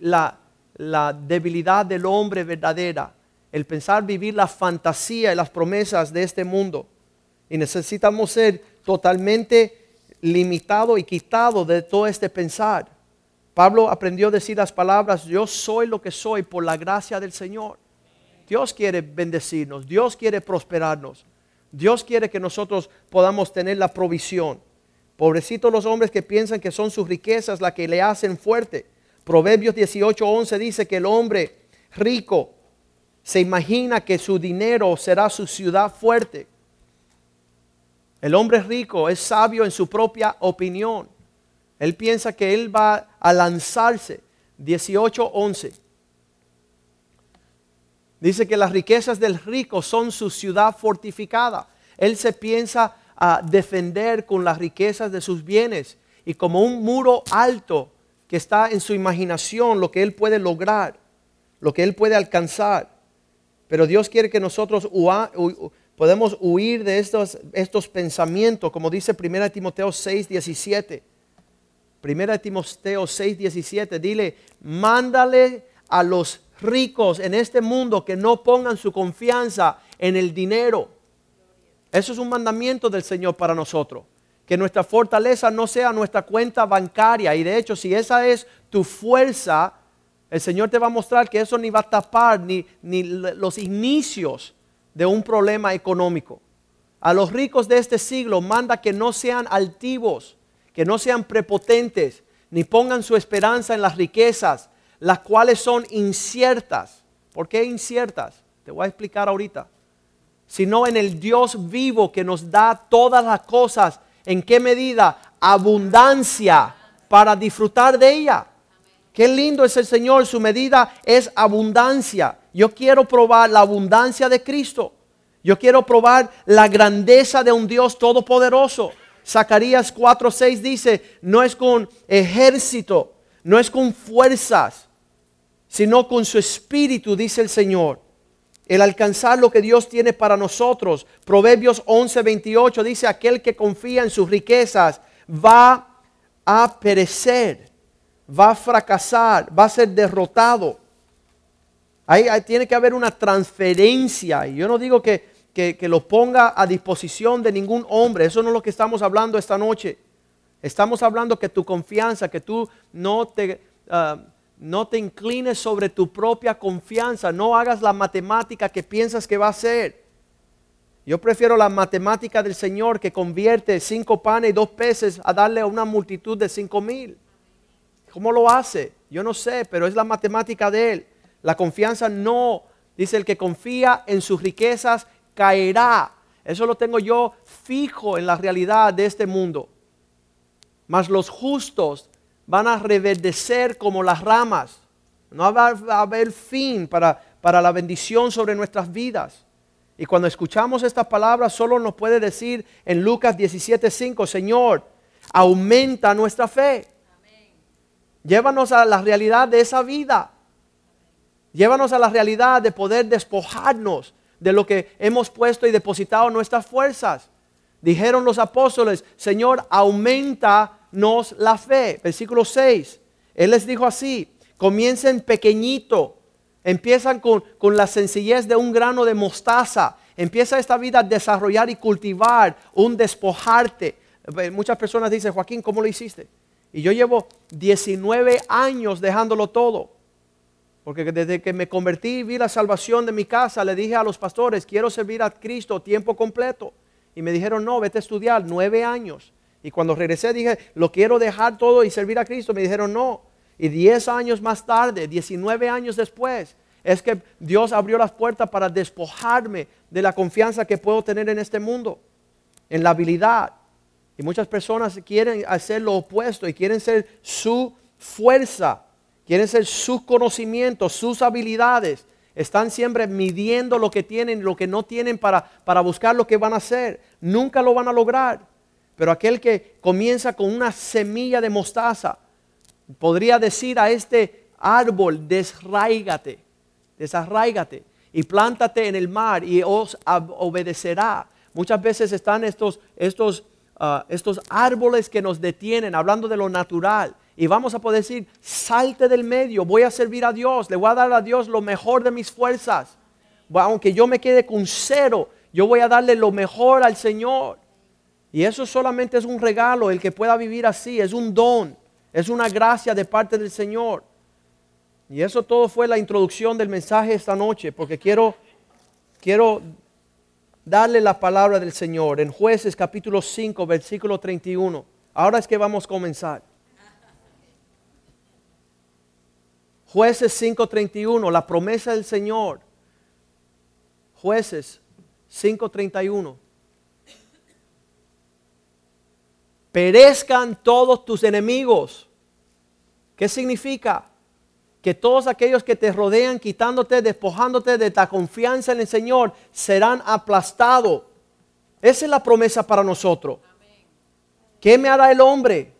la, 0.00 0.40
la 0.76 1.12
debilidad 1.12 1.86
del 1.86 2.06
hombre 2.06 2.44
verdadera, 2.44 3.14
el 3.52 3.64
pensar 3.64 4.04
vivir 4.04 4.34
la 4.34 4.46
fantasía 4.46 5.32
y 5.32 5.36
las 5.36 5.50
promesas 5.50 6.12
de 6.12 6.22
este 6.22 6.44
mundo. 6.44 6.86
Y 7.48 7.56
necesitamos 7.56 8.32
ser 8.32 8.62
totalmente 8.84 9.86
limitados 10.20 10.98
y 10.98 11.04
quitados 11.04 11.66
de 11.66 11.82
todo 11.82 12.06
este 12.06 12.28
pensar. 12.28 12.88
Pablo 13.54 13.88
aprendió 13.88 14.28
a 14.28 14.32
decir 14.32 14.56
las 14.56 14.72
palabras, 14.72 15.24
yo 15.24 15.46
soy 15.46 15.86
lo 15.86 16.00
que 16.00 16.10
soy 16.10 16.42
por 16.42 16.64
la 16.64 16.76
gracia 16.76 17.18
del 17.18 17.32
Señor. 17.32 17.78
Dios 18.46 18.74
quiere 18.74 19.00
bendecirnos, 19.00 19.86
Dios 19.86 20.16
quiere 20.16 20.40
prosperarnos, 20.40 21.24
Dios 21.72 22.04
quiere 22.04 22.30
que 22.30 22.38
nosotros 22.38 22.90
podamos 23.10 23.52
tener 23.52 23.78
la 23.78 23.88
provisión. 23.88 24.60
Pobrecitos 25.16 25.72
los 25.72 25.86
hombres 25.86 26.10
que 26.10 26.22
piensan 26.22 26.60
que 26.60 26.70
son 26.70 26.90
sus 26.90 27.08
riquezas 27.08 27.60
las 27.60 27.72
que 27.72 27.88
le 27.88 28.02
hacen 28.02 28.36
fuerte. 28.36 28.86
Proverbios 29.26 29.74
18:11 29.74 30.56
dice 30.56 30.86
que 30.86 30.98
el 30.98 31.04
hombre 31.04 31.66
rico 31.96 32.54
se 33.24 33.40
imagina 33.40 34.04
que 34.04 34.18
su 34.18 34.38
dinero 34.38 34.96
será 34.96 35.28
su 35.28 35.48
ciudad 35.48 35.92
fuerte. 35.92 36.46
El 38.20 38.36
hombre 38.36 38.62
rico 38.62 39.08
es 39.08 39.18
sabio 39.18 39.64
en 39.64 39.72
su 39.72 39.88
propia 39.88 40.36
opinión. 40.38 41.08
Él 41.80 41.96
piensa 41.96 42.34
que 42.34 42.54
él 42.54 42.74
va 42.74 43.16
a 43.18 43.32
lanzarse. 43.32 44.20
18:11. 44.58 45.72
Dice 48.20 48.46
que 48.46 48.56
las 48.56 48.70
riquezas 48.70 49.18
del 49.18 49.40
rico 49.40 49.82
son 49.82 50.12
su 50.12 50.30
ciudad 50.30 50.76
fortificada. 50.76 51.68
Él 51.98 52.16
se 52.16 52.32
piensa 52.32 52.94
a 53.16 53.42
defender 53.42 54.24
con 54.24 54.44
las 54.44 54.58
riquezas 54.58 55.10
de 55.10 55.20
sus 55.20 55.44
bienes 55.44 55.98
y 56.24 56.34
como 56.34 56.62
un 56.62 56.84
muro 56.84 57.24
alto 57.32 57.90
que 58.28 58.36
está 58.36 58.70
en 58.70 58.80
su 58.80 58.94
imaginación 58.94 59.80
lo 59.80 59.90
que 59.90 60.02
él 60.02 60.14
puede 60.14 60.38
lograr, 60.38 60.98
lo 61.60 61.72
que 61.72 61.82
él 61.82 61.94
puede 61.94 62.16
alcanzar. 62.16 62.96
Pero 63.68 63.86
Dios 63.86 64.08
quiere 64.08 64.30
que 64.30 64.40
nosotros 64.40 64.88
podemos 65.96 66.36
huir 66.40 66.84
de 66.84 66.98
estos, 66.98 67.38
estos 67.52 67.88
pensamientos, 67.88 68.70
como 68.70 68.90
dice 68.90 69.16
1 69.18 69.50
Timoteo 69.50 69.92
6, 69.92 70.28
17. 70.28 71.02
1 72.02 72.40
Timoteo 72.40 73.06
6, 73.06 73.38
17, 73.38 73.98
dile, 73.98 74.36
mándale 74.60 75.64
a 75.88 76.02
los 76.02 76.40
ricos 76.60 77.18
en 77.18 77.34
este 77.34 77.60
mundo 77.60 78.04
que 78.04 78.16
no 78.16 78.42
pongan 78.42 78.76
su 78.76 78.92
confianza 78.92 79.78
en 79.98 80.16
el 80.16 80.32
dinero. 80.32 80.88
Eso 81.90 82.12
es 82.12 82.18
un 82.18 82.28
mandamiento 82.28 82.90
del 82.90 83.02
Señor 83.02 83.36
para 83.36 83.54
nosotros. 83.54 84.04
Que 84.46 84.56
nuestra 84.56 84.84
fortaleza 84.84 85.50
no 85.50 85.66
sea 85.66 85.92
nuestra 85.92 86.22
cuenta 86.22 86.64
bancaria. 86.64 87.34
Y 87.34 87.42
de 87.42 87.58
hecho, 87.58 87.76
si 87.76 87.92
esa 87.92 88.26
es 88.26 88.46
tu 88.70 88.84
fuerza, 88.84 89.74
el 90.30 90.40
Señor 90.40 90.70
te 90.70 90.78
va 90.78 90.86
a 90.86 90.90
mostrar 90.90 91.28
que 91.28 91.40
eso 91.40 91.58
ni 91.58 91.68
va 91.68 91.80
a 91.80 91.90
tapar 91.90 92.40
ni, 92.40 92.64
ni 92.80 93.02
los 93.02 93.58
inicios 93.58 94.54
de 94.94 95.04
un 95.04 95.22
problema 95.22 95.74
económico. 95.74 96.40
A 97.00 97.12
los 97.12 97.32
ricos 97.32 97.68
de 97.68 97.78
este 97.78 97.98
siglo 97.98 98.40
manda 98.40 98.80
que 98.80 98.92
no 98.92 99.12
sean 99.12 99.46
altivos, 99.50 100.36
que 100.72 100.84
no 100.84 100.98
sean 100.98 101.24
prepotentes, 101.24 102.22
ni 102.50 102.64
pongan 102.64 103.02
su 103.02 103.16
esperanza 103.16 103.74
en 103.74 103.82
las 103.82 103.96
riquezas, 103.96 104.70
las 104.98 105.20
cuales 105.20 105.58
son 105.58 105.84
inciertas. 105.90 107.04
¿Por 107.32 107.48
qué 107.48 107.64
inciertas? 107.64 108.42
Te 108.64 108.70
voy 108.70 108.84
a 108.84 108.88
explicar 108.88 109.28
ahorita. 109.28 109.68
Sino 110.46 110.86
en 110.86 110.96
el 110.96 111.20
Dios 111.20 111.68
vivo 111.68 112.10
que 112.10 112.24
nos 112.24 112.50
da 112.50 112.86
todas 112.88 113.24
las 113.24 113.42
cosas. 113.42 114.00
¿En 114.26 114.42
qué 114.42 114.60
medida? 114.60 115.18
Abundancia 115.40 116.74
para 117.08 117.34
disfrutar 117.36 117.98
de 117.98 118.12
ella. 118.12 118.46
Qué 119.12 119.26
lindo 119.28 119.64
es 119.64 119.76
el 119.78 119.86
Señor, 119.86 120.26
su 120.26 120.38
medida 120.38 120.92
es 121.04 121.30
abundancia. 121.34 122.36
Yo 122.52 122.74
quiero 122.74 123.06
probar 123.06 123.48
la 123.48 123.60
abundancia 123.60 124.28
de 124.28 124.42
Cristo. 124.42 124.92
Yo 125.42 125.58
quiero 125.58 125.86
probar 125.86 126.30
la 126.44 126.68
grandeza 126.68 127.42
de 127.42 127.52
un 127.52 127.66
Dios 127.66 127.98
todopoderoso. 127.98 128.90
Zacarías 129.24 129.94
4:6 129.94 130.60
dice, 130.60 131.18
no 131.22 131.42
es 131.42 131.56
con 131.56 131.88
ejército, 132.06 133.14
no 133.42 133.58
es 133.58 133.70
con 133.70 133.94
fuerzas, 133.94 134.86
sino 135.68 136.06
con 136.08 136.24
su 136.24 136.38
espíritu, 136.38 137.16
dice 137.16 137.40
el 137.40 137.48
Señor. 137.48 138.00
El 138.66 138.82
alcanzar 138.82 139.38
lo 139.38 139.50
que 139.50 139.62
Dios 139.62 139.88
tiene 139.88 140.12
para 140.12 140.36
nosotros. 140.36 141.06
Proverbios 141.24 141.82
11, 141.86 142.22
28 142.22 142.82
dice, 142.82 143.06
aquel 143.06 143.40
que 143.40 143.54
confía 143.54 144.02
en 144.02 144.10
sus 144.10 144.28
riquezas 144.28 145.00
va 145.28 145.86
a 146.44 146.80
perecer, 146.80 147.70
va 148.28 148.50
a 148.50 148.54
fracasar, 148.54 149.56
va 149.56 149.64
a 149.64 149.68
ser 149.68 149.88
derrotado. 149.88 150.80
Ahí, 152.06 152.26
tiene 152.44 152.66
que 152.66 152.74
haber 152.74 152.92
una 152.92 153.10
transferencia. 153.10 154.46
Y 154.46 154.56
yo 154.56 154.68
no 154.68 154.78
digo 154.78 155.00
que, 155.00 155.28
que, 155.52 155.88
lo 155.88 156.06
ponga 156.06 156.52
a 156.56 156.66
disposición 156.66 157.42
de 157.42 157.52
ningún 157.52 157.86
hombre. 157.88 158.26
Eso 158.26 158.42
no 158.42 158.48
es 158.50 158.52
lo 158.52 158.62
que 158.62 158.70
estamos 158.70 159.00
hablando 159.00 159.38
esta 159.38 159.56
noche. 159.56 159.98
Estamos 160.60 161.02
hablando 161.02 161.38
que 161.38 161.48
tu 161.48 161.64
confianza, 161.64 162.28
que 162.28 162.40
tú 162.40 162.68
no 162.92 163.26
te... 163.26 163.60
Ah, 163.88 164.18
no 164.58 164.88
te 164.88 164.98
inclines 164.98 165.58
sobre 165.58 165.88
tu 165.88 166.12
propia 166.12 166.58
confianza. 166.58 167.32
No 167.32 167.56
hagas 167.56 167.82
la 167.82 167.92
matemática 167.92 168.68
que 168.68 168.82
piensas 168.82 169.26
que 169.26 169.36
va 169.36 169.48
a 169.48 169.52
ser. 169.52 170.04
Yo 171.04 171.18
prefiero 171.18 171.56
la 171.56 171.68
matemática 171.68 172.42
del 172.42 172.54
Señor 172.54 172.98
que 172.98 173.12
convierte 173.12 173.78
cinco 173.78 174.22
panes 174.22 174.50
y 174.50 174.52
dos 174.52 174.70
peces 174.70 175.20
a 175.22 175.32
darle 175.32 175.60
a 175.60 175.66
una 175.66 175.84
multitud 175.84 176.36
de 176.36 176.48
cinco 176.48 176.80
mil. 176.80 177.16
¿Cómo 178.12 178.32
lo 178.32 178.48
hace? 178.50 178.92
Yo 179.10 179.22
no 179.22 179.34
sé, 179.34 179.66
pero 179.70 179.86
es 179.86 179.94
la 179.94 180.04
matemática 180.04 180.70
de 180.70 180.92
Él. 180.92 181.06
La 181.42 181.54
confianza 181.54 182.08
no, 182.08 182.62
dice 182.96 183.18
el 183.18 183.24
que 183.24 183.36
confía 183.36 184.02
en 184.06 184.20
sus 184.20 184.42
riquezas, 184.42 185.06
caerá. 185.34 186.12
Eso 186.44 186.66
lo 186.66 186.74
tengo 186.74 186.98
yo 186.98 187.34
fijo 187.44 188.18
en 188.18 188.26
la 188.26 188.36
realidad 188.36 188.92
de 188.94 189.06
este 189.06 189.26
mundo. 189.26 189.68
Mas 190.88 191.08
los 191.08 191.28
justos 191.28 192.08
van 192.46 192.68
a 192.68 192.78
reverdecer 192.78 193.76
como 193.76 194.02
las 194.02 194.20
ramas. 194.20 194.78
No 195.30 195.52
va 195.52 195.74
a 195.88 196.00
haber 196.00 196.32
fin 196.32 196.86
para, 196.86 197.20
para 197.40 197.60
la 197.60 197.72
bendición 197.72 198.30
sobre 198.30 198.54
nuestras 198.54 198.90
vidas. 198.92 199.44
Y 199.98 200.06
cuando 200.06 200.28
escuchamos 200.28 200.82
estas 200.82 201.06
palabras, 201.06 201.52
solo 201.52 201.78
nos 201.78 201.94
puede 201.94 202.20
decir 202.20 202.64
en 202.84 203.02
Lucas 203.02 203.36
17:5, 203.36 204.26
Señor, 204.26 204.84
aumenta 205.32 206.14
nuestra 206.14 206.46
fe. 206.46 206.86
Llévanos 208.22 208.72
a 208.72 208.84
la 208.84 209.00
realidad 209.00 209.48
de 209.48 209.60
esa 209.60 209.82
vida. 209.82 210.30
Llévanos 211.52 211.92
a 211.92 211.98
la 211.98 212.10
realidad 212.10 212.60
de 212.60 212.72
poder 212.72 213.06
despojarnos 213.06 214.14
de 214.40 214.52
lo 214.52 214.66
que 214.66 214.94
hemos 214.98 215.30
puesto 215.30 215.66
y 215.66 215.70
depositado 215.70 216.28
nuestras 216.28 216.66
fuerzas. 216.66 217.30
Dijeron 217.80 218.24
los 218.24 218.38
apóstoles, 218.38 219.04
Señor, 219.16 219.66
aumentanos 220.96 221.34
la 221.38 221.58
fe. 221.58 222.00
Versículo 222.02 222.44
6. 222.44 223.00
Él 223.34 223.50
les 223.50 223.66
dijo 223.66 223.84
así, 223.84 224.28
comiencen 224.56 225.20
pequeñito, 225.20 226.16
empiezan 226.64 227.20
con, 227.20 227.44
con 227.58 227.76
la 227.76 227.86
sencillez 227.86 228.48
de 228.48 228.56
un 228.56 228.72
grano 228.72 229.04
de 229.04 229.14
mostaza. 229.14 229.96
Empieza 230.16 230.58
esta 230.58 230.78
vida 230.78 231.00
a 231.00 231.02
desarrollar 231.02 231.68
y 231.68 231.76
cultivar 231.76 232.56
un 232.72 232.96
despojarte. 232.96 233.96
Eh, 234.38 234.50
muchas 234.50 234.78
personas 234.78 235.10
dicen, 235.10 235.32
Joaquín, 235.32 235.60
¿cómo 235.60 235.82
lo 235.82 235.86
hiciste? 235.86 236.26
Y 236.72 236.80
yo 236.82 236.92
llevo 236.92 237.28
19 237.50 238.40
años 238.48 239.00
dejándolo 239.00 239.48
todo. 239.48 239.90
Porque 240.82 241.04
desde 241.04 241.42
que 241.42 241.52
me 241.52 241.68
convertí 241.68 242.20
y 242.20 242.22
vi 242.22 242.38
la 242.38 242.48
salvación 242.48 243.04
de 243.06 243.12
mi 243.12 243.24
casa, 243.24 243.64
le 243.64 243.74
dije 243.74 243.96
a 243.96 244.04
los 244.04 244.16
pastores, 244.16 244.64
quiero 244.64 244.88
servir 244.88 245.22
a 245.22 245.30
Cristo 245.30 245.82
tiempo 245.82 246.16
completo. 246.16 246.72
Y 247.14 247.22
me 247.22 247.32
dijeron, 247.32 247.64
no, 247.64 247.80
vete 247.80 247.98
a 247.98 248.00
estudiar, 248.00 248.44
nueve 248.46 248.84
años. 248.84 249.32
Y 249.66 249.72
cuando 249.72 249.96
regresé 249.96 250.32
dije, 250.32 250.56
lo 250.76 250.92
quiero 250.92 251.18
dejar 251.18 251.58
todo 251.58 251.82
y 251.82 251.90
servir 251.90 252.20
a 252.20 252.24
Cristo. 252.24 252.54
Me 252.54 252.62
dijeron, 252.62 252.92
no. 252.92 253.22
Y 253.58 253.68
diez 253.68 254.06
años 254.06 254.40
más 254.40 254.64
tarde, 254.64 255.08
19 255.08 255.68
años 255.68 255.96
después, 255.96 256.54
es 256.84 257.02
que 257.02 257.20
Dios 257.40 257.72
abrió 257.72 257.98
las 257.98 258.12
puertas 258.12 258.48
para 258.48 258.68
despojarme 258.68 259.66
de 259.90 260.02
la 260.02 260.12
confianza 260.12 260.64
que 260.64 260.78
puedo 260.78 261.02
tener 261.02 261.28
en 261.28 261.40
este 261.40 261.58
mundo, 261.58 261.98
en 262.70 262.84
la 262.84 262.90
habilidad, 262.90 263.54
y 264.16 264.22
muchas 264.22 264.46
personas 264.46 265.00
quieren 265.04 265.42
hacer 265.48 265.82
lo 265.82 265.94
opuesto 265.94 266.46
y 266.46 266.54
quieren 266.54 266.78
ser 266.78 267.08
su 267.20 267.74
fuerza, 267.98 268.84
quieren 269.26 269.48
ser 269.48 269.66
sus 269.66 270.02
conocimientos, 270.02 270.92
sus 270.92 271.22
habilidades. 271.22 272.06
Están 272.36 272.70
siempre 272.70 273.08
midiendo 273.08 273.80
lo 273.80 273.90
que 273.90 274.04
tienen, 274.04 274.44
lo 274.44 274.54
que 274.54 274.68
no 274.68 274.84
tienen 274.84 275.18
para, 275.18 275.42
para 275.64 275.80
buscar 275.80 276.14
lo 276.14 276.24
que 276.24 276.36
van 276.36 276.52
a 276.52 276.58
hacer. 276.58 277.00
Nunca 277.20 277.62
lo 277.62 277.74
van 277.74 277.88
a 277.88 277.92
lograr. 277.92 278.54
Pero 278.96 279.12
aquel 279.12 279.40
que 279.40 279.76
comienza 279.80 280.32
con 280.32 280.52
una 280.52 280.72
semilla 280.72 281.40
de 281.40 281.50
mostaza, 281.50 282.18
podría 282.98 283.38
decir 283.38 283.78
a 283.78 283.90
este 283.90 284.48
árbol, 284.58 285.28
desraígate, 285.28 286.38
desarraígate 286.98 287.84
y 288.12 288.22
plántate 288.22 288.88
en 288.88 288.96
el 288.96 289.08
mar 289.08 289.44
y 289.44 289.62
os 289.62 289.96
obedecerá. 290.06 291.28
Muchas 291.52 291.80
veces 291.80 292.12
están 292.12 292.44
estos, 292.44 292.80
estos 292.96 293.44
Ah, 293.78 294.06
estos 294.08 294.40
árboles 294.48 295.10
que 295.10 295.20
nos 295.20 295.38
detienen, 295.38 295.94
hablando 295.94 296.28
de 296.28 296.36
lo 296.36 296.48
natural. 296.48 297.14
Y 297.36 297.46
vamos 297.46 297.74
a 297.74 297.78
poder 297.78 298.00
decir, 298.00 298.26
salte 298.40 299.06
del 299.06 299.22
medio, 299.22 299.66
voy 299.66 299.82
a 299.82 299.90
servir 299.90 300.24
a 300.24 300.32
Dios, 300.32 300.70
le 300.70 300.76
voy 300.76 300.90
a 300.90 300.94
dar 300.94 301.12
a 301.12 301.20
Dios 301.20 301.46
lo 301.46 301.60
mejor 301.60 302.02
de 302.02 302.10
mis 302.10 302.32
fuerzas. 302.32 302.96
Aunque 303.52 303.92
yo 303.92 304.06
me 304.06 304.18
quede 304.18 304.46
con 304.46 304.66
cero, 304.66 305.28
yo 305.52 305.66
voy 305.66 305.80
a 305.80 305.88
darle 305.88 306.16
lo 306.16 306.32
mejor 306.32 306.82
al 306.82 306.96
Señor. 306.96 307.58
Y 308.36 308.44
eso 308.44 308.66
solamente 308.66 309.16
es 309.16 309.24
un 309.24 309.40
regalo, 309.40 309.90
el 309.90 309.98
que 309.98 310.12
pueda 310.12 310.36
vivir 310.36 310.66
así, 310.66 311.00
es 311.00 311.14
un 311.14 311.32
don, 311.32 311.74
es 312.12 312.28
una 312.28 312.50
gracia 312.50 312.94
de 312.94 313.06
parte 313.06 313.38
del 313.38 313.50
Señor. 313.50 314.04
Y 315.08 315.22
eso 315.22 315.42
todo 315.42 315.70
fue 315.70 315.88
la 315.88 315.96
introducción 315.96 316.58
del 316.58 316.68
mensaje 316.68 317.14
esta 317.14 317.34
noche, 317.34 317.72
porque 317.72 317.98
quiero, 317.98 318.34
quiero 319.22 319.62
darle 320.66 321.00
la 321.00 321.18
palabra 321.18 321.58
del 321.58 321.72
Señor 321.72 322.20
en 322.20 322.30
jueces 322.30 322.76
capítulo 322.76 323.22
5, 323.22 323.66
versículo 323.66 324.20
31. 324.20 324.84
Ahora 325.14 325.38
es 325.38 325.48
que 325.48 325.56
vamos 325.56 325.86
a 325.86 325.88
comenzar. 325.88 326.42
Jueces 329.86 330.38
5:31, 330.42 331.30
la 331.30 331.46
promesa 331.46 331.92
del 331.92 332.04
Señor. 332.04 332.60
Jueces 334.14 334.82
5:31. 335.26 336.36
Perezcan 339.76 340.58
todos 340.62 341.04
tus 341.04 341.22
enemigos. 341.22 342.08
¿Qué 343.14 343.28
significa? 343.28 344.06
que 344.80 344.94
todos 344.94 345.26
aquellos 345.26 345.62
que 345.64 345.76
te 345.76 345.92
rodean, 345.92 346.38
quitándote, 346.38 347.02
despojándote 347.02 347.76
de 347.76 347.90
ta 347.90 348.08
confianza 348.08 348.72
en 348.72 348.80
el 348.80 348.86
Señor, 348.86 349.34
serán 349.52 350.00
aplastados. 350.06 351.02
Esa 351.82 352.04
es 352.06 352.10
la 352.10 352.22
promesa 352.22 352.66
para 352.66 352.82
nosotros. 352.82 353.40
¿Qué 354.60 354.78
me 354.78 354.88
hará 354.88 355.10
el 355.10 355.20
hombre? 355.20 355.74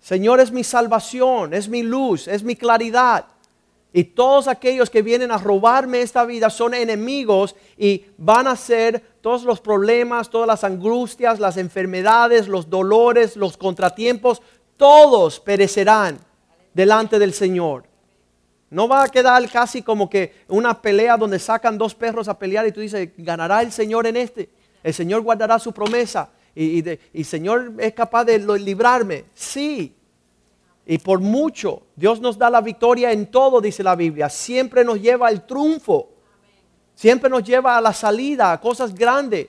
Señor 0.00 0.40
es 0.40 0.52
mi 0.52 0.64
salvación, 0.64 1.54
es 1.54 1.68
mi 1.68 1.82
luz, 1.82 2.28
es 2.28 2.42
mi 2.42 2.54
claridad. 2.54 3.26
Y 3.92 4.04
todos 4.04 4.48
aquellos 4.48 4.88
que 4.88 5.02
vienen 5.02 5.30
a 5.30 5.38
robarme 5.38 6.00
esta 6.00 6.24
vida 6.24 6.48
son 6.48 6.72
enemigos 6.72 7.54
y 7.76 8.06
van 8.16 8.46
a 8.46 8.56
ser 8.56 9.02
todos 9.20 9.42
los 9.42 9.60
problemas, 9.60 10.30
todas 10.30 10.46
las 10.46 10.64
angustias, 10.64 11.38
las 11.38 11.58
enfermedades, 11.58 12.48
los 12.48 12.70
dolores, 12.70 13.36
los 13.36 13.58
contratiempos, 13.58 14.40
todos 14.78 15.40
perecerán 15.40 16.18
delante 16.72 17.18
del 17.18 17.34
Señor. 17.34 17.84
No 18.70 18.88
va 18.88 19.04
a 19.04 19.08
quedar 19.08 19.46
casi 19.50 19.82
como 19.82 20.08
que 20.08 20.36
una 20.48 20.80
pelea 20.80 21.18
donde 21.18 21.38
sacan 21.38 21.76
dos 21.76 21.94
perros 21.94 22.28
a 22.28 22.38
pelear 22.38 22.66
y 22.66 22.72
tú 22.72 22.80
dices, 22.80 23.10
ganará 23.18 23.60
el 23.60 23.70
Señor 23.70 24.06
en 24.06 24.16
este. 24.16 24.48
El 24.82 24.94
Señor 24.94 25.20
guardará 25.20 25.58
su 25.58 25.72
promesa 25.72 26.30
y, 26.54 26.82
el 26.88 27.24
Señor 27.26 27.74
es 27.78 27.92
capaz 27.92 28.24
de 28.24 28.38
librarme. 28.38 29.26
Sí. 29.34 29.94
Y 30.84 30.98
por 30.98 31.20
mucho, 31.20 31.82
Dios 31.94 32.20
nos 32.20 32.36
da 32.36 32.50
la 32.50 32.60
victoria 32.60 33.12
en 33.12 33.30
todo, 33.30 33.60
dice 33.60 33.82
la 33.82 33.94
Biblia. 33.94 34.28
Siempre 34.28 34.84
nos 34.84 35.00
lleva 35.00 35.28
al 35.28 35.46
triunfo. 35.46 36.08
Siempre 36.94 37.30
nos 37.30 37.44
lleva 37.44 37.76
a 37.76 37.80
la 37.80 37.92
salida, 37.92 38.52
a 38.52 38.60
cosas 38.60 38.94
grandes. 38.94 39.48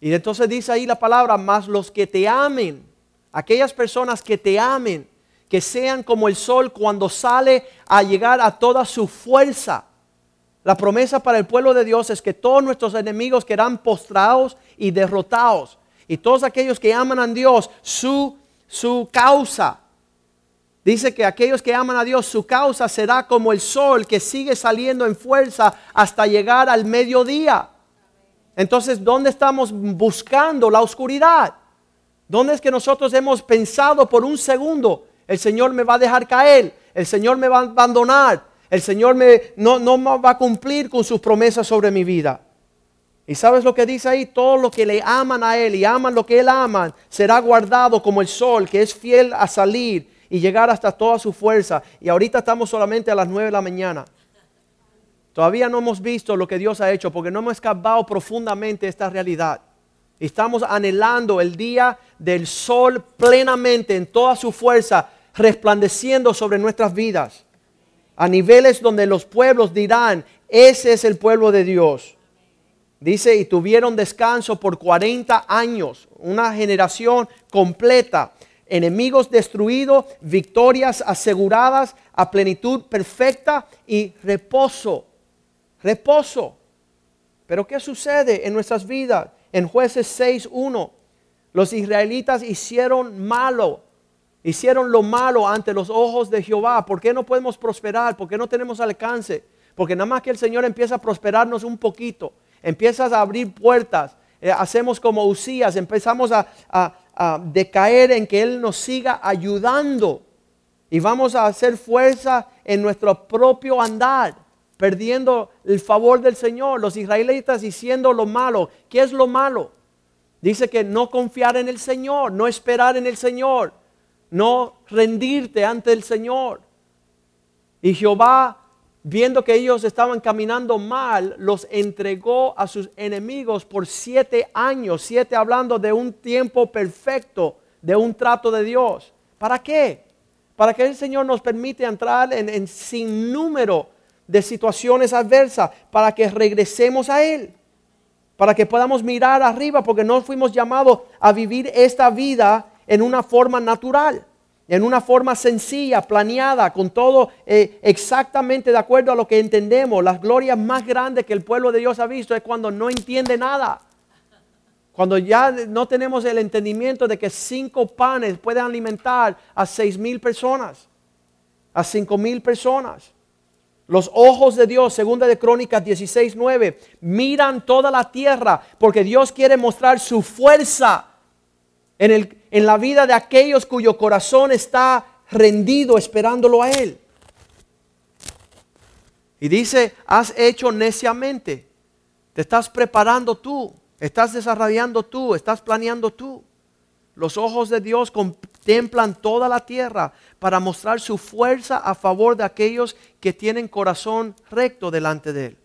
Y 0.00 0.12
entonces 0.12 0.48
dice 0.48 0.72
ahí 0.72 0.86
la 0.86 0.98
palabra, 0.98 1.36
más 1.36 1.68
los 1.68 1.90
que 1.90 2.06
te 2.06 2.26
amen, 2.26 2.84
aquellas 3.30 3.72
personas 3.72 4.20
que 4.20 4.36
te 4.36 4.58
amen, 4.58 5.08
que 5.48 5.60
sean 5.60 6.02
como 6.02 6.28
el 6.28 6.34
sol 6.34 6.72
cuando 6.72 7.08
sale 7.08 7.64
a 7.86 8.02
llegar 8.02 8.40
a 8.40 8.50
toda 8.50 8.84
su 8.84 9.06
fuerza. 9.06 9.84
La 10.64 10.76
promesa 10.76 11.20
para 11.20 11.38
el 11.38 11.46
pueblo 11.46 11.74
de 11.74 11.84
Dios 11.84 12.10
es 12.10 12.22
que 12.22 12.34
todos 12.34 12.62
nuestros 12.62 12.94
enemigos 12.94 13.44
quedarán 13.44 13.78
postrados 13.78 14.56
y 14.76 14.90
derrotados. 14.90 15.78
Y 16.08 16.16
todos 16.16 16.42
aquellos 16.42 16.80
que 16.80 16.92
aman 16.92 17.18
a 17.18 17.26
Dios, 17.26 17.70
su, 17.80 18.36
su 18.66 19.08
causa. 19.12 19.81
Dice 20.84 21.14
que 21.14 21.24
aquellos 21.24 21.62
que 21.62 21.74
aman 21.74 21.96
a 21.96 22.04
Dios, 22.04 22.26
su 22.26 22.44
causa 22.44 22.88
será 22.88 23.26
como 23.26 23.52
el 23.52 23.60
sol 23.60 24.06
que 24.06 24.18
sigue 24.18 24.56
saliendo 24.56 25.06
en 25.06 25.14
fuerza 25.14 25.74
hasta 25.94 26.26
llegar 26.26 26.68
al 26.68 26.84
mediodía. 26.84 27.68
Entonces, 28.56 29.02
¿dónde 29.02 29.30
estamos 29.30 29.70
buscando 29.72 30.68
la 30.70 30.80
oscuridad? 30.80 31.54
¿Dónde 32.26 32.54
es 32.54 32.60
que 32.60 32.70
nosotros 32.70 33.12
hemos 33.14 33.42
pensado 33.42 34.08
por 34.08 34.24
un 34.24 34.36
segundo 34.36 35.06
el 35.26 35.38
Señor 35.38 35.72
me 35.72 35.82
va 35.82 35.94
a 35.94 35.98
dejar 35.98 36.26
caer, 36.26 36.74
el 36.94 37.06
Señor 37.06 37.36
me 37.36 37.48
va 37.48 37.60
a 37.60 37.62
abandonar, 37.62 38.44
el 38.68 38.82
Señor 38.82 39.14
me, 39.14 39.54
no, 39.56 39.78
no 39.78 40.20
va 40.20 40.30
a 40.30 40.38
cumplir 40.38 40.90
con 40.90 41.04
sus 41.04 41.20
promesas 41.20 41.66
sobre 41.66 41.90
mi 41.90 42.04
vida. 42.04 42.40
Y 43.26 43.34
sabes 43.34 43.64
lo 43.64 43.74
que 43.74 43.86
dice 43.86 44.10
ahí, 44.10 44.26
todos 44.26 44.60
los 44.60 44.70
que 44.70 44.84
le 44.84 45.00
aman 45.02 45.42
a 45.44 45.56
Él 45.56 45.74
y 45.74 45.84
aman 45.84 46.14
lo 46.14 46.26
que 46.26 46.40
Él 46.40 46.48
ama, 46.48 46.94
será 47.08 47.38
guardado 47.38 48.02
como 48.02 48.20
el 48.20 48.28
sol 48.28 48.68
que 48.68 48.82
es 48.82 48.94
fiel 48.94 49.32
a 49.32 49.46
salir 49.46 50.11
y 50.32 50.40
llegar 50.40 50.70
hasta 50.70 50.90
toda 50.90 51.18
su 51.18 51.30
fuerza. 51.30 51.82
Y 52.00 52.08
ahorita 52.08 52.38
estamos 52.38 52.70
solamente 52.70 53.10
a 53.10 53.14
las 53.14 53.28
9 53.28 53.44
de 53.44 53.52
la 53.52 53.60
mañana. 53.60 54.06
Todavía 55.34 55.68
no 55.68 55.76
hemos 55.76 56.00
visto 56.00 56.38
lo 56.38 56.48
que 56.48 56.56
Dios 56.56 56.80
ha 56.80 56.90
hecho 56.90 57.10
porque 57.10 57.30
no 57.30 57.40
hemos 57.40 57.52
escapado 57.52 58.06
profundamente 58.06 58.88
esta 58.88 59.10
realidad. 59.10 59.60
Estamos 60.18 60.62
anhelando 60.62 61.38
el 61.38 61.54
día 61.54 61.98
del 62.18 62.46
sol 62.46 63.04
plenamente 63.18 63.94
en 63.94 64.06
toda 64.06 64.34
su 64.34 64.52
fuerza, 64.52 65.10
resplandeciendo 65.34 66.32
sobre 66.32 66.58
nuestras 66.58 66.94
vidas. 66.94 67.44
A 68.16 68.26
niveles 68.26 68.80
donde 68.80 69.04
los 69.04 69.26
pueblos 69.26 69.74
dirán, 69.74 70.24
ese 70.48 70.94
es 70.94 71.04
el 71.04 71.18
pueblo 71.18 71.52
de 71.52 71.64
Dios. 71.64 72.16
Dice, 73.00 73.36
y 73.36 73.44
tuvieron 73.44 73.96
descanso 73.96 74.58
por 74.58 74.78
40 74.78 75.44
años, 75.46 76.08
una 76.16 76.54
generación 76.54 77.28
completa, 77.50 78.32
enemigos 78.72 79.30
destruidos, 79.30 80.06
victorias 80.22 81.04
aseguradas, 81.06 81.94
a 82.14 82.30
plenitud 82.30 82.84
perfecta 82.84 83.66
y 83.86 84.14
reposo. 84.22 85.04
Reposo. 85.82 86.56
Pero 87.46 87.66
¿qué 87.66 87.78
sucede 87.78 88.46
en 88.46 88.54
nuestras 88.54 88.86
vidas? 88.86 89.28
En 89.52 89.68
jueces 89.68 90.18
6.1, 90.18 90.90
los 91.52 91.72
israelitas 91.74 92.42
hicieron 92.42 93.22
malo, 93.22 93.80
hicieron 94.42 94.90
lo 94.90 95.02
malo 95.02 95.46
ante 95.46 95.74
los 95.74 95.90
ojos 95.90 96.30
de 96.30 96.42
Jehová. 96.42 96.86
¿Por 96.86 96.98
qué 96.98 97.12
no 97.12 97.26
podemos 97.26 97.58
prosperar? 97.58 98.16
¿Por 98.16 98.26
qué 98.26 98.38
no 98.38 98.48
tenemos 98.48 98.80
alcance? 98.80 99.44
Porque 99.74 99.94
nada 99.94 100.06
más 100.06 100.22
que 100.22 100.30
el 100.30 100.38
Señor 100.38 100.64
empieza 100.64 100.94
a 100.94 100.98
prosperarnos 100.98 101.62
un 101.62 101.76
poquito, 101.76 102.32
empiezas 102.62 103.12
a 103.12 103.20
abrir 103.20 103.52
puertas, 103.52 104.16
eh, 104.40 104.50
hacemos 104.50 104.98
como 104.98 105.26
Usías, 105.26 105.76
empezamos 105.76 106.32
a, 106.32 106.46
a 106.70 106.94
decaer 107.44 108.10
en 108.12 108.26
que 108.26 108.42
Él 108.42 108.60
nos 108.60 108.76
siga 108.76 109.20
ayudando 109.22 110.22
y 110.90 111.00
vamos 111.00 111.34
a 111.34 111.46
hacer 111.46 111.76
fuerza 111.76 112.48
en 112.64 112.82
nuestro 112.82 113.26
propio 113.26 113.80
andar 113.80 114.34
perdiendo 114.82 115.50
el 115.64 115.78
favor 115.78 116.20
del 116.20 116.34
Señor, 116.34 116.80
los 116.80 116.96
israelitas 116.96 117.60
diciendo 117.60 118.12
lo 118.12 118.26
malo. 118.26 118.68
¿Qué 118.88 119.00
es 119.00 119.12
lo 119.12 119.28
malo? 119.28 119.70
Dice 120.40 120.68
que 120.68 120.82
no 120.82 121.08
confiar 121.08 121.56
en 121.56 121.68
el 121.68 121.78
Señor, 121.78 122.32
no 122.32 122.48
esperar 122.48 122.96
en 122.96 123.06
el 123.06 123.16
Señor, 123.16 123.72
no 124.30 124.74
rendirte 124.88 125.64
ante 125.64 125.92
el 125.92 126.02
Señor. 126.02 126.62
Y 127.80 127.94
Jehová, 127.94 128.61
viendo 129.02 129.42
que 129.42 129.54
ellos 129.54 129.84
estaban 129.84 130.20
caminando 130.20 130.78
mal, 130.78 131.34
los 131.38 131.66
entregó 131.70 132.58
a 132.58 132.66
sus 132.66 132.90
enemigos 132.96 133.64
por 133.64 133.86
siete 133.86 134.48
años, 134.54 135.02
siete 135.02 135.34
hablando 135.34 135.78
de 135.78 135.92
un 135.92 136.12
tiempo 136.12 136.70
perfecto, 136.70 137.56
de 137.80 137.96
un 137.96 138.14
trato 138.14 138.50
de 138.50 138.62
Dios. 138.62 139.12
¿Para 139.38 139.58
qué? 139.58 140.04
Para 140.54 140.72
que 140.72 140.86
el 140.86 140.94
Señor 140.94 141.26
nos 141.26 141.40
permite 141.40 141.84
entrar 141.84 142.32
en, 142.32 142.48
en 142.48 142.68
sin 142.68 143.32
número 143.32 143.88
de 144.26 144.40
situaciones 144.40 145.12
adversas 145.12 145.70
para 145.90 146.12
que 146.12 146.28
regresemos 146.28 147.08
a 147.10 147.24
Él, 147.24 147.52
para 148.36 148.54
que 148.54 148.66
podamos 148.66 149.02
mirar 149.02 149.42
arriba, 149.42 149.82
porque 149.82 150.04
no 150.04 150.22
fuimos 150.22 150.52
llamados 150.52 151.00
a 151.18 151.32
vivir 151.32 151.70
esta 151.74 152.08
vida 152.10 152.66
en 152.86 153.02
una 153.02 153.22
forma 153.22 153.60
natural, 153.60 154.24
en 154.72 154.82
una 154.82 155.02
forma 155.02 155.36
sencilla, 155.36 156.00
planeada, 156.00 156.72
con 156.72 156.88
todo 156.88 157.28
eh, 157.44 157.78
exactamente 157.82 158.72
de 158.72 158.78
acuerdo 158.78 159.12
a 159.12 159.14
lo 159.14 159.28
que 159.28 159.38
entendemos. 159.38 160.02
Las 160.02 160.18
glorias 160.18 160.56
más 160.56 160.86
grandes 160.86 161.26
que 161.26 161.34
el 161.34 161.42
pueblo 161.42 161.70
de 161.70 161.80
Dios 161.80 161.98
ha 161.98 162.06
visto 162.06 162.34
es 162.34 162.40
cuando 162.40 162.70
no 162.70 162.88
entiende 162.88 163.36
nada. 163.36 163.82
Cuando 164.92 165.18
ya 165.18 165.50
no 165.50 165.86
tenemos 165.86 166.24
el 166.24 166.38
entendimiento 166.38 167.06
de 167.06 167.18
que 167.18 167.28
cinco 167.28 167.86
panes 167.86 168.38
pueden 168.38 168.64
alimentar 168.64 169.36
a 169.54 169.66
seis 169.66 169.98
mil 169.98 170.18
personas, 170.18 170.88
a 171.74 171.84
cinco 171.84 172.16
mil 172.16 172.40
personas. 172.40 173.12
Los 173.88 174.10
ojos 174.14 174.56
de 174.56 174.66
Dios, 174.66 174.94
segunda 174.94 175.26
de 175.26 175.38
Crónicas 175.38 175.84
16, 175.84 176.34
9, 176.34 176.78
miran 177.02 177.66
toda 177.66 177.90
la 177.90 178.10
tierra 178.10 178.62
porque 178.78 179.04
Dios 179.04 179.32
quiere 179.32 179.58
mostrar 179.58 180.00
su 180.00 180.22
fuerza 180.22 181.08
en, 181.98 182.10
el, 182.10 182.41
en 182.52 182.66
la 182.66 182.76
vida 182.76 183.06
de 183.06 183.14
aquellos 183.14 183.64
cuyo 183.64 183.96
corazón 183.96 184.52
está 184.52 185.06
rendido 185.30 185.96
esperándolo 185.96 186.62
a 186.62 186.70
Él. 186.70 187.00
Y 189.40 189.48
dice, 189.48 189.94
has 190.06 190.34
hecho 190.36 190.70
neciamente, 190.70 191.66
te 192.34 192.42
estás 192.42 192.68
preparando 192.68 193.34
tú, 193.38 193.74
estás 193.98 194.34
desarrollando 194.34 195.02
tú, 195.02 195.34
estás 195.34 195.62
planeando 195.62 196.12
tú. 196.12 196.44
Los 197.14 197.38
ojos 197.38 197.70
de 197.70 197.80
Dios 197.80 198.10
contemplan 198.10 199.14
toda 199.14 199.48
la 199.48 199.64
tierra 199.64 200.12
para 200.38 200.60
mostrar 200.60 201.00
su 201.00 201.16
fuerza 201.16 201.78
a 201.78 201.94
favor 201.94 202.36
de 202.36 202.44
aquellos 202.44 202.96
que 203.18 203.32
tienen 203.32 203.66
corazón 203.66 204.36
recto 204.50 204.90
delante 204.90 205.32
de 205.32 205.46
Él. 205.46 205.56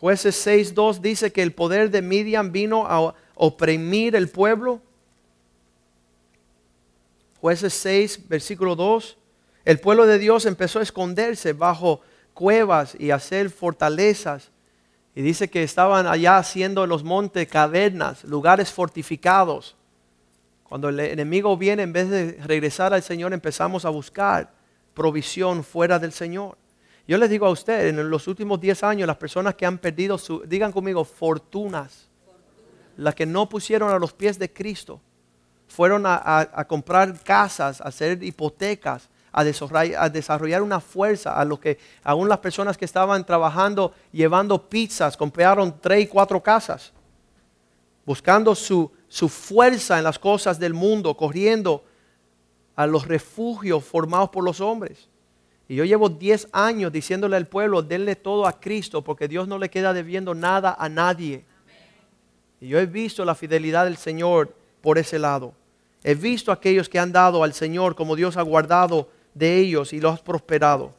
Jueces 0.00 0.44
6.2 0.44 0.98
dice 0.98 1.32
que 1.32 1.42
el 1.42 1.52
poder 1.52 1.90
de 1.90 2.02
Midian 2.02 2.50
vino 2.50 2.84
a 2.86 3.14
oprimir 3.36 4.16
el 4.16 4.28
pueblo. 4.28 4.80
Jueces 7.40 7.74
6, 7.74 8.28
versículo 8.28 8.74
2. 8.74 9.16
El 9.64 9.80
pueblo 9.80 10.06
de 10.06 10.18
Dios 10.18 10.46
empezó 10.46 10.80
a 10.80 10.82
esconderse 10.82 11.52
bajo 11.52 12.00
cuevas 12.34 12.96
y 12.98 13.10
hacer 13.10 13.50
fortalezas 13.50 14.50
y 15.14 15.22
dice 15.22 15.48
que 15.48 15.62
estaban 15.62 16.06
allá 16.06 16.38
haciendo 16.38 16.84
en 16.84 16.90
los 16.90 17.04
montes 17.04 17.48
cavernas, 17.48 18.24
lugares 18.24 18.72
fortificados. 18.72 19.76
Cuando 20.62 20.88
el 20.88 21.00
enemigo 21.00 21.56
viene, 21.56 21.82
en 21.82 21.92
vez 21.92 22.08
de 22.08 22.38
regresar 22.44 22.94
al 22.94 23.02
Señor, 23.02 23.32
empezamos 23.32 23.84
a 23.84 23.90
buscar 23.90 24.52
provisión 24.94 25.64
fuera 25.64 25.98
del 25.98 26.12
Señor. 26.12 26.56
Yo 27.06 27.16
les 27.18 27.30
digo 27.30 27.46
a 27.46 27.50
ustedes, 27.50 27.90
en 27.90 28.10
los 28.10 28.28
últimos 28.28 28.60
10 28.60 28.84
años, 28.84 29.06
las 29.06 29.16
personas 29.16 29.54
que 29.54 29.64
han 29.64 29.78
perdido 29.78 30.20
digan 30.46 30.72
conmigo, 30.72 31.04
fortunas, 31.04 32.08
las 32.96 33.14
que 33.14 33.26
no 33.26 33.48
pusieron 33.48 33.90
a 33.90 33.98
los 33.98 34.12
pies 34.12 34.38
de 34.38 34.52
Cristo, 34.52 35.00
fueron 35.68 36.04
a 36.06 36.64
comprar 36.66 37.22
casas, 37.22 37.80
a 37.80 37.84
hacer 37.84 38.22
hipotecas, 38.22 39.08
a 39.32 40.08
desarrollar, 40.08 40.62
una 40.62 40.80
fuerza 40.80 41.38
a 41.38 41.44
lo 41.44 41.60
que 41.60 41.78
aún 42.02 42.28
las 42.28 42.38
personas 42.38 42.76
que 42.76 42.84
estaban 42.84 43.24
trabajando 43.24 43.92
llevando 44.10 44.68
pizzas 44.68 45.16
compraron 45.16 45.78
tres 45.80 46.04
y 46.04 46.06
cuatro 46.06 46.42
casas, 46.42 46.92
buscando 48.04 48.54
su, 48.54 48.90
su 49.06 49.28
fuerza 49.28 49.98
en 49.98 50.04
las 50.04 50.18
cosas 50.18 50.58
del 50.58 50.74
mundo, 50.74 51.16
corriendo 51.16 51.84
a 52.74 52.86
los 52.86 53.06
refugios 53.06 53.84
formados 53.84 54.30
por 54.30 54.44
los 54.44 54.60
hombres. 54.60 55.08
Y 55.68 55.76
yo 55.76 55.84
llevo 55.84 56.08
10 56.08 56.48
años 56.52 56.90
diciéndole 56.90 57.36
al 57.36 57.46
pueblo, 57.46 57.82
denle 57.82 58.16
todo 58.16 58.46
a 58.46 58.58
Cristo, 58.58 59.04
porque 59.04 59.28
Dios 59.28 59.46
no 59.46 59.58
le 59.58 59.68
queda 59.68 59.92
debiendo 59.92 60.34
nada 60.34 60.74
a 60.78 60.88
nadie. 60.88 61.44
Y 62.60 62.68
yo 62.68 62.78
he 62.78 62.86
visto 62.86 63.24
la 63.24 63.34
fidelidad 63.34 63.84
del 63.84 63.98
Señor 63.98 64.54
por 64.80 64.96
ese 64.96 65.18
lado. 65.18 65.52
He 66.04 66.14
visto 66.14 66.50
a 66.50 66.54
aquellos 66.54 66.88
que 66.88 66.98
han 66.98 67.12
dado 67.12 67.42
al 67.42 67.52
Señor 67.54 67.94
como 67.94 68.16
Dios 68.16 68.36
ha 68.36 68.42
guardado 68.42 69.08
de 69.34 69.56
ellos 69.56 69.92
y 69.92 70.00
los 70.00 70.14
has 70.14 70.20
prosperado. 70.20 70.94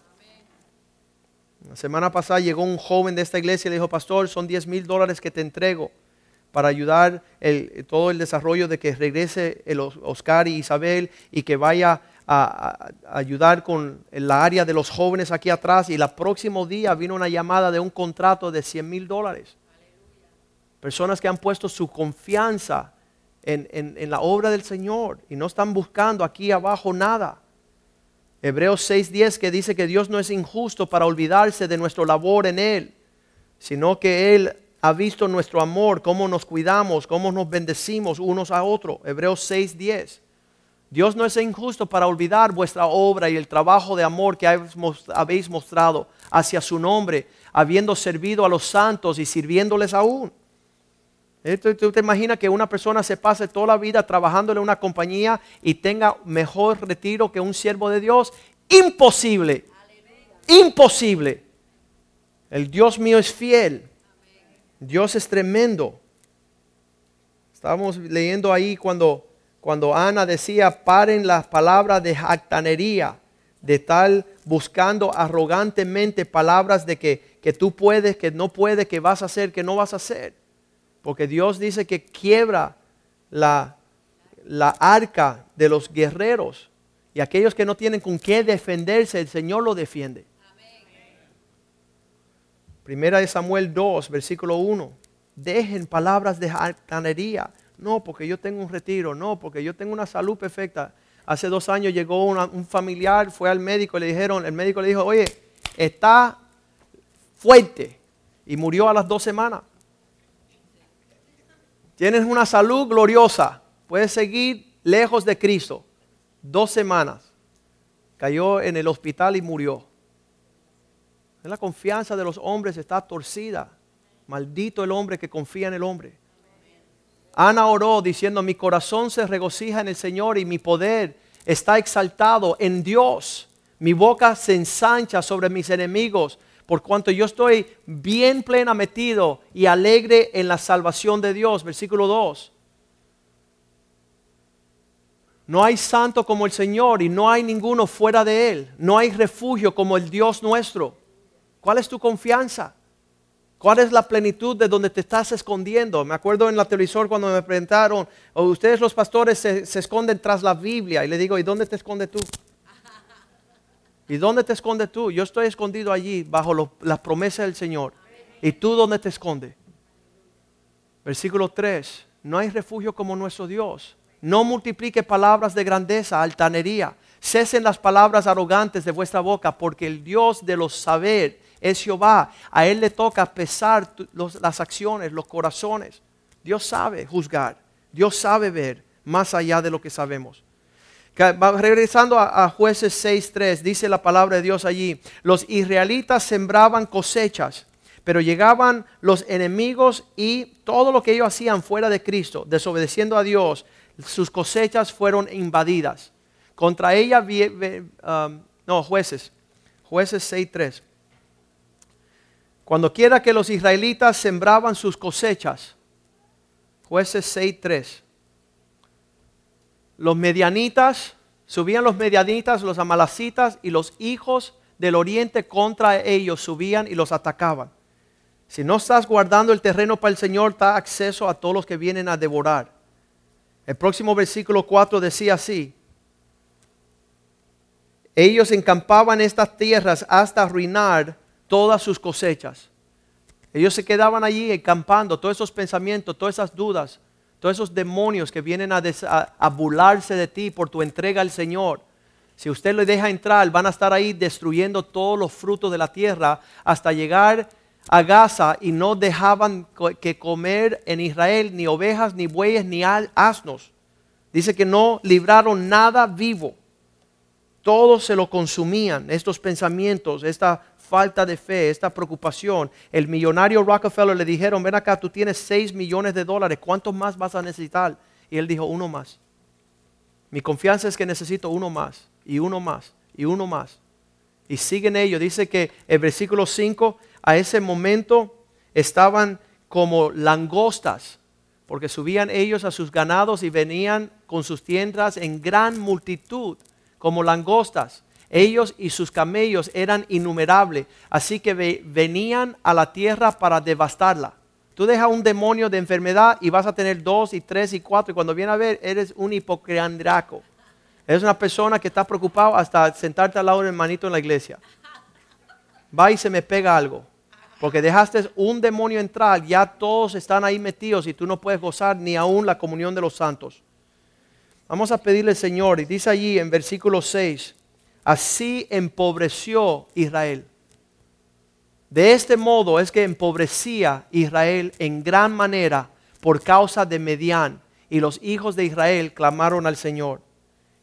La 1.68 1.76
semana 1.76 2.12
pasada 2.12 2.40
llegó 2.40 2.64
un 2.64 2.78
joven 2.78 3.16
de 3.16 3.22
esta 3.22 3.38
iglesia 3.38 3.68
y 3.68 3.72
le 3.72 3.76
dijo, 3.76 3.90
pastor, 3.90 4.28
son 4.28 4.48
10 4.48 4.68
mil 4.68 4.88
dólares 4.88 5.20
que 5.20 5.32
te 5.32 5.42
entrego 5.42 5.92
para 6.52 6.68
ayudar 6.68 7.22
todo 7.88 8.12
el 8.12 8.18
desarrollo 8.18 8.68
de 8.68 8.80
que 8.80 8.96
regrese 8.96 9.62
el 9.66 9.80
Oscar 9.80 10.48
y 10.48 10.56
Isabel 10.56 11.12
y 11.32 11.44
que 11.44 11.58
vaya 11.58 12.02
a, 12.26 12.90
ayudar 13.08 13.64
con 13.64 14.04
la 14.12 14.44
área 14.44 14.66
de 14.66 14.74
los 14.74 14.90
jóvenes 14.90 15.32
aquí 15.32 15.50
atrás. 15.50 15.90
Y 15.90 15.96
el 15.96 16.10
próximo 16.16 16.66
día 16.66 16.96
vino 16.96 17.14
una 17.14 17.30
llamada 17.30 17.72
de 17.72 17.80
un 17.80 17.90
contrato 17.90 18.52
de 18.52 18.64
100 18.64 18.90
mil 18.90 19.08
dólares. 19.08 19.56
Personas 20.80 21.20
que 21.20 21.28
han 21.28 21.38
puesto 21.38 21.68
su 21.68 21.88
confianza 21.88 22.94
en, 23.44 23.68
en 23.72 24.10
la 24.10 24.22
obra 24.22 24.50
del 24.50 24.64
Señor 24.64 25.20
y 25.30 25.36
no 25.36 25.46
están 25.48 25.74
buscando 25.74 26.24
aquí 26.24 26.52
abajo 26.52 26.94
nada. 26.94 27.40
Hebreos 28.42 28.90
6:10 28.90 29.38
que 29.38 29.52
dice 29.52 29.76
que 29.76 29.88
Dios 29.88 30.10
no 30.10 30.18
es 30.18 30.30
injusto 30.30 30.88
para 30.88 31.06
olvidarse 31.06 31.68
de 31.68 31.78
nuestro 31.78 32.06
labor 32.06 32.48
en 32.48 32.58
Él, 32.58 32.94
sino 33.58 34.00
que 34.00 34.36
Él 34.36 34.56
ha 34.82 34.94
visto 34.94 35.28
nuestro 35.28 35.62
amor, 35.62 36.02
cómo 36.02 36.28
nos 36.28 36.46
cuidamos, 36.46 37.06
cómo 37.06 37.34
nos 37.34 37.50
bendecimos 37.50 38.18
unos 38.18 38.50
a 38.52 38.64
otros. 38.64 39.00
Hebreos 39.04 39.50
6:10. 39.50 40.22
Dios 40.92 41.16
no 41.16 41.26
es 41.26 41.38
injusto 41.38 41.86
para 41.86 42.08
olvidar 42.08 42.52
vuestra 42.52 42.88
obra 42.88 43.30
y 43.30 43.36
el 43.36 43.48
trabajo 43.48 43.96
de 43.96 44.04
amor 44.04 44.38
que 44.38 44.48
habéis 44.48 45.50
mostrado 45.50 46.08
hacia 46.32 46.62
su 46.62 46.80
nombre, 46.80 47.28
habiendo 47.54 47.96
servido 47.96 48.44
a 48.44 48.50
los 48.50 48.64
santos 48.64 49.20
y 49.20 49.26
sirviéndoles 49.26 49.94
aún. 49.94 50.32
¿Tú 51.80 51.92
te 51.92 52.02
imaginas 52.02 52.38
que 52.38 52.50
una 52.50 52.68
persona 52.68 53.02
se 53.02 53.16
pase 53.16 53.48
toda 53.48 53.68
la 53.68 53.78
vida 53.78 54.06
trabajando 54.06 54.52
en 54.52 54.58
una 54.58 54.78
compañía 54.78 55.40
y 55.62 55.76
tenga 55.76 56.18
mejor 56.26 56.86
retiro 56.86 57.32
que 57.32 57.40
un 57.40 57.54
siervo 57.54 57.90
de 57.90 58.02
Dios? 58.02 58.34
Imposible. 58.68 59.66
Imposible. 60.48 61.44
El 62.50 62.70
Dios 62.70 63.00
mío 63.00 63.18
es 63.18 63.32
fiel. 63.32 63.88
Dios 64.80 65.16
es 65.16 65.30
tremendo. 65.30 66.00
Estábamos 67.54 67.98
leyendo 67.98 68.52
ahí 68.52 68.76
cuando, 68.76 69.26
cuando 69.62 69.96
Ana 69.96 70.26
decía, 70.26 70.84
paren 70.84 71.26
las 71.26 71.48
palabras 71.48 72.04
de 72.04 72.16
jactanería, 72.16 73.18
de 73.62 73.80
tal 73.80 74.26
buscando 74.44 75.16
arrogantemente 75.16 76.26
palabras 76.26 76.86
de 76.86 76.98
que, 76.98 77.38
que 77.42 77.54
tú 77.54 77.74
puedes, 77.74 78.18
que 78.18 78.32
no 78.32 78.52
puedes, 78.52 78.88
que 78.88 79.00
vas 79.00 79.22
a 79.22 79.26
hacer, 79.26 79.52
que 79.54 79.64
no 79.64 79.78
vas 79.78 79.94
a 79.94 79.98
hacer. 79.98 80.39
Porque 81.02 81.28
Dios 81.28 81.60
dice 81.60 81.86
que 81.88 82.04
quiebra 82.04 82.78
la, 83.30 83.78
la 84.46 84.70
arca 84.70 85.46
de 85.56 85.70
los 85.70 85.92
guerreros. 85.92 86.70
Y 87.14 87.22
aquellos 87.22 87.56
que 87.56 87.66
no 87.66 87.76
tienen 87.76 88.00
con 88.00 88.20
qué 88.20 88.44
defenderse, 88.44 89.20
el 89.20 89.28
Señor 89.28 89.64
lo 89.64 89.76
defiende. 89.76 90.26
Primera 92.84 93.20
de 93.20 93.28
Samuel 93.28 93.74
2, 93.74 94.10
versículo 94.10 94.58
1. 94.58 94.92
Dejen 95.36 95.86
palabras 95.86 96.40
de 96.40 96.50
altanería. 96.50 97.52
No, 97.78 98.04
porque 98.04 98.28
yo 98.28 98.40
tengo 98.40 98.62
un 98.62 98.70
retiro. 98.70 99.14
No, 99.14 99.40
porque 99.40 99.64
yo 99.64 99.76
tengo 99.76 99.94
una 99.94 100.06
salud 100.06 100.38
perfecta. 100.38 100.94
Hace 101.26 101.48
dos 101.48 101.70
años 101.70 101.94
llegó 101.94 102.26
un 102.26 102.66
familiar, 102.66 103.30
fue 103.30 103.52
al 103.52 103.60
médico, 103.60 104.00
le 104.00 104.08
dijeron, 104.08 104.48
el 104.48 104.52
médico 104.52 104.82
le 104.82 104.88
dijo, 104.88 105.06
oye, 105.06 105.26
está 105.78 106.40
fuerte 107.36 108.00
y 108.48 108.58
murió 108.58 108.90
a 108.90 108.94
las 108.96 109.08
dos 109.08 109.22
semanas. 109.22 109.62
Tienes 112.00 112.24
una 112.24 112.46
salud 112.46 112.88
gloriosa, 112.88 113.62
puedes 113.86 114.14
seguir 114.14 114.74
lejos 114.84 115.26
de 115.26 115.38
Cristo. 115.38 115.84
Dos 116.42 116.72
semanas. 116.72 117.34
Cayó 118.16 118.62
en 118.62 118.78
el 118.78 118.88
hospital 118.88 119.36
y 119.36 119.42
murió. 119.42 119.84
La 121.44 121.58
confianza 121.58 122.16
de 122.16 122.24
los 122.24 122.40
hombres 122.42 122.78
está 122.78 123.02
torcida. 123.02 123.70
Maldito 124.28 124.82
el 124.82 124.94
hombre 124.94 125.18
que 125.18 125.30
confía 125.30 125.68
en 125.68 125.74
el 125.74 125.84
hombre. 125.84 126.18
Ana 127.34 127.68
oró 127.68 128.02
diciendo, 128.02 128.42
mi 128.42 128.56
corazón 128.56 129.12
se 129.12 129.28
regocija 129.28 129.82
en 129.82 129.90
el 129.90 129.98
Señor 129.98 130.38
y 130.38 130.46
mi 130.46 130.58
poder 130.58 131.20
está 131.46 131.78
exaltado 131.78 132.56
en 132.62 132.82
Dios. 132.82 133.50
Mi 133.78 133.92
boca 133.92 134.38
se 134.38 134.56
ensancha 134.56 135.22
sobre 135.22 135.50
mis 135.50 135.70
enemigos, 135.70 136.40
por 136.70 136.84
cuanto 136.84 137.10
yo 137.10 137.26
estoy 137.26 137.66
bien 137.88 138.44
plena 138.44 138.76
metido 138.76 139.40
y 139.56 139.66
alegre 139.66 140.30
en 140.36 140.48
la 140.48 140.60
salvación 140.60 141.20
de 141.20 141.34
Dios. 141.34 141.64
Versículo 141.64 142.06
2. 142.06 142.52
No 145.48 145.64
hay 145.64 145.76
santo 145.78 146.24
como 146.24 146.46
el 146.46 146.52
Señor 146.52 147.02
y 147.02 147.10
no 147.10 147.28
hay 147.28 147.42
ninguno 147.42 147.88
fuera 147.88 148.24
de 148.24 148.52
Él. 148.52 148.72
No 148.78 149.00
hay 149.00 149.10
refugio 149.10 149.74
como 149.74 149.98
el 149.98 150.12
Dios 150.12 150.44
nuestro. 150.44 150.96
¿Cuál 151.60 151.80
es 151.80 151.90
tu 151.90 151.98
confianza? 151.98 152.76
¿Cuál 153.58 153.80
es 153.80 153.92
la 153.92 154.08
plenitud 154.08 154.56
de 154.56 154.68
donde 154.68 154.92
te 154.92 155.00
estás 155.00 155.32
escondiendo? 155.32 156.06
Me 156.06 156.14
acuerdo 156.14 156.50
en 156.50 156.56
la 156.56 156.66
televisor 156.66 157.10
cuando 157.10 157.30
me 157.34 157.42
preguntaron, 157.42 158.08
ustedes 158.36 158.80
los 158.80 158.94
pastores 158.94 159.40
se, 159.40 159.64
esconden 159.80 160.22
tras 160.22 160.44
la 160.44 160.54
Biblia. 160.54 161.04
Y 161.04 161.08
le 161.08 161.18
digo, 161.18 161.40
¿y 161.40 161.42
dónde 161.42 161.66
te 161.66 161.78
escondes 161.78 162.12
tú? 162.12 162.20
¿Y 164.10 164.18
dónde 164.18 164.44
te 164.44 164.54
escondes 164.54 164.92
tú? 164.92 165.12
Yo 165.12 165.22
estoy 165.22 165.46
escondido 165.46 165.92
allí 165.92 166.24
bajo 166.24 166.72
las 166.82 167.00
promesas 167.00 167.46
del 167.46 167.56
Señor. 167.56 167.94
¿Y 168.42 168.52
tú 168.52 168.76
dónde 168.76 168.98
te 168.98 169.10
escondes? 169.10 169.54
Versículo 171.06 171.48
3. 171.48 172.08
No 172.24 172.40
hay 172.40 172.50
refugio 172.50 172.94
como 172.94 173.16
nuestro 173.16 173.46
Dios. 173.46 173.96
No 174.20 174.44
multiplique 174.44 175.04
palabras 175.04 175.54
de 175.54 175.64
grandeza, 175.64 176.24
altanería. 176.24 176.96
Cesen 177.22 177.64
las 177.64 177.78
palabras 177.78 178.26
arrogantes 178.26 178.84
de 178.84 178.92
vuestra 178.92 179.20
boca, 179.20 179.56
porque 179.56 179.86
el 179.86 180.04
Dios 180.04 180.44
de 180.44 180.58
los 180.58 180.76
saber 180.76 181.40
es 181.62 181.84
Jehová. 181.84 182.32
A 182.50 182.66
Él 182.66 182.80
le 182.80 182.90
toca 182.90 183.32
pesar 183.32 183.94
las 184.42 184.60
acciones, 184.60 185.12
los 185.12 185.28
corazones. 185.28 186.02
Dios 186.44 186.66
sabe 186.66 187.06
juzgar. 187.06 187.58
Dios 187.92 188.16
sabe 188.16 188.50
ver 188.50 188.84
más 189.04 189.36
allá 189.36 189.62
de 189.62 189.70
lo 189.70 189.80
que 189.80 189.92
sabemos. 189.92 190.44
Regresando 191.20 192.18
a, 192.18 192.46
a 192.46 192.50
jueces 192.50 193.04
6.3, 193.04 193.60
dice 193.62 193.90
la 193.90 194.02
palabra 194.02 194.38
de 194.38 194.42
Dios 194.42 194.64
allí, 194.64 195.02
los 195.22 195.46
israelitas 195.50 196.24
sembraban 196.24 196.86
cosechas, 196.86 197.68
pero 198.06 198.22
llegaban 198.22 198.86
los 199.02 199.26
enemigos 199.28 200.06
y 200.16 200.46
todo 200.64 200.94
lo 200.94 201.04
que 201.04 201.12
ellos 201.12 201.28
hacían 201.28 201.62
fuera 201.62 201.90
de 201.90 202.02
Cristo, 202.02 202.46
desobedeciendo 202.48 203.18
a 203.18 203.24
Dios, 203.24 203.66
sus 204.06 204.32
cosechas 204.32 204.94
fueron 204.94 205.28
invadidas. 205.32 206.14
Contra 206.56 206.94
ella, 206.94 207.20
um, 207.22 208.42
no, 208.66 208.84
jueces, 208.84 209.32
jueces 209.84 210.32
6.3. 210.32 210.82
Cuando 212.64 212.94
quiera 212.94 213.22
que 213.22 213.34
los 213.34 213.50
israelitas 213.50 214.16
sembraban 214.16 214.76
sus 214.76 214.96
cosechas, 214.96 215.76
jueces 216.88 217.36
6.3, 217.36 218.02
los 220.00 220.16
medianitas, 220.16 221.14
subían 221.46 221.84
los 221.84 221.98
medianitas, 221.98 222.62
los 222.62 222.80
amalacitas 222.80 223.60
y 223.62 223.70
los 223.70 223.94
hijos 224.00 224.54
del 224.78 224.96
oriente 224.96 225.46
contra 225.46 226.02
ellos 226.02 226.42
subían 226.42 226.88
y 226.88 226.96
los 226.96 227.12
atacaban. 227.12 227.70
Si 228.48 228.64
no 228.64 228.78
estás 228.78 229.06
guardando 229.06 229.52
el 229.52 229.60
terreno 229.60 229.98
para 229.98 230.12
el 230.12 230.18
Señor, 230.18 230.58
da 230.58 230.78
acceso 230.78 231.28
a 231.28 231.34
todos 231.34 231.54
los 231.54 231.66
que 231.66 231.76
vienen 231.76 232.08
a 232.08 232.16
devorar. 232.16 232.72
El 233.68 233.76
próximo 233.76 234.16
versículo 234.16 234.66
4 234.66 235.02
decía 235.02 235.34
así, 235.34 235.74
ellos 238.16 238.52
encampaban 238.54 239.20
estas 239.20 239.58
tierras 239.58 240.06
hasta 240.08 240.44
arruinar 240.44 241.18
todas 241.48 241.82
sus 241.82 242.00
cosechas. 242.00 242.70
Ellos 243.54 243.74
se 243.74 243.84
quedaban 243.84 244.24
allí 244.24 244.50
encampando, 244.50 245.20
todos 245.20 245.36
esos 245.36 245.52
pensamientos, 245.52 246.18
todas 246.18 246.36
esas 246.36 246.56
dudas, 246.56 247.02
todos 247.40 247.56
esos 247.56 247.74
demonios 247.74 248.32
que 248.32 248.42
vienen 248.42 248.72
a, 248.72 248.82
a, 249.40 249.50
burlarse 249.50 250.16
de 250.16 250.28
ti 250.28 250.52
por 250.52 250.70
tu 250.70 250.82
entrega 250.82 251.22
al 251.22 251.32
Señor. 251.32 251.82
Si 252.36 252.50
usted 252.50 252.76
le 252.76 252.86
deja 252.86 253.10
entrar, 253.10 253.50
van 253.50 253.66
a 253.66 253.70
estar 253.70 253.94
ahí 253.94 254.14
destruyendo 254.14 254.84
todos 254.84 255.18
los 255.18 255.32
frutos 255.32 255.72
de 255.72 255.78
la 255.78 255.92
tierra 255.92 256.42
hasta 256.64 256.92
llegar 256.92 257.50
a 257.90 258.04
Gaza 258.04 258.58
y 258.62 258.72
no 258.72 258.96
dejaban 258.96 259.68
que 260.00 260.20
comer 260.20 260.82
en 260.86 261.00
Israel 261.00 261.56
ni 261.56 261.68
ovejas, 261.68 262.14
ni 262.14 262.28
bueyes, 262.28 262.66
ni 262.66 262.84
asnos. 262.84 263.72
Dice 264.32 264.56
que 264.56 264.66
no 264.66 265.00
libraron 265.04 265.70
nada 265.70 266.06
vivo. 266.06 266.56
Todos 267.62 268.06
se 268.06 268.16
lo 268.16 268.30
consumían, 268.30 269.10
estos 269.10 269.40
pensamientos, 269.40 270.24
esta 270.24 270.64
falta 270.78 271.26
de 271.26 271.38
fe, 271.38 271.70
esta 271.70 271.94
preocupación. 271.94 272.72
El 272.92 273.08
millonario 273.08 273.64
Rockefeller 273.64 274.18
le 274.18 274.26
dijeron, 274.26 274.64
ven 274.64 274.76
acá, 274.76 275.00
tú 275.00 275.10
tienes 275.10 275.38
6 275.38 275.74
millones 275.74 276.14
de 276.14 276.26
dólares, 276.26 276.58
¿cuántos 276.60 276.94
más 276.94 277.18
vas 277.18 277.36
a 277.36 277.42
necesitar? 277.42 277.98
Y 278.30 278.38
él 278.38 278.48
dijo, 278.48 278.66
uno 278.66 278.88
más. 278.88 279.20
Mi 280.32 280.42
confianza 280.42 280.88
es 280.88 280.98
que 280.98 281.06
necesito 281.06 281.50
uno 281.50 281.70
más, 281.70 282.08
y 282.26 282.40
uno 282.40 282.60
más, 282.60 282.94
y 283.16 283.26
uno 283.26 283.48
más. 283.48 283.80
Y 284.48 284.58
siguen 284.58 284.96
ellos. 284.96 285.20
Dice 285.20 285.48
que 285.48 285.72
el 285.88 286.00
versículo 286.00 286.46
5, 286.46 286.98
a 287.22 287.38
ese 287.38 287.60
momento 287.60 288.36
estaban 288.74 289.40
como 289.68 290.12
langostas, 290.12 291.20
porque 291.68 291.88
subían 291.88 292.32
ellos 292.32 292.64
a 292.64 292.72
sus 292.72 292.92
ganados 292.92 293.44
y 293.44 293.52
venían 293.52 294.12
con 294.26 294.44
sus 294.44 294.64
tiendas 294.64 295.18
en 295.18 295.42
gran 295.42 295.80
multitud, 295.80 296.58
como 297.00 297.24
langostas 297.24 298.04
ellos 298.30 298.76
y 298.78 298.92
sus 298.92 299.12
camellos 299.12 299.72
eran 299.74 300.06
innumerables, 300.08 300.86
así 301.10 301.40
que 301.40 301.54
venían 301.54 302.56
a 302.62 302.74
la 302.74 302.94
tierra 302.94 303.32
para 303.32 303.60
devastarla. 303.60 304.34
Tú 304.76 304.86
dejas 304.86 305.10
un 305.10 305.24
demonio 305.24 305.70
de 305.70 305.78
enfermedad 305.78 306.38
y 306.40 306.50
vas 306.50 306.66
a 306.66 306.74
tener 306.74 307.04
dos 307.04 307.34
y 307.34 307.42
tres 307.42 307.74
y 307.74 307.82
cuatro, 307.82 308.12
y 308.12 308.16
cuando 308.16 308.36
viene 308.36 308.52
a 308.52 308.56
ver, 308.56 308.80
eres 308.82 309.14
un 309.18 309.34
hipocreandraco. 309.34 310.42
Eres 311.06 311.24
una 311.24 311.38
persona 311.38 311.80
que 311.80 311.88
está 311.88 312.04
preocupado 312.04 312.56
hasta 312.56 312.94
sentarte 312.94 313.40
al 313.40 313.48
lado 313.48 313.62
del 313.62 313.74
manito 313.74 314.06
en 314.06 314.14
la 314.14 314.20
iglesia. 314.20 314.60
Va 315.98 316.12
y 316.12 316.18
se 316.18 316.30
me 316.30 316.44
pega 316.44 316.78
algo. 316.78 317.04
Porque 317.60 317.82
dejaste 317.82 318.30
un 318.36 318.62
demonio 318.62 319.00
entrar, 319.00 319.44
ya 319.44 319.66
todos 319.66 320.16
están 320.16 320.46
ahí 320.46 320.60
metidos 320.60 321.08
y 321.08 321.14
tú 321.14 321.26
no 321.26 321.42
puedes 321.42 321.60
gozar 321.60 321.98
ni 321.98 322.16
aún 322.16 322.46
la 322.46 322.58
comunión 322.58 322.94
de 322.96 323.02
los 323.02 323.16
santos. 323.16 323.62
Vamos 324.70 324.92
a 324.92 325.00
pedirle 325.00 325.32
al 325.32 325.36
Señor, 325.36 325.80
y 325.80 325.86
dice 325.86 326.12
allí 326.12 326.38
en 326.38 326.52
versículo 326.52 327.02
6, 327.02 327.56
Así 328.04 328.68
empobreció 328.70 329.88
Israel. 329.96 330.46
De 331.90 332.14
este 332.14 332.38
modo 332.38 332.80
es 332.80 332.92
que 332.92 333.04
empobrecía 333.04 334.06
Israel 334.12 334.72
en 334.78 335.04
gran 335.04 335.32
manera 335.32 335.90
por 336.22 336.44
causa 336.44 336.86
de 336.86 337.00
Medián. 337.00 337.60
Y 337.90 338.00
los 338.00 338.20
hijos 338.22 338.56
de 338.56 338.66
Israel 338.66 339.12
clamaron 339.12 339.66
al 339.66 339.76
Señor. 339.76 340.22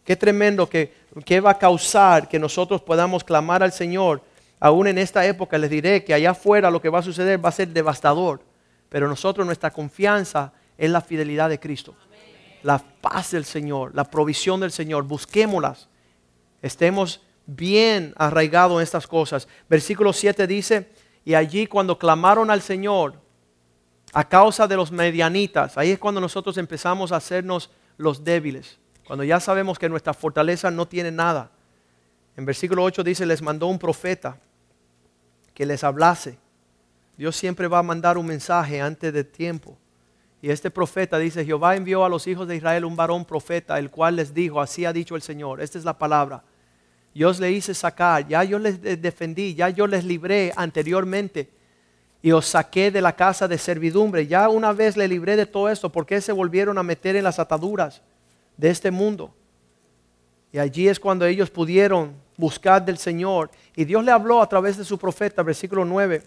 Qué 0.04 0.16
tremendo 0.16 0.68
que, 0.68 0.92
que 1.24 1.38
va 1.38 1.52
a 1.52 1.58
causar 1.58 2.28
que 2.28 2.40
nosotros 2.40 2.82
podamos 2.82 3.22
clamar 3.22 3.62
al 3.62 3.72
Señor. 3.72 4.20
Aún 4.58 4.88
en 4.88 4.98
esta 4.98 5.24
época 5.24 5.58
les 5.58 5.70
diré 5.70 6.02
que 6.02 6.12
allá 6.12 6.32
afuera 6.32 6.72
lo 6.72 6.82
que 6.82 6.88
va 6.88 6.98
a 6.98 7.02
suceder 7.02 7.44
va 7.44 7.50
a 7.50 7.52
ser 7.52 7.68
devastador. 7.68 8.40
Pero 8.88 9.06
nosotros 9.06 9.46
nuestra 9.46 9.70
confianza 9.70 10.52
es 10.76 10.90
la 10.90 11.00
fidelidad 11.00 11.48
de 11.48 11.60
Cristo. 11.60 11.94
La 12.66 12.78
paz 12.78 13.30
del 13.30 13.44
Señor, 13.44 13.94
la 13.94 14.02
provisión 14.02 14.58
del 14.58 14.72
Señor. 14.72 15.04
Busquémoslas 15.04 15.88
estemos 16.60 17.22
bien 17.46 18.12
arraigados 18.16 18.78
en 18.78 18.82
estas 18.82 19.06
cosas. 19.06 19.46
Versículo 19.68 20.12
7 20.12 20.48
dice, 20.48 20.90
y 21.24 21.34
allí 21.34 21.68
cuando 21.68 21.96
clamaron 21.96 22.50
al 22.50 22.60
Señor 22.60 23.20
a 24.12 24.28
causa 24.28 24.66
de 24.66 24.74
los 24.74 24.90
medianitas, 24.90 25.78
ahí 25.78 25.92
es 25.92 25.98
cuando 26.00 26.20
nosotros 26.20 26.58
empezamos 26.58 27.12
a 27.12 27.16
hacernos 27.16 27.70
los 27.98 28.24
débiles, 28.24 28.80
cuando 29.06 29.22
ya 29.22 29.38
sabemos 29.38 29.78
que 29.78 29.88
nuestra 29.88 30.12
fortaleza 30.12 30.68
no 30.72 30.88
tiene 30.88 31.12
nada. 31.12 31.52
En 32.36 32.44
versículo 32.44 32.82
8 32.82 33.04
dice, 33.04 33.26
les 33.26 33.42
mandó 33.42 33.68
un 33.68 33.78
profeta 33.78 34.38
que 35.54 35.64
les 35.64 35.84
hablase. 35.84 36.36
Dios 37.16 37.36
siempre 37.36 37.68
va 37.68 37.78
a 37.78 37.84
mandar 37.84 38.18
un 38.18 38.26
mensaje 38.26 38.80
antes 38.80 39.12
de 39.12 39.22
tiempo. 39.22 39.78
Y 40.42 40.50
este 40.50 40.70
profeta 40.70 41.18
dice, 41.18 41.44
Jehová 41.44 41.76
envió 41.76 42.04
a 42.04 42.08
los 42.08 42.26
hijos 42.26 42.46
de 42.46 42.56
Israel 42.56 42.84
un 42.84 42.96
varón 42.96 43.24
profeta, 43.24 43.78
el 43.78 43.90
cual 43.90 44.16
les 44.16 44.34
dijo, 44.34 44.60
así 44.60 44.84
ha 44.84 44.92
dicho 44.92 45.16
el 45.16 45.22
Señor, 45.22 45.60
esta 45.60 45.78
es 45.78 45.84
la 45.84 45.98
palabra. 45.98 46.42
Yo 47.14 47.30
os 47.30 47.40
le 47.40 47.50
hice 47.50 47.72
sacar, 47.72 48.28
ya 48.28 48.44
yo 48.44 48.58
les 48.58 48.80
defendí, 49.00 49.54
ya 49.54 49.70
yo 49.70 49.86
les 49.86 50.04
libré 50.04 50.52
anteriormente 50.54 51.48
y 52.20 52.32
os 52.32 52.46
saqué 52.46 52.90
de 52.90 53.00
la 53.00 53.14
casa 53.14 53.48
de 53.48 53.56
servidumbre. 53.56 54.26
Ya 54.26 54.48
una 54.48 54.72
vez 54.72 54.96
le 54.96 55.08
libré 55.08 55.36
de 55.36 55.46
todo 55.46 55.68
esto, 55.68 55.90
¿por 55.90 56.04
qué 56.04 56.20
se 56.20 56.32
volvieron 56.32 56.76
a 56.76 56.82
meter 56.82 57.16
en 57.16 57.24
las 57.24 57.38
ataduras 57.38 58.02
de 58.56 58.68
este 58.68 58.90
mundo? 58.90 59.32
Y 60.52 60.58
allí 60.58 60.88
es 60.88 60.98
cuando 60.98 61.24
ellos 61.24 61.50
pudieron 61.50 62.14
buscar 62.36 62.84
del 62.84 62.98
Señor. 62.98 63.50
Y 63.74 63.84
Dios 63.84 64.04
le 64.04 64.10
habló 64.10 64.42
a 64.42 64.48
través 64.48 64.76
de 64.76 64.84
su 64.84 64.98
profeta, 64.98 65.42
versículo 65.42 65.84
9. 65.84 66.22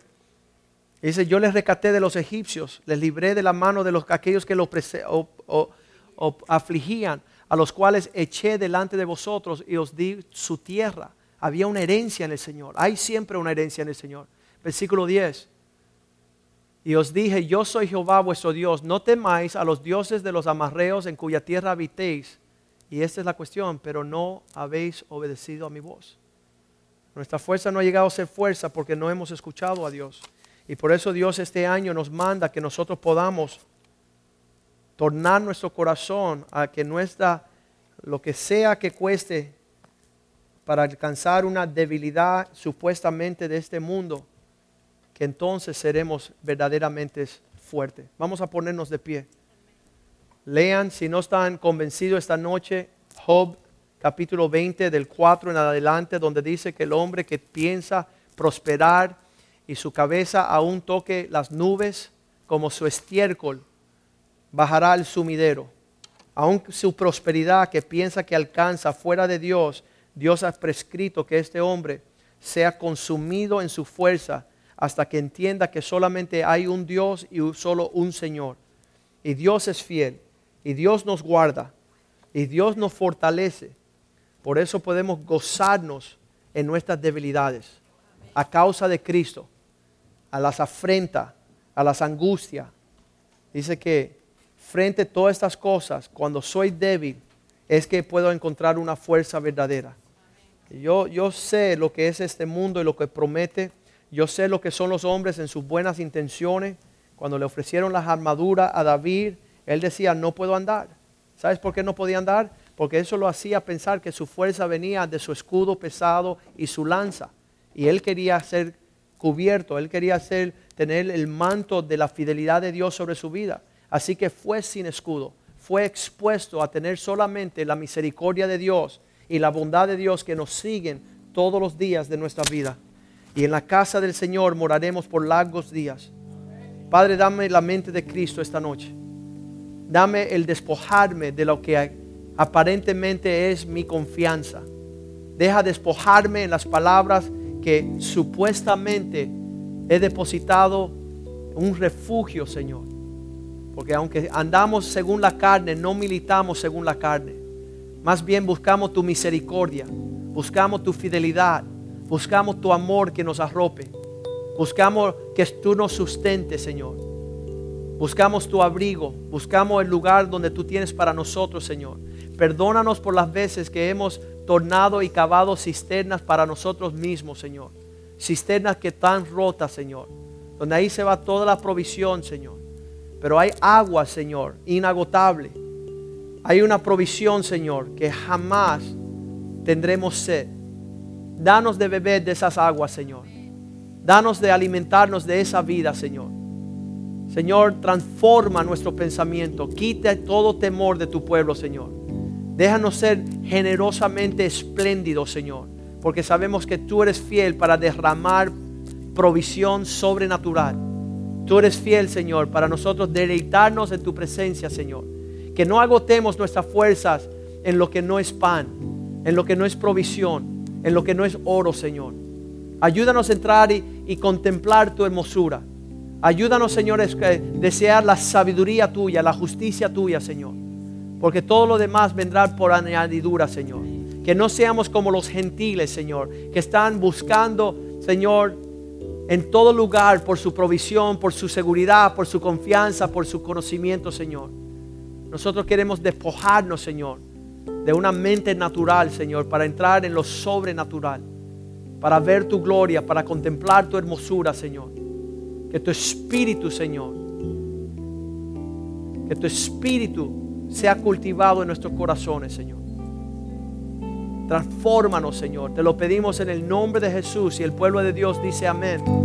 Dice, 1.02 1.26
yo 1.26 1.40
les 1.40 1.54
recaté 1.54 1.92
de 1.92 2.00
los 2.00 2.16
egipcios, 2.16 2.82
les 2.86 3.00
libré 3.00 3.34
de 3.34 3.44
la 3.44 3.54
mano 3.54 3.84
de 3.84 3.92
los, 3.92 4.06
aquellos 4.10 4.46
que 4.46 4.56
los 4.56 4.68
afligían, 6.48 7.22
a 7.48 7.56
los 7.56 7.72
cuales 7.72 8.10
eché 8.14 8.58
delante 8.58 8.98
de 8.98 9.06
vosotros 9.06 9.64
y 9.66 9.78
os 9.78 9.96
di 9.96 10.20
su 10.30 10.58
tierra. 10.58 11.12
Había 11.40 11.68
una 11.68 11.80
herencia 11.80 12.26
en 12.26 12.34
el 12.34 12.38
Señor. 12.38 12.76
Hay 12.78 12.98
siempre 12.98 13.38
una 13.38 13.52
herencia 13.52 13.82
en 13.82 13.88
el 13.88 13.96
Señor. 13.96 14.28
Versículo 14.62 15.06
10. 15.06 15.48
Y 16.84 16.96
os 16.96 17.14
dije, 17.14 17.46
yo 17.46 17.64
soy 17.64 17.88
Jehová 17.88 18.20
vuestro 18.20 18.52
Dios, 18.52 18.84
no 18.84 19.02
temáis 19.02 19.56
a 19.56 19.64
los 19.64 19.82
dioses 19.84 20.22
de 20.22 20.32
los 20.32 20.48
amarreos 20.48 21.06
en 21.06 21.16
cuya 21.16 21.44
tierra 21.44 21.72
habitéis. 21.72 22.40
Y 22.90 23.02
esta 23.02 23.22
es 23.22 23.26
la 23.26 23.36
cuestión, 23.36 23.80
pero 23.80 24.04
no 24.04 24.44
habéis 24.54 25.06
obedecido 25.08 25.68
a 25.68 25.70
mi 25.70 25.80
voz. 25.80 26.18
Nuestra 27.16 27.40
fuerza 27.40 27.72
no 27.72 27.80
ha 27.80 27.84
llegado 27.84 28.08
a 28.08 28.10
ser 28.10 28.28
fuerza 28.28 28.72
porque 28.72 28.96
no 28.96 29.10
hemos 29.10 29.32
escuchado 29.32 29.86
a 29.86 29.92
Dios. 29.92 30.22
Y 30.70 30.76
por 30.76 30.92
eso 30.92 31.12
Dios 31.12 31.40
este 31.40 31.66
año 31.66 31.96
nos 31.96 32.12
manda 32.12 32.52
que 32.52 32.62
nosotros 32.62 33.00
podamos 33.00 33.60
tornar 34.96 35.42
nuestro 35.42 35.74
corazón 35.74 36.46
a 36.52 36.68
que 36.68 36.84
nuestra, 36.84 37.44
lo 38.04 38.22
que 38.22 38.34
sea 38.34 38.78
que 38.78 38.92
cueste 38.92 39.52
para 40.66 40.84
alcanzar 40.84 41.44
una 41.44 41.66
debilidad 41.66 42.48
supuestamente 42.52 43.48
de 43.48 43.58
este 43.58 43.80
mundo, 43.80 44.24
que 45.12 45.24
entonces 45.24 45.76
seremos 45.76 46.32
verdaderamente 46.44 47.26
fuertes. 47.60 48.06
Vamos 48.20 48.40
a 48.40 48.48
ponernos 48.48 48.90
de 48.90 49.00
pie. 49.00 49.28
Lean, 50.46 50.92
si 50.92 51.10
no 51.10 51.18
están 51.18 51.58
convencidos 51.58 52.20
esta 52.20 52.38
noche, 52.38 52.92
Job 53.26 53.58
capítulo 53.98 54.48
20 54.48 54.92
del 54.92 55.08
4 55.08 55.50
en 55.50 55.58
adelante, 55.58 56.20
donde 56.20 56.44
dice 56.44 56.74
que 56.76 56.84
el 56.84 56.94
hombre 56.94 57.26
que 57.26 57.40
piensa 57.40 58.08
prosperar 58.36 59.29
y 59.70 59.76
su 59.76 59.92
cabeza 59.92 60.46
aún 60.46 60.82
toque 60.82 61.28
las 61.30 61.52
nubes 61.52 62.10
como 62.48 62.72
su 62.72 62.88
estiércol, 62.88 63.64
bajará 64.52 64.94
al 64.94 65.06
sumidero. 65.06 65.70
Aún 66.34 66.64
su 66.70 66.96
prosperidad 66.96 67.70
que 67.70 67.84
piensa 67.84 68.24
que 68.24 68.36
alcanza 68.36 68.92
fuera 68.94 69.28
de 69.28 69.38
Dios, 69.38 69.84
Dios 70.16 70.42
ha 70.42 70.52
prescrito 70.54 71.24
que 71.24 71.38
este 71.38 71.62
hombre 71.62 72.02
sea 72.40 72.80
consumido 72.80 73.62
en 73.62 73.70
su 73.70 73.86
fuerza 73.86 74.48
hasta 74.76 75.08
que 75.08 75.20
entienda 75.20 75.70
que 75.70 75.84
solamente 75.84 76.44
hay 76.44 76.66
un 76.66 76.88
Dios 76.88 77.28
y 77.30 77.40
solo 77.54 77.90
un 77.90 78.12
Señor. 78.12 78.58
Y 79.22 79.36
Dios 79.36 79.68
es 79.68 79.84
fiel, 79.84 80.20
y 80.64 80.74
Dios 80.74 81.06
nos 81.06 81.22
guarda, 81.22 81.72
y 82.34 82.48
Dios 82.48 82.76
nos 82.76 82.92
fortalece. 82.92 83.76
Por 84.42 84.58
eso 84.58 84.80
podemos 84.80 85.24
gozarnos 85.24 86.18
en 86.56 86.66
nuestras 86.66 87.00
debilidades, 87.00 87.70
a 88.34 88.50
causa 88.50 88.88
de 88.88 89.00
Cristo, 89.00 89.48
a 90.32 90.40
las 90.40 90.60
afrentas, 90.60 91.34
a 91.76 91.84
las 91.84 92.02
angustias. 92.02 92.68
Dice 93.54 93.78
que 93.80 94.20
frente 94.58 95.04
a 95.04 95.06
todas 95.06 95.36
estas 95.36 95.58
cosas, 95.58 96.10
cuando 96.10 96.42
soy 96.42 96.72
débil, 96.72 97.22
es 97.68 97.88
que 97.88 98.04
puedo 98.04 98.32
encontrar 98.32 98.78
una 98.78 98.96
fuerza 98.96 99.40
verdadera. 99.40 99.96
Yo, 100.70 101.08
yo 101.08 101.32
sé 101.32 101.76
lo 101.78 101.92
que 101.92 102.08
es 102.08 102.20
este 102.20 102.46
mundo 102.46 102.82
y 102.82 102.84
lo 102.84 102.96
que 102.96 103.08
promete 103.08 103.72
yo 104.12 104.28
sé 104.28 104.48
lo 104.48 104.60
que 104.60 104.72
son 104.72 104.90
los 104.90 105.06
hombres 105.06 105.38
en 105.40 105.48
sus 105.48 105.66
buenas 105.66 106.00
intenciones. 106.00 106.78
Cuando 107.16 107.38
le 107.38 107.46
ofrecieron 107.46 107.94
las 107.94 108.08
armaduras 108.08 108.72
a 108.74 108.84
David, 108.84 109.36
él 109.66 109.80
decía, 109.80 110.16
no 110.16 110.34
puedo 110.34 110.56
andar. 110.56 110.88
¿Sabes 111.36 111.60
por 111.60 111.74
qué 111.74 111.84
no 111.84 111.96
podía 111.96 112.18
andar? 112.18 112.52
Porque 112.76 113.00
eso 113.00 113.18
lo 113.18 113.28
hacía 113.28 113.64
pensar 113.64 114.02
que 114.02 114.12
su 114.12 114.26
fuerza 114.26 114.66
venía 114.68 115.06
de 115.06 115.20
su 115.20 115.32
escudo 115.32 115.78
pesado 115.78 116.38
y 116.58 116.68
su 116.68 116.86
lanza. 116.86 117.30
Y 117.76 117.88
él 117.88 118.02
quería 118.02 118.40
ser 118.40 118.74
cubierto, 119.20 119.78
él 119.78 119.88
quería 119.88 120.20
ser, 120.20 120.56
tener 120.74 121.12
el 121.12 121.28
manto 121.28 121.84
de 121.84 121.98
la 121.98 122.08
fidelidad 122.08 122.64
de 122.64 122.72
Dios 122.72 122.96
sobre 122.96 123.14
su 123.14 123.30
vida. 123.30 123.62
Así 123.92 124.16
que 124.16 124.32
fue 124.32 124.64
sin 124.64 124.88
escudo, 124.88 125.34
fue 125.60 125.86
expuesto 125.86 126.64
a 126.64 126.72
tener 126.72 126.98
solamente 126.98 127.64
la 127.66 127.76
misericordia 127.76 128.48
de 128.48 128.58
Dios 128.58 129.00
y 129.28 129.38
la 129.38 129.50
bondad 129.50 129.88
de 129.88 129.98
Dios 129.98 130.24
que 130.24 130.36
nos 130.36 130.52
siguen 130.52 131.02
todos 131.34 131.62
los 131.62 131.78
días 131.78 132.10
de 132.10 132.18
nuestra 132.18 132.44
vida 132.50 132.76
y 133.36 133.44
en 133.44 133.52
la 133.52 133.62
casa 133.62 134.02
del 134.02 134.14
Señor 134.14 134.56
moraremos 134.56 135.08
por 135.08 135.26
largos 135.26 135.72
días. 135.72 136.12
Padre, 136.90 137.18
dame 137.18 137.50
la 137.50 137.62
mente 137.62 137.92
de 137.92 138.06
Cristo 138.06 138.42
esta 138.42 138.60
noche. 138.60 138.94
Dame 139.88 140.24
el 140.24 140.46
despojarme 140.46 141.32
de 141.32 141.46
lo 141.46 141.62
que 141.62 141.98
aparentemente 142.38 143.52
es 143.52 143.66
mi 143.66 143.84
confianza. 143.84 144.62
Deja 145.38 145.64
despojarme 145.64 146.44
en 146.44 146.50
las 146.50 146.66
palabras 146.66 147.32
que 147.62 147.96
supuestamente 148.00 149.30
he 149.90 150.00
depositado 150.00 150.92
un 151.56 151.76
refugio, 151.76 152.46
Señor. 152.46 152.84
Porque 153.76 153.94
aunque 153.94 154.30
andamos 154.32 154.86
según 154.86 155.22
la 155.22 155.38
carne, 155.38 155.76
no 155.76 155.94
militamos 155.94 156.60
según 156.60 156.86
la 156.86 156.96
carne. 156.96 157.36
Más 158.04 158.24
bien 158.24 158.46
buscamos 158.46 158.94
tu 158.94 159.04
misericordia, 159.04 159.86
buscamos 159.88 160.84
tu 160.84 160.94
fidelidad, 160.94 161.64
Buscamos 162.10 162.60
tu 162.60 162.74
amor 162.74 163.14
que 163.14 163.24
nos 163.24 163.40
arrope. 163.40 163.88
Buscamos 164.58 165.14
que 165.36 165.46
tú 165.46 165.76
nos 165.76 165.92
sustentes, 165.92 166.64
Señor. 166.64 166.98
Buscamos 168.00 168.50
tu 168.50 168.64
abrigo. 168.64 169.12
Buscamos 169.30 169.84
el 169.84 169.90
lugar 169.90 170.28
donde 170.28 170.50
tú 170.50 170.64
tienes 170.64 170.92
para 170.92 171.14
nosotros, 171.14 171.64
Señor. 171.64 172.00
Perdónanos 172.40 173.02
por 173.02 173.14
las 173.14 173.30
veces 173.34 173.70
que 173.70 173.90
hemos 173.90 174.22
tornado 174.48 175.02
y 175.02 175.10
cavado 175.10 175.58
cisternas 175.58 176.22
para 176.22 176.46
nosotros 176.46 176.94
mismos, 176.94 177.38
Señor. 177.38 177.72
Cisternas 178.18 178.78
que 178.78 178.88
están 178.88 179.26
rotas, 179.26 179.74
Señor. 179.74 180.08
Donde 180.58 180.74
ahí 180.74 180.90
se 180.90 181.04
va 181.04 181.20
toda 181.20 181.46
la 181.46 181.58
provisión, 181.58 182.24
Señor. 182.24 182.56
Pero 183.20 183.38
hay 183.38 183.52
agua, 183.60 184.06
Señor, 184.06 184.56
inagotable. 184.66 185.52
Hay 186.46 186.62
una 186.62 186.82
provisión, 186.82 187.44
Señor, 187.44 187.94
que 187.94 188.10
jamás 188.10 188.84
tendremos 189.66 190.16
sed. 190.16 190.48
Danos 191.36 191.78
de 191.78 191.90
beber 191.90 192.24
de 192.24 192.32
esas 192.32 192.58
aguas, 192.58 192.92
Señor. 192.92 193.26
Danos 194.02 194.40
de 194.40 194.50
alimentarnos 194.50 195.26
de 195.26 195.42
esa 195.42 195.62
vida, 195.62 195.94
Señor. 195.94 196.30
Señor, 197.34 197.82
transforma 197.82 198.64
nuestro 198.64 198.96
pensamiento. 198.96 199.68
Quita 199.68 200.16
todo 200.16 200.56
temor 200.56 200.98
de 200.98 201.06
tu 201.06 201.26
pueblo, 201.26 201.54
Señor. 201.54 201.99
Déjanos 202.60 202.98
ser 202.98 203.24
generosamente 203.44 204.46
espléndidos, 204.46 205.32
Señor. 205.32 205.68
Porque 206.02 206.24
sabemos 206.24 206.68
que 206.68 206.78
tú 206.78 207.02
eres 207.02 207.20
fiel 207.20 207.56
para 207.56 207.78
derramar 207.78 208.52
provisión 209.16 209.86
sobrenatural. 209.86 210.76
Tú 211.46 211.60
eres 211.60 211.78
fiel, 211.78 212.10
Señor, 212.10 212.50
para 212.50 212.68
nosotros 212.68 213.12
deleitarnos 213.12 213.92
en 213.94 214.04
tu 214.04 214.14
presencia, 214.14 214.70
Señor. 214.70 215.06
Que 215.56 215.66
no 215.66 215.80
agotemos 215.80 216.38
nuestras 216.38 216.66
fuerzas 216.66 217.28
en 217.64 217.80
lo 217.80 217.90
que 217.90 218.02
no 218.02 218.20
es 218.20 218.34
pan, 218.34 218.68
en 219.26 219.36
lo 219.36 219.46
que 219.46 219.56
no 219.56 219.66
es 219.66 219.76
provisión 219.76 220.60
en 220.84 220.94
lo 220.94 221.04
que 221.04 221.14
no 221.14 221.26
es 221.26 221.38
oro, 221.46 221.74
Señor. 221.74 222.14
Ayúdanos 222.82 223.30
a 223.30 223.34
entrar 223.34 223.72
y, 223.72 224.16
contemplar 224.18 224.96
tu 224.96 225.06
hermosura. 225.06 225.62
Ayúdanos, 226.22 226.72
Señor, 226.72 227.02
a 227.02 227.06
desear 227.06 228.04
la 228.04 228.16
sabiduría 228.16 228.92
tuya, 228.92 229.22
la 229.22 229.34
justicia 229.34 229.92
tuya, 229.92 230.20
Señor. 230.20 230.54
Porque 231.20 231.42
todo 231.42 231.66
lo 231.66 231.78
demás 231.78 232.16
vendrá 232.16 232.56
por 232.56 232.72
añadidura, 232.72 233.48
Señor. 233.48 233.82
Que 234.24 234.34
no 234.36 234.48
seamos 234.48 234.90
como 234.90 235.12
los 235.12 235.28
gentiles, 235.28 235.90
Señor, 235.90 236.30
que 236.54 236.60
están 236.60 237.00
buscando, 237.00 237.76
Señor, 238.00 238.56
en 239.28 239.52
todo 239.52 239.74
lugar 239.74 240.24
por 240.24 240.38
su 240.38 240.54
provisión, 240.54 241.18
por 241.18 241.34
su 241.34 241.48
seguridad, 241.48 242.16
por 242.16 242.26
su 242.26 242.40
confianza, 242.40 243.12
por 243.12 243.26
su 243.26 243.44
conocimiento, 243.44 244.12
Señor. 244.12 244.50
Nosotros 245.30 245.66
queremos 245.66 246.02
despojarnos, 246.02 246.82
Señor, 246.82 247.20
de 247.86 247.94
una 247.94 248.12
mente 248.12 248.56
natural, 248.56 249.12
Señor, 249.12 249.48
para 249.48 249.66
entrar 249.66 250.06
en 250.06 250.14
lo 250.14 250.24
sobrenatural, 250.24 251.22
para 252.00 252.20
ver 252.20 252.46
tu 252.46 252.62
gloria, 252.62 253.06
para 253.06 253.24
contemplar 253.24 253.88
tu 253.88 253.98
hermosura, 253.98 254.54
Señor. 254.54 254.90
Que 255.70 255.80
tu 255.80 255.92
espíritu, 255.92 256.72
Señor, 256.72 257.14
que 259.28 259.36
tu 259.36 259.46
espíritu 259.46 260.49
sea 260.70 260.96
cultivado 260.96 261.62
en 261.62 261.68
nuestros 261.68 261.94
corazones, 261.94 262.54
Señor. 262.54 262.80
Transfórmanos, 264.48 265.38
Señor. 265.38 265.74
Te 265.74 265.84
lo 265.84 265.96
pedimos 265.96 266.40
en 266.40 266.50
el 266.50 266.68
nombre 266.68 267.00
de 267.00 267.12
Jesús 267.12 267.60
y 267.60 267.64
el 267.64 267.72
pueblo 267.72 268.02
de 268.02 268.14
Dios 268.14 268.42
dice 268.42 268.68
amén. 268.68 269.20